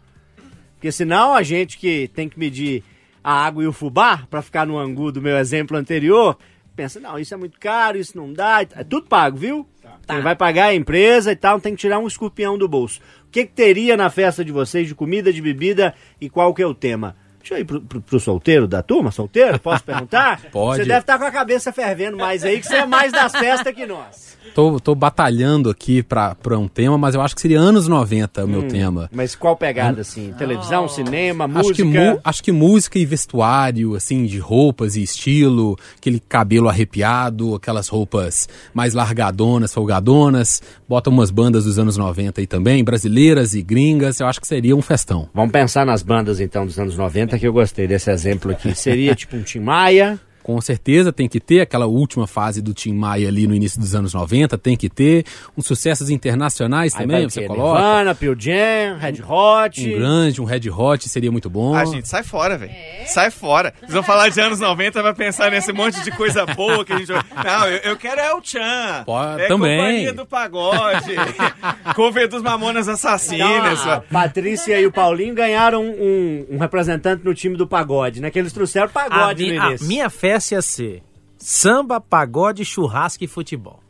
Porque 0.75 0.93
senão 0.93 1.33
a 1.33 1.43
gente 1.43 1.79
que 1.79 2.09
tem 2.09 2.29
que 2.29 2.39
medir 2.39 2.85
a 3.25 3.33
água 3.47 3.65
e 3.65 3.67
o 3.67 3.73
fubá, 3.73 4.27
pra 4.29 4.43
ficar 4.43 4.67
no 4.67 4.77
angu 4.77 5.11
do 5.11 5.23
meu 5.23 5.39
exemplo 5.39 5.75
anterior, 5.75 6.37
pensa, 6.77 7.01
não, 7.01 7.19
isso 7.19 7.33
é 7.33 7.37
muito 7.39 7.59
caro, 7.59 7.97
isso 7.97 8.15
não 8.15 8.31
dá. 8.31 8.61
É 8.61 8.85
tudo 8.85 9.07
pago, 9.07 9.39
viu? 9.39 9.67
Quem 10.07 10.21
vai 10.21 10.35
pagar 10.35 10.67
a 10.67 10.75
empresa 10.75 11.33
e 11.33 11.37
tal, 11.37 11.61
tem 11.61 11.75
que 11.75 11.81
tirar 11.81 11.99
um 11.99 12.07
escorpião 12.07 12.59
do 12.59 12.69
bolso. 12.69 13.01
O 13.27 13.31
que, 13.31 13.47
que 13.47 13.53
teria 13.53 13.97
na 13.97 14.11
festa 14.11 14.45
de 14.45 14.53
vocês 14.53 14.89
de 14.89 14.95
comida, 14.95 15.33
de 15.33 15.41
bebida 15.41 15.95
e 16.21 16.29
qual 16.29 16.53
que 16.53 16.63
é 16.63 16.67
o 16.67 16.75
tema? 16.75 17.17
Deixa 17.43 17.55
eu 17.55 17.59
ir 17.59 17.65
pro, 17.65 17.81
pro, 17.81 18.01
pro 18.01 18.21
solteiro 18.21 18.67
da 18.69 18.83
turma, 18.83 19.11
solteiro? 19.11 19.59
Posso 19.59 19.83
perguntar? 19.85 20.41
Pode. 20.53 20.79
Você 20.83 20.85
deve 20.89 21.01
estar 21.01 21.19
com 21.19 21.25
a 21.25 21.31
cabeça 21.31 21.73
fervendo 21.73 22.17
mais 22.17 22.45
aí, 22.45 22.61
que 22.61 22.67
você 22.67 22.77
é 22.77 22.87
mais 22.87 23.11
das 23.13 23.33
festas 23.33 23.75
que 23.75 23.85
nós. 23.87 24.33
Tô, 24.55 24.79
tô 24.79 24.95
batalhando 24.95 25.71
aqui 25.71 26.03
pra, 26.03 26.35
pra 26.35 26.59
um 26.59 26.69
tema, 26.69 26.99
mas 26.99 27.15
eu 27.15 27.23
acho 27.23 27.35
que 27.35 27.41
seria 27.41 27.59
anos 27.59 27.89
90 27.89 28.45
o 28.45 28.49
meu 28.49 28.69
tema. 28.69 29.09
Mas 29.13 29.35
qual 29.35 29.57
pegada, 29.57 30.03
assim? 30.03 30.33
Televisão, 30.37 30.87
cinema, 30.89 31.45
Acho 31.45 31.55
música? 31.55 31.75
que, 31.77 31.85
mu- 31.85 32.21
acho 32.23 32.43
que 32.45 32.53
música 32.53 32.99
e 32.99 33.07
vestuário, 33.07 33.95
assim, 33.95 34.27
de 34.27 34.39
roupas 34.39 34.95
e 34.97 35.03
estilo, 35.03 35.79
aquele 35.97 36.21
cabelo 36.21 36.69
arrepiado, 36.69 37.55
aquelas 37.55 37.89
roupas 37.89 38.47
mais 38.75 38.93
largadonas, 38.93 39.73
folgadonas, 39.73 40.61
bota 40.89 41.09
umas 41.09 41.31
bandas 41.31 41.65
dos 41.65 41.79
anos 41.79 41.97
90 41.97 42.41
aí 42.41 42.47
também, 42.47 42.85
brasileiras 42.85 43.55
e 43.55 43.63
gringas, 43.63 44.21
eu 44.21 44.27
acho 44.27 44.41
que 44.41 44.47
seria 44.47 44.77
um 44.77 44.83
festão. 44.83 45.31
Vamos 45.33 45.53
pensar 45.53 45.87
nas 45.87 46.03
bandas, 46.03 46.41
então, 46.41 46.67
dos 46.67 46.79
anos 46.79 46.97
90, 46.97 47.32
que 47.39 47.47
eu 47.47 47.53
gostei 47.53 47.87
desse 47.87 48.11
exemplo 48.11 48.53
aqui. 48.53 48.75
Seria 48.75 49.15
tipo 49.15 49.37
um 49.37 49.43
Tim 49.43 49.61
Maia, 49.61 50.19
Com 50.43 50.61
certeza 50.61 51.13
tem 51.13 51.29
que 51.29 51.39
ter 51.39 51.61
aquela 51.61 51.87
última 51.87 52.27
fase 52.27 52.61
do 52.61 52.75
Tim 52.75 52.93
Maia 52.93 53.29
ali 53.29 53.47
no 53.47 53.55
início 53.55 53.81
dos 53.81 53.95
anos 53.95 54.13
90, 54.15 54.59
tem 54.59 54.77
que 54.77 54.89
ter 54.89 55.25
uns 55.57 55.67
sucessos 55.67 56.11
internacionais 56.11 56.95
aí 56.95 57.01
também, 57.03 57.29
você 57.29 57.47
coloca. 57.47 57.79
Nirvana, 57.81 58.15
Pearl 58.15 58.35
Jam, 58.39 58.99
Red 58.99 59.23
Hot. 59.27 59.81
Um 59.89 59.99
grande, 59.99 60.41
um 60.41 60.45
Red 60.45 60.69
Hot 60.71 61.09
seria 61.09 61.31
muito 61.31 61.49
bom. 61.49 61.75
Ah, 61.75 61.85
gente, 61.85 62.09
sai 62.09 62.23
fora, 62.23 62.59
velho. 62.59 62.73
Sai 63.07 63.31
fora. 63.31 63.73
Vocês 63.81 63.93
vão 63.93 64.03
falar 64.03 64.29
de 64.29 64.41
anos 64.41 64.59
90, 64.61 65.03
vai 65.03 65.15
pensar 65.15 65.51
nesse 65.51 65.73
monte 65.73 66.03
de 66.03 66.11
coisa 66.11 66.45
boa 66.47 66.85
que 66.85 66.93
a 66.93 66.99
gente... 66.99 67.13
Não, 67.13 67.67
eu, 67.69 67.79
eu 67.91 67.97
quero 67.97 68.21
é 68.21 68.35
o 68.35 68.41
Chan. 68.43 69.05
Pode- 69.07 69.43
é 69.43 69.49
também. 69.49 69.79
Companhia 69.79 70.13
do 70.13 70.27
Pagode. 70.27 71.15
Cover 71.95 72.29
dos 72.29 72.43
Mamonas 72.43 72.89
Assassinas. 72.89 73.81
Então, 73.81 73.93
a 73.93 74.01
Patrícia 74.01 74.81
e 74.81 74.87
o 74.87 74.93
Paulinho 74.93 75.35
ganharam 75.35 75.83
um, 75.85 76.47
um 76.51 76.59
representante 76.59 77.25
no 77.25 77.35
time 77.35 77.57
do 77.57 77.67
pagode, 77.67 78.21
né? 78.21 78.31
Que 78.31 78.39
eles 78.39 78.53
trouxeram 78.53 78.87
A, 78.87 78.89
pagode 78.89 79.45
mi- 79.45 79.53
no 79.57 79.63
a 79.63 79.69
início. 79.69 79.87
minha 79.87 80.11
festa 80.33 80.55
ia 80.55 80.63
ser 80.63 81.03
samba, 81.37 82.01
pagode, 82.01 82.65
churrasco 82.65 83.25
e 83.25 83.27
futebol. 83.27 83.81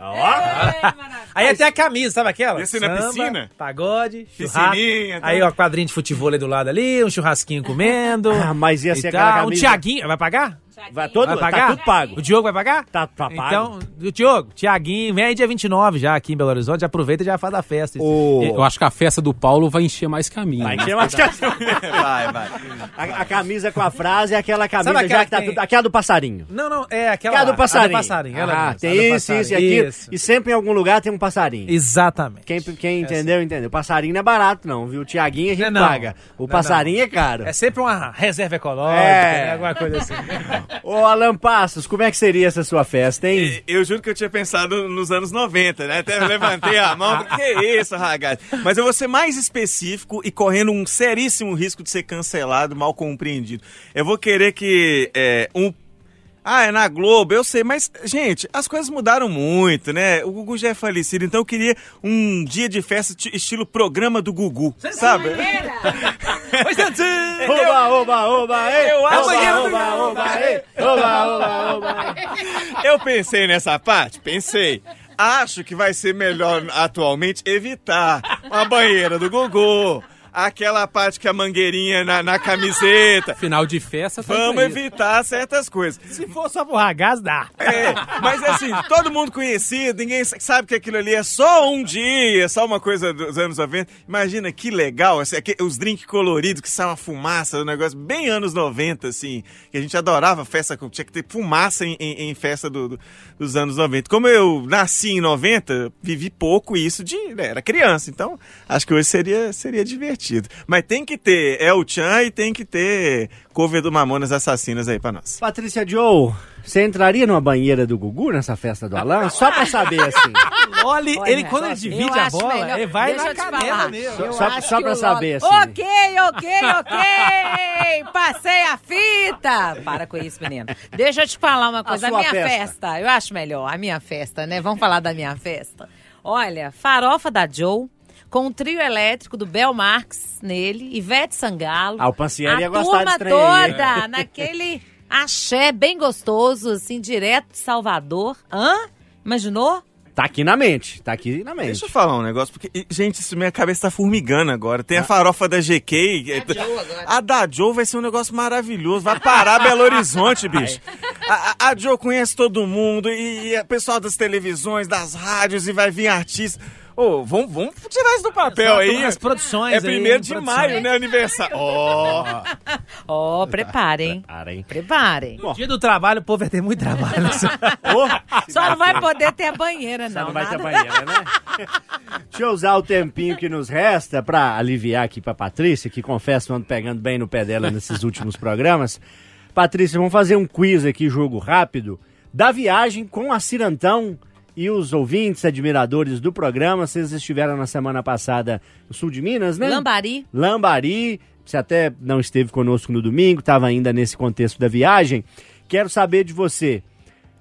Aí 1.35 1.49
até 1.49 1.65
a 1.65 1.73
camisa, 1.73 2.15
sabe 2.15 2.31
aquela? 2.31 2.65
Ser 2.67 2.81
na 2.81 2.97
Samba, 2.97 3.07
piscina? 3.13 3.51
Pagode, 3.59 4.27
churrasco. 4.37 4.71
Piscininha, 4.73 5.21
tá? 5.21 5.27
Aí, 5.29 5.43
ó, 5.43 5.51
quadrinho 5.53 5.87
de 5.87 5.93
futebol 5.93 6.29
ali 6.29 6.39
do 6.39 6.47
lado 6.47 6.69
ali, 6.69 7.05
um 7.05 7.11
churrasquinho 7.11 7.63
comendo. 7.63 8.31
Ah, 8.43 8.55
mas 8.55 8.85
ia 8.85 8.93
e 8.93 8.97
ser 8.97 9.13
tal. 9.13 9.21
aquela 9.21 9.41
Um 9.43 9.45
camisa- 9.45 9.61
Tiaguinho, 9.61 10.07
vai 10.09 10.17
pagar? 10.17 10.59
Vai, 10.91 11.09
todo, 11.09 11.27
vai 11.29 11.37
tá 11.37 11.41
pagar? 11.51 11.71
tudo 11.71 11.85
pago. 11.85 12.15
O 12.19 12.23
Diogo 12.23 12.43
vai 12.45 12.53
pagar? 12.53 12.85
Tá, 12.87 13.07
tá 13.07 13.31
pago. 13.31 13.47
Então, 13.47 13.79
o 14.09 14.13
Diogo, 14.13 14.51
Tiaguinho, 14.55 15.15
vem 15.15 15.25
aí 15.27 15.35
dia 15.35 15.47
29 15.47 15.99
já 15.99 16.15
aqui 16.17 16.33
em 16.33 16.37
Belo 16.37 16.51
Horizonte, 16.51 16.81
já 16.81 16.87
aproveita 16.87 17.23
e 17.23 17.27
já 17.27 17.39
faz 17.39 17.55
a 17.55 17.63
festa. 17.63 17.99
O- 18.03 18.43
Eu 18.45 18.63
acho 18.63 18.79
que 18.79 18.85
a 18.85 18.91
festa 18.91 19.21
do 19.23 19.33
Paulo 19.33 19.71
vai 19.71 19.83
encher 19.85 20.09
mais 20.09 20.29
caminho. 20.29 20.65
Vai 20.65 20.77
né? 20.77 20.83
encher 20.83 20.97
mais 20.97 21.15
a- 21.15 21.29
Vai, 22.03 22.33
vai. 22.33 22.49
a, 22.97 23.05
a 23.23 23.25
camisa 23.25 23.71
com 23.73 23.81
a 23.81 23.91
frase 23.91 24.35
é 24.35 24.39
aquela 24.39 24.69
camisa 24.69 24.91
aquela 24.91 25.09
já 25.09 25.25
que 25.25 25.31
tá 25.31 25.39
tem- 25.39 25.49
tudo. 25.49 25.59
Aquela 25.59 25.83
do 25.83 25.91
passarinho. 25.91 26.47
Não, 26.51 26.69
não, 26.69 26.87
é 26.91 27.09
aquela 27.11 27.35
Aquela 27.35 27.45
lá, 27.45 27.51
do 27.53 27.57
passarinho. 27.57 27.97
A 27.97 28.01
do 28.01 28.03
passarinho, 28.09 28.39
ela 28.39 28.71
ah, 28.71 28.75
tem 28.75 28.93
isso, 28.95 29.13
passarinho. 29.33 29.41
isso 29.43 29.53
e 29.53 29.57
aquilo. 29.57 29.89
Isso. 29.89 30.09
E 30.13 30.19
sempre 30.19 30.53
em 30.53 30.55
algum 30.55 30.73
lugar 30.73 31.01
tem 31.01 31.13
um 31.13 31.19
passarinho. 31.19 31.71
Exatamente. 31.71 32.45
Quem, 32.45 32.61
quem 32.61 33.01
entendeu, 33.03 33.41
entendeu. 33.43 33.71
Passarinho 33.71 34.13
não 34.15 34.21
é 34.21 34.23
barato, 34.23 34.67
não, 34.69 34.87
viu? 34.87 35.05
Tiaguinho 35.05 35.53
a 35.53 35.55
gente 35.55 35.71
Não 35.71 35.81
é 35.81 35.83
não. 35.83 35.89
paga. 35.89 36.15
O 36.37 36.43
Não 36.43 36.49
é 36.49 36.51
passarinho 36.51 37.03
é 37.03 37.07
caro. 37.09 37.45
É 37.45 37.53
sempre 37.53 37.81
uma 37.81 38.11
reserva 38.11 38.57
ecológica, 38.57 39.01
É. 39.03 39.45
né, 39.47 39.53
alguma 39.53 39.75
coisa 39.75 39.99
assim. 39.99 40.15
Ô, 40.83 41.05
Alan 41.05 41.37
Passos, 41.37 41.87
como 41.87 42.03
é 42.03 42.11
que 42.11 42.17
seria 42.17 42.47
essa 42.47 42.65
sua 42.65 42.85
festa, 42.85 43.29
hein? 43.29 43.63
Eu 43.67 43.85
juro 43.85 44.01
que 44.01 44.11
eu 44.11 44.15
tinha 44.15 44.31
pensado 44.31 44.89
nos 44.89 45.11
anos 45.11 45.31
90, 45.31 45.87
né? 45.87 45.99
Até 45.99 46.19
levantei 46.21 46.79
a 46.79 46.95
mão, 46.97 47.25
que 47.25 47.79
isso, 47.79 47.97
ragazzi? 47.97 48.41
Mas 48.63 48.79
eu 48.79 48.85
vou 48.85 48.93
ser 48.93 49.07
mais 49.07 49.37
específico 49.37 50.21
e 50.25 50.31
correndo 50.31 50.73
um 50.73 50.87
seríssimo 50.87 51.55
risco 51.55 51.83
de 51.83 51.91
ser 51.91 52.03
cancelado, 52.03 52.75
mal 52.77 52.95
compreendido. 52.95 53.63
Eu 53.95 54.05
vou 54.05 54.19
querer 54.19 54.53
que 54.53 55.11
é, 55.15 55.49
um 55.55 55.73
ah, 56.45 56.65
é 56.65 56.71
na 56.73 56.89
Globo, 56.89 57.33
eu 57.35 57.45
sei, 57.45 57.63
mas, 57.65 57.91
gente, 58.05 58.49
as 58.53 58.67
coisas 58.69 58.89
mudaram 58.91 59.29
muito, 59.29 59.93
né? 59.93 60.25
O 60.25 60.31
Gugu 60.33 60.57
já 60.59 60.69
é 60.69 60.75
falecido, 60.75 61.25
então 61.25 61.41
eu 61.41 61.45
queria 61.45 61.77
um 62.03 62.45
dia 62.45 62.69
de 62.69 62.83
festa 62.83 63.15
ti- 63.15 63.31
estilo 63.35 63.65
programa 63.65 64.21
do 64.21 64.33
Gugu, 64.33 64.75
sabe? 64.93 65.29
Oba, 67.49 67.89
oba, 67.89 68.27
oba, 68.29 68.71
ei! 68.73 68.91
Eu 68.91 69.07
acho 69.07 69.21
oba, 69.23 69.41
que- 69.41 69.47
oba, 69.53 69.95
oba, 69.95 70.41
ei! 70.41 70.63
Oba, 70.79 71.27
oba, 71.27 71.75
oba! 71.77 72.15
Eu 72.85 72.99
pensei 73.01 73.47
nessa 73.47 73.79
parte? 73.79 74.21
Pensei. 74.21 74.83
Acho 75.17 75.63
que 75.63 75.75
vai 75.75 75.93
ser 75.95 76.15
melhor 76.15 76.65
atualmente 76.73 77.43
evitar 77.47 78.21
uma 78.45 78.65
banheira 78.65 79.19
do 79.19 79.31
Gugu, 79.31 80.03
aquela 80.33 80.87
parte 80.87 81.21
que 81.21 81.29
a 81.29 81.33
mangueirinha 81.33 82.05
na, 82.05 82.23
na 82.23 82.39
camiseta. 82.39 83.35
Final 83.35 83.67
de 83.67 83.79
festa, 83.81 84.23
tá 84.23 84.33
Vamos 84.35 84.63
evitar 84.63 85.23
certas 85.25 85.69
coisas. 85.69 86.01
Se 86.11 86.27
for 86.29 86.49
só 86.49 86.65
pro 86.65 86.75
ragaz, 86.77 87.21
dá. 87.21 87.49
É, 87.59 87.93
mas 88.23 88.43
assim, 88.43 88.71
todo 88.89 89.11
mundo 89.11 89.31
conhecido, 89.31 89.99
ninguém 89.99 90.23
sabe 90.25 90.67
que 90.69 90.75
aquilo 90.75 90.97
ali 90.97 91.15
é 91.15 91.23
só 91.23 91.69
um 91.71 91.83
dia, 91.85 92.49
só 92.49 92.65
uma 92.65 92.81
coisa 92.81 93.13
dos 93.13 93.37
anos 93.39 93.59
90. 93.59 93.91
Imagina 94.09 94.51
que 94.53 94.71
legal, 94.71 95.21
assim, 95.21 95.37
os 95.61 95.77
drinks 95.77 96.07
coloridos 96.07 96.61
que 96.63 96.71
saem 96.71 96.91
uma 96.91 96.97
fumaça, 96.97 97.59
um 97.59 97.65
negócio 97.65 97.99
bem 97.99 98.29
anos 98.29 98.55
90, 98.55 99.09
assim, 99.09 99.43
que 99.71 99.77
a 99.79 99.81
gente 99.81 99.97
adorava 99.97 100.45
festa, 100.45 100.77
com- 100.77 100.89
tinha 100.89 101.05
que 101.05 101.13
ter 101.13 101.25
fumaça 101.29 101.85
em, 101.85 101.97
em- 102.01 102.31
em 102.31 102.35
festa 102.35 102.71
do- 102.71 102.89
do- 102.91 103.01
dos 103.43 103.57
anos 103.57 103.77
90. 103.77 104.09
Como 104.09 104.29
eu 104.29 104.65
nasci 104.67 105.11
em 105.11 105.21
90, 105.21 105.93
vivi 106.03 106.31
pouco 106.31 106.77
isso 106.77 107.03
de. 107.05 107.17
né, 107.35 107.47
era 107.47 107.63
criança, 107.63 108.11
então 108.11 108.39
acho 108.69 108.87
que 108.87 108.95
hoje 108.95 109.05
seria, 109.05 109.53
seria 109.53 109.85
divertido. 109.85 110.49
Mas 110.67 110.85
tem 110.87 111.05
que 111.05 111.19
ter 111.19 111.61
El 111.61 111.85
Chan 111.87 112.23
e 112.23 112.31
tem 112.31 112.53
que 112.53 112.65
ter 112.65 113.29
cover 113.53 113.83
do 113.83 113.93
Mamonas 113.93 114.33
Assassinas 114.33 114.89
aí 114.89 114.99
pra 114.99 115.13
nós. 115.13 115.39
Patrícia 115.39 115.87
Joe, 115.87 116.33
você 116.65 116.85
entraria 116.85 117.27
numa 117.27 117.41
banheira 117.41 117.87
do 117.87 117.99
Gugu 117.99 118.33
nessa 118.33 118.57
festa 118.57 118.89
do 118.89 118.97
Alan? 118.97 119.29
Só 119.29 119.51
pra 119.51 119.67
saber, 119.67 120.01
assim. 120.01 120.33
Loli, 120.83 121.17
Olha, 121.21 121.31
ele 121.31 121.45
quando 121.45 121.67
ele 121.67 121.75
divide 121.75 122.19
a 122.19 122.31
bola, 122.31 122.55
melhor- 122.55 122.79
ele 122.79 122.87
vai 122.87 123.13
Deixa 123.15 123.25
na 123.29 123.35
canela 123.35 123.89
mesmo. 123.89 124.33
Só- 124.33 124.61
só 124.61 124.81
pra 124.81 124.93
o 124.93 124.97
saber, 124.97 125.35
assim. 125.37 125.47
Ok, 125.47 125.85
ok, 126.29 126.49
ok. 126.79 128.05
Passei 128.13 128.63
a 128.65 128.77
fita. 128.79 129.77
Para 129.85 130.07
com 130.07 130.17
isso, 130.17 130.39
menino. 130.43 130.67
Deixa 130.91 131.23
eu 131.23 131.27
te 131.29 131.39
falar 131.39 131.69
uma 131.69 131.83
coisa. 131.85 132.07
A, 132.07 132.11
sua 132.11 132.19
minha 132.19 132.31
festa. 132.31 132.49
festa. 132.59 133.01
eu 133.01 133.09
acho 133.09 133.35
melhor. 133.35 133.73
A 133.73 133.77
minha 133.79 134.01
festa, 134.01 134.47
né? 134.47 134.61
Vamos 134.61 134.79
falar 134.81 135.01
da 135.01 135.13
minha 135.15 135.37
festa. 135.37 135.89
Olha, 136.23 136.71
farofa 136.71 137.31
da 137.31 137.47
Joe. 137.51 137.89
Com 138.31 138.47
o 138.47 138.51
trio 138.51 138.81
elétrico 138.81 139.37
do 139.37 139.45
Bel 139.45 139.75
Marx 139.75 140.39
nele, 140.43 140.97
Ivete 140.97 141.35
Sangalo. 141.35 141.99
Ah, 142.01 142.09
o 142.09 142.15
Pancieri 142.15 142.63
ia 142.63 142.67
a 142.67 142.71
gostar 142.71 143.05
desse 143.05 143.19
turma 143.19 143.19
trem 143.19 143.31
toda 143.75 144.09
naquele 144.09 144.83
axé 145.13 145.73
bem 145.73 145.99
gostoso, 145.99 146.71
assim, 146.71 147.01
direto 147.01 147.53
de 147.53 147.59
Salvador. 147.59 148.37
Hã? 148.51 148.89
Imaginou? 149.25 149.83
Tá 150.15 150.25
aqui 150.25 150.45
na 150.45 150.59
mente, 150.59 151.01
tá 151.03 151.13
aqui 151.13 151.43
na 151.43 151.55
mente. 151.55 151.67
Deixa 151.69 151.87
eu 151.87 151.89
falar 151.89 152.19
um 152.19 152.23
negócio, 152.23 152.53
porque, 152.53 152.85
gente, 152.91 153.21
isso, 153.21 153.35
minha 153.35 153.51
cabeça 153.51 153.83
tá 153.83 153.91
formigando 153.91 154.51
agora. 154.53 154.85
Tem 154.85 154.99
a 154.99 155.05
farofa 155.05 155.49
da 155.49 155.59
GK. 155.59 156.33
é, 156.33 156.45
A 157.07 157.23
da 157.23 157.49
Joe 157.51 157.73
vai 157.73 157.87
ser 157.87 157.97
um 157.97 158.03
negócio 158.03 158.35
maravilhoso. 158.35 159.05
Vai 159.05 159.19
parar 159.19 159.59
Belo 159.61 159.81
Horizonte, 159.85 160.49
bicho. 160.49 160.79
A, 161.27 161.55
a, 161.59 161.69
a 161.71 161.77
Joe 161.77 161.97
conhece 161.97 162.37
todo 162.37 162.67
mundo, 162.67 163.09
e, 163.09 163.55
e 163.55 163.59
o 163.61 163.65
pessoal 163.65 163.99
das 163.99 164.15
televisões, 164.15 164.87
das 164.87 165.15
rádios, 165.15 165.67
e 165.67 165.73
vai 165.73 165.91
vir 165.91 166.09
artista. 166.09 166.63
Ô, 166.95 167.25
vamos, 167.25 167.51
vamos 167.53 167.75
tirar 167.89 168.15
isso 168.15 168.23
do 168.25 168.33
papel 168.33 168.77
aí. 168.77 169.05
As 169.05 169.17
produções 169.17 169.73
É 169.73 169.77
aí, 169.77 169.83
primeiro 169.83 170.21
de 170.21 170.31
produções. 170.33 170.57
maio, 170.57 170.81
né? 170.81 170.91
Aniversário. 170.95 171.57
Ó. 171.57 172.43
Ó, 173.09 173.47
preparem. 173.47 174.21
Preparem. 174.21 174.63
Preparem. 174.63 175.41
Dia 175.55 175.67
do 175.67 175.79
trabalho, 175.79 176.21
o 176.21 176.23
povo 176.25 176.41
vai 176.41 176.51
ter 176.51 176.61
muito 176.61 176.79
trabalho. 176.81 177.31
Só 178.49 178.69
não 178.71 178.77
vai 178.77 178.99
poder 179.01 179.33
ter 179.33 179.45
a 179.47 179.53
banheira, 179.53 180.09
Só 180.11 180.21
não. 180.21 180.27
não 180.27 180.33
vai 180.35 180.47
ter 180.49 180.59
nada. 180.59 180.63
banheira, 180.63 181.05
né? 181.05 181.67
Deixa 182.31 182.45
eu 182.45 182.51
usar 182.51 182.77
o 182.77 182.83
tempinho 182.83 183.37
que 183.37 183.49
nos 183.49 183.69
resta 183.69 184.23
pra 184.23 184.57
aliviar 184.57 185.05
aqui 185.05 185.21
pra 185.21 185.35
Patrícia, 185.35 185.91
que 185.91 186.03
confesso 186.03 186.53
ando 186.53 186.67
pegando 186.67 187.01
bem 187.01 187.19
no 187.19 187.27
pé 187.29 187.45
dela 187.45 187.71
nesses 187.71 188.03
últimos 188.05 188.37
programas. 188.37 189.01
Patrícia, 189.55 189.99
vamos 189.99 190.13
fazer 190.13 190.37
um 190.37 190.47
quiz 190.47 190.85
aqui, 190.85 191.09
jogo 191.09 191.39
rápido, 191.39 191.99
da 192.33 192.51
viagem 192.53 193.07
com 193.07 193.33
a 193.33 193.39
Cirantão 193.41 194.19
e 194.57 194.71
os 194.71 194.93
ouvintes, 194.93 195.45
admiradores 195.45 196.21
do 196.21 196.33
programa. 196.33 196.87
Vocês 196.87 197.13
estiveram 197.13 197.57
na 197.57 197.67
semana 197.67 198.03
passada 198.03 198.61
no 198.89 198.95
sul 198.95 199.11
de 199.11 199.23
Minas, 199.23 199.59
né? 199.59 199.69
Lambari. 199.69 200.27
Lambari. 200.33 201.21
Você 201.45 201.57
até 201.57 201.93
não 202.01 202.21
esteve 202.21 202.53
conosco 202.53 202.93
no 202.93 203.03
domingo, 203.03 203.41
estava 203.41 203.67
ainda 203.67 203.93
nesse 203.93 204.17
contexto 204.17 204.59
da 204.59 204.69
viagem. 204.69 205.25
Quero 205.69 205.89
saber 205.89 206.25
de 206.25 206.33
você. 206.33 206.83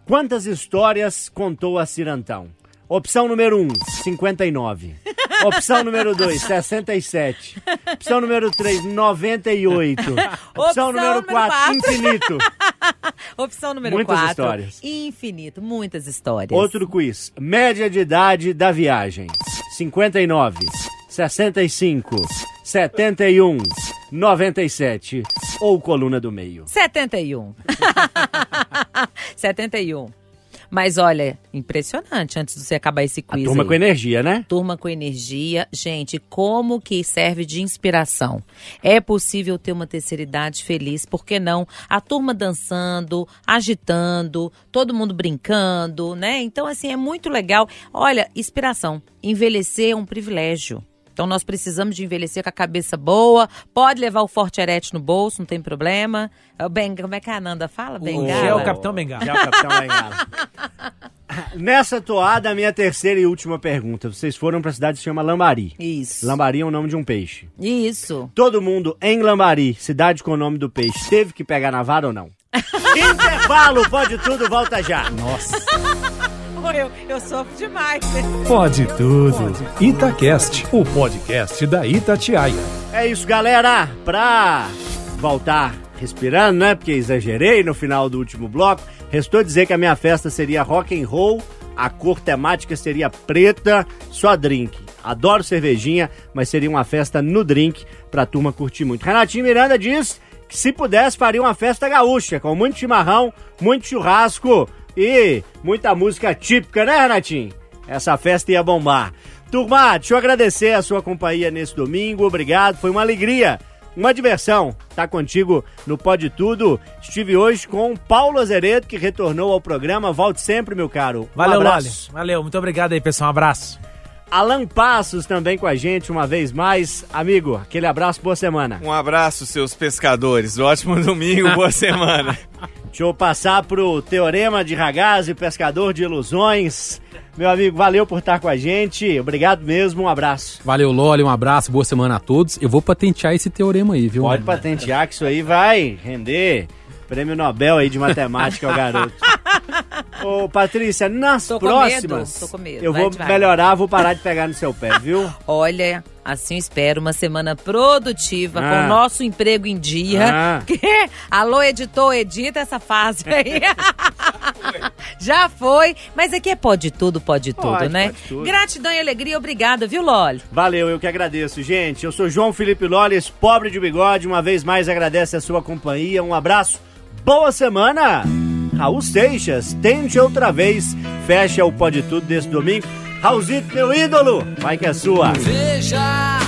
Quantas 0.06 0.46
histórias 0.46 1.30
contou 1.30 1.78
a 1.78 1.86
Cirantão? 1.86 2.48
Opção 2.94 3.26
número 3.26 3.58
1, 3.58 3.70
59. 4.04 4.96
Opção 5.46 5.82
número 5.82 6.14
2, 6.14 6.42
67. 6.42 7.56
Opção 7.94 8.20
número 8.20 8.52
3, 8.52 8.84
98. 8.84 10.02
Opção, 10.12 10.30
Opção 10.58 10.88
número 10.88 11.08
número 11.08 11.26
4, 11.26 11.50
quatro. 11.50 11.78
infinito. 11.78 12.38
Opção 13.38 13.74
número 13.74 13.96
Muitas 13.96 14.20
4. 14.20 14.30
histórias. 14.32 14.80
Infinito. 14.84 15.62
Muitas 15.62 16.06
histórias. 16.06 16.52
Outro 16.52 16.86
quiz. 16.86 17.32
Média 17.40 17.90
de 17.90 18.00
idade 18.00 18.54
da 18.54 18.74
viagem: 18.74 19.28
59, 19.78 20.66
65, 21.08 22.14
71, 22.62 23.58
97 24.12 25.24
ou 25.62 25.80
coluna 25.80 26.20
do 26.20 26.30
meio. 26.30 26.66
71. 26.68 27.56
71. 29.38 30.21
Mas 30.72 30.98
olha, 30.98 31.38
impressionante 31.54 32.40
antes 32.40 32.56
de 32.56 32.62
você 32.62 32.76
acabar 32.76 33.04
esse 33.04 33.24
A 33.28 33.34
quiz. 33.36 33.44
turma 33.44 33.64
aí. 33.64 33.68
com 33.68 33.74
energia, 33.74 34.24
né? 34.24 34.46
Turma 34.48 34.78
com 34.78 34.88
energia. 34.88 35.68
Gente, 35.72 36.18
como 36.18 36.80
que 36.80 37.04
serve 37.04 37.46
de 37.46 37.62
inspiração? 37.62 38.42
É 38.82 39.02
possível 39.02 39.60
ter 39.60 39.74
uma 39.74 39.86
terceira 39.86 40.24
idade 40.24 40.64
feliz, 40.64 41.06
por 41.06 41.26
que 41.26 41.40
não? 41.42 41.68
A 41.90 42.00
turma 42.00 42.34
dançando, 42.34 43.28
agitando, 43.46 44.52
todo 44.72 44.94
mundo 44.94 45.14
brincando, 45.14 46.16
né? 46.16 46.42
Então, 46.42 46.66
assim, 46.66 46.90
é 46.92 46.96
muito 46.96 47.30
legal. 47.30 47.68
Olha, 47.94 48.32
inspiração. 48.34 49.02
Envelhecer 49.22 49.92
é 49.92 49.96
um 49.96 50.06
privilégio. 50.06 50.82
Então, 51.22 51.30
nós 51.30 51.44
precisamos 51.44 51.96
de 51.96 52.04
envelhecer 52.04 52.42
com 52.42 52.50
a 52.50 52.52
cabeça 52.52 52.98
boa. 52.98 53.48
Pode 53.76 54.02
levar 54.02 54.24
o 54.24 54.28
forte 54.28 54.60
erete 54.60 54.92
no 54.92 55.00
bolso, 55.00 55.38
não 55.38 55.46
tem 55.46 55.62
problema. 55.62 56.32
É 56.58 56.66
o 56.66 56.70
Ben, 56.70 56.96
como 56.96 57.14
é 57.14 57.20
que 57.20 57.30
a 57.30 57.38
Ananda 57.38 57.68
fala? 57.68 58.00
Bengala? 58.00 58.28
Já 58.28 58.48
é 58.48 58.56
o 58.56 58.64
Capitão 58.64 58.92
Bengala. 58.92 59.24
Já 59.24 59.34
é 59.34 59.36
o 59.36 59.52
Capitão 59.52 59.80
Bengala. 59.80 60.28
Nessa 61.56 62.02
toada, 62.02 62.50
a 62.50 62.56
minha 62.56 62.74
terceira 62.74 63.20
e 63.20 63.28
última 63.28 63.60
pergunta. 63.60 64.12
Vocês 64.12 64.36
foram 64.36 64.64
pra 64.64 64.72
cidade 64.72 64.94
que 64.94 64.98
se 64.98 65.04
chama 65.04 65.22
Lambari. 65.22 65.76
Isso. 65.78 66.26
Lambari 66.26 66.62
é 66.62 66.66
o 66.66 66.72
nome 66.72 66.90
de 66.90 66.96
um 66.96 67.04
peixe. 67.04 67.48
Isso. 67.60 68.28
Todo 68.34 68.60
mundo 68.60 68.98
em 69.00 69.22
Lambari, 69.22 69.76
cidade 69.76 70.24
com 70.24 70.32
o 70.32 70.38
nome 70.38 70.58
do 70.58 70.72
peixe, 70.72 71.08
teve 71.08 71.34
que 71.34 71.44
pegar 71.44 71.72
na 71.72 71.84
vara 71.84 72.08
ou 72.08 72.14
não? 72.14 72.32
Intervalo, 72.98 73.88
pode 73.92 74.18
tudo, 74.18 74.50
volta 74.50 74.82
já. 74.82 75.08
Nossa. 75.12 75.56
Eu, 76.70 76.92
eu 77.10 77.20
sofro 77.20 77.54
demais. 77.58 78.00
Pode 78.48 78.86
tudo. 78.96 79.54
Itacast, 79.80 80.66
o 80.72 80.86
podcast 80.86 81.66
da 81.68 81.86
Itatiaia. 81.86 82.54
É 82.94 83.08
isso, 83.08 83.28
galera. 83.28 83.90
Pra 84.06 84.68
voltar 85.18 85.76
respirando, 86.00 86.60
né? 86.60 86.76
Porque 86.76 86.92
exagerei 86.92 87.64
no 87.64 87.74
final 87.74 88.10
do 88.10 88.20
último 88.20 88.48
bloco. 88.48 88.84
Restou 89.10 89.44
dizer 89.44 89.66
que 89.66 89.74
a 89.74 89.78
minha 89.78 89.96
festa 89.96 90.30
seria 90.30 90.64
rock 90.64 91.00
and 91.00 91.06
roll, 91.06 91.42
a 91.76 91.90
cor 91.90 92.20
temática 92.20 92.76
seria 92.76 93.10
preta, 93.10 93.86
só 94.10 94.36
drink. 94.36 94.78
Adoro 95.04 95.44
cervejinha, 95.44 96.10
mas 96.34 96.48
seria 96.48 96.70
uma 96.70 96.84
festa 96.84 97.22
no 97.22 97.44
drink 97.44 97.86
pra 98.10 98.26
turma 98.26 98.54
curtir 98.54 98.86
muito. 98.86 99.04
Renatinho 99.04 99.44
Miranda 99.44 99.78
diz 99.78 100.22
que 100.48 100.58
se 100.58 100.72
pudesse 100.72 101.18
faria 101.18 101.42
uma 101.42 101.54
festa 101.54 101.88
gaúcha, 101.88 102.40
com 102.40 102.54
muito 102.56 102.78
chimarrão, 102.78 103.34
muito 103.62 103.88
churrasco 103.88 104.68
e 104.96 105.44
muita 105.64 105.94
música 105.96 106.34
típica, 106.34 106.86
né, 106.86 106.98
Renatinho? 107.02 107.52
Essa 107.88 108.18
festa 108.18 108.52
ia 108.52 108.64
bombar. 108.64 109.14
Turma, 109.52 109.98
deixa 109.98 110.14
eu 110.14 110.18
agradecer 110.18 110.74
a 110.74 110.82
sua 110.82 111.02
companhia 111.02 111.52
nesse 111.52 111.76
domingo. 111.76 112.26
Obrigado, 112.26 112.78
foi 112.78 112.90
uma 112.90 113.02
alegria, 113.02 113.60
uma 113.98 114.14
diversão. 114.14 114.74
Tá 114.96 115.08
contigo 115.08 115.66
no 115.86 115.98
Pode 115.98 116.30
Tudo. 116.30 116.80
Estive 117.02 117.36
hoje 117.36 117.68
com 117.68 117.96
Paulo 117.96 118.40
Azeredo, 118.40 118.88
que 118.88 118.98
retornou 118.98 119.52
ao 119.52 119.60
programa. 119.60 120.14
Volte 120.14 120.40
sempre, 120.40 120.74
meu 120.74 120.88
caro. 120.88 121.24
Um 121.24 121.38
Valeu, 121.38 121.58
Loli. 121.58 121.68
abraço. 121.68 122.12
Valeu, 122.14 122.42
muito 122.42 122.58
obrigado 122.58 122.94
aí, 122.94 123.02
pessoal. 123.02 123.28
Um 123.28 123.32
abraço. 123.32 123.91
Alan 124.32 124.66
Passos 124.66 125.26
também 125.26 125.58
com 125.58 125.68
a 125.68 125.76
gente 125.76 126.10
uma 126.10 126.26
vez 126.26 126.54
mais. 126.54 127.04
Amigo, 127.12 127.56
aquele 127.56 127.86
abraço, 127.86 128.22
boa 128.24 128.36
semana. 128.36 128.80
Um 128.82 128.90
abraço, 128.90 129.46
seus 129.46 129.74
pescadores. 129.74 130.58
Ótimo 130.58 130.96
domingo, 131.04 131.52
boa 131.54 131.70
semana. 131.70 132.40
Deixa 132.86 133.04
eu 133.04 133.14
passar 133.14 133.62
pro 133.64 134.02
Teorema 134.02 134.64
de 134.64 134.74
Ragazzi, 134.74 135.34
pescador 135.34 135.94
de 135.94 136.04
ilusões. 136.04 137.02
Meu 137.38 137.50
amigo, 137.50 137.76
valeu 137.78 138.06
por 138.08 138.20
estar 138.20 138.40
com 138.40 138.48
a 138.48 138.56
gente. 138.56 139.20
Obrigado 139.20 139.64
mesmo, 139.64 140.04
um 140.04 140.08
abraço. 140.08 140.62
Valeu, 140.64 140.94
Loli, 140.94 141.24
um 141.24 141.30
abraço, 141.30 141.70
boa 141.70 141.84
semana 141.84 142.16
a 142.16 142.20
todos. 142.20 142.58
Eu 142.62 142.70
vou 142.70 142.82
patentear 142.82 143.34
esse 143.34 143.50
teorema 143.50 143.96
aí, 143.96 144.08
viu? 144.08 144.24
Pode 144.24 144.44
patentear 144.44 145.08
que 145.10 145.14
isso 145.14 145.26
aí 145.26 145.42
vai 145.42 145.98
render 146.02 146.68
prêmio 147.12 147.36
Nobel 147.36 147.78
aí 147.78 147.90
de 147.90 148.00
matemática 148.00 148.66
ao 148.70 148.74
garoto. 148.74 149.14
Ô, 150.24 150.48
Patrícia, 150.48 151.10
nas 151.10 151.46
Tô 151.46 151.60
com 151.60 151.66
próximas, 151.66 152.04
medo, 152.04 152.40
tô 152.40 152.48
com 152.48 152.58
medo. 152.58 152.86
eu 152.86 152.94
Vai 152.94 153.02
vou 153.02 153.10
devagar. 153.12 153.34
melhorar, 153.34 153.76
vou 153.76 153.88
parar 153.90 154.14
de 154.14 154.22
pegar 154.22 154.48
no 154.48 154.54
seu 154.54 154.74
pé, 154.74 154.98
viu? 155.00 155.30
Olha, 155.46 156.04
assim 156.24 156.54
eu 156.54 156.60
espero 156.60 157.02
uma 157.02 157.12
semana 157.12 157.54
produtiva, 157.54 158.62
Ah. 158.62 158.70
com 158.70 158.86
o 158.86 158.88
nosso 158.88 159.24
emprego 159.24 159.68
em 159.68 159.78
dia. 159.78 160.30
Ah. 160.32 160.62
Porque, 160.66 160.80
alô, 161.30 161.62
editor, 161.62 162.14
edita 162.14 162.60
essa 162.62 162.80
fase 162.80 163.26
aí. 163.28 163.62
Já 165.20 165.50
foi, 165.50 165.96
mas 166.16 166.34
aqui 166.34 166.50
é 166.52 166.56
pode 166.56 166.92
tudo, 166.92 167.20
pode 167.20 167.52
tudo, 167.54 167.64
Pode, 167.78 167.90
né? 167.90 168.06
pode 168.08 168.18
tudo. 168.30 168.44
Gratidão 168.46 168.92
e 168.94 169.00
alegria, 169.02 169.38
obrigada, 169.38 169.86
viu, 169.86 170.02
Loli? 170.02 170.42
Valeu, 170.50 170.88
eu 170.90 170.98
que 171.00 171.08
agradeço, 171.08 171.62
gente. 171.62 172.06
Eu 172.06 172.12
sou 172.12 172.30
João 172.30 172.54
Felipe 172.54 172.88
Loles, 172.88 173.30
pobre 173.30 173.70
de 173.70 173.80
bigode. 173.82 174.28
Uma 174.28 174.42
vez 174.42 174.64
mais 174.64 174.88
agradece 174.88 175.36
a 175.36 175.42
sua 175.42 175.62
companhia. 175.62 176.24
Um 176.24 176.34
abraço, 176.34 176.80
boa 177.24 177.52
semana! 177.52 178.24
Raul 178.78 179.02
Seixas, 179.02 179.74
tente 179.82 180.20
outra 180.20 180.52
vez. 180.52 180.96
Fecha 181.28 181.64
o 181.64 181.72
Pode 181.72 182.02
Tudo 182.04 182.26
desse 182.26 182.48
domingo. 182.48 182.88
Raulzito, 183.22 183.74
meu 183.76 183.94
ídolo, 183.94 184.44
vai 184.58 184.78
que 184.78 184.88
é 184.88 184.94
sua. 184.94 185.34
Veja 185.34 186.40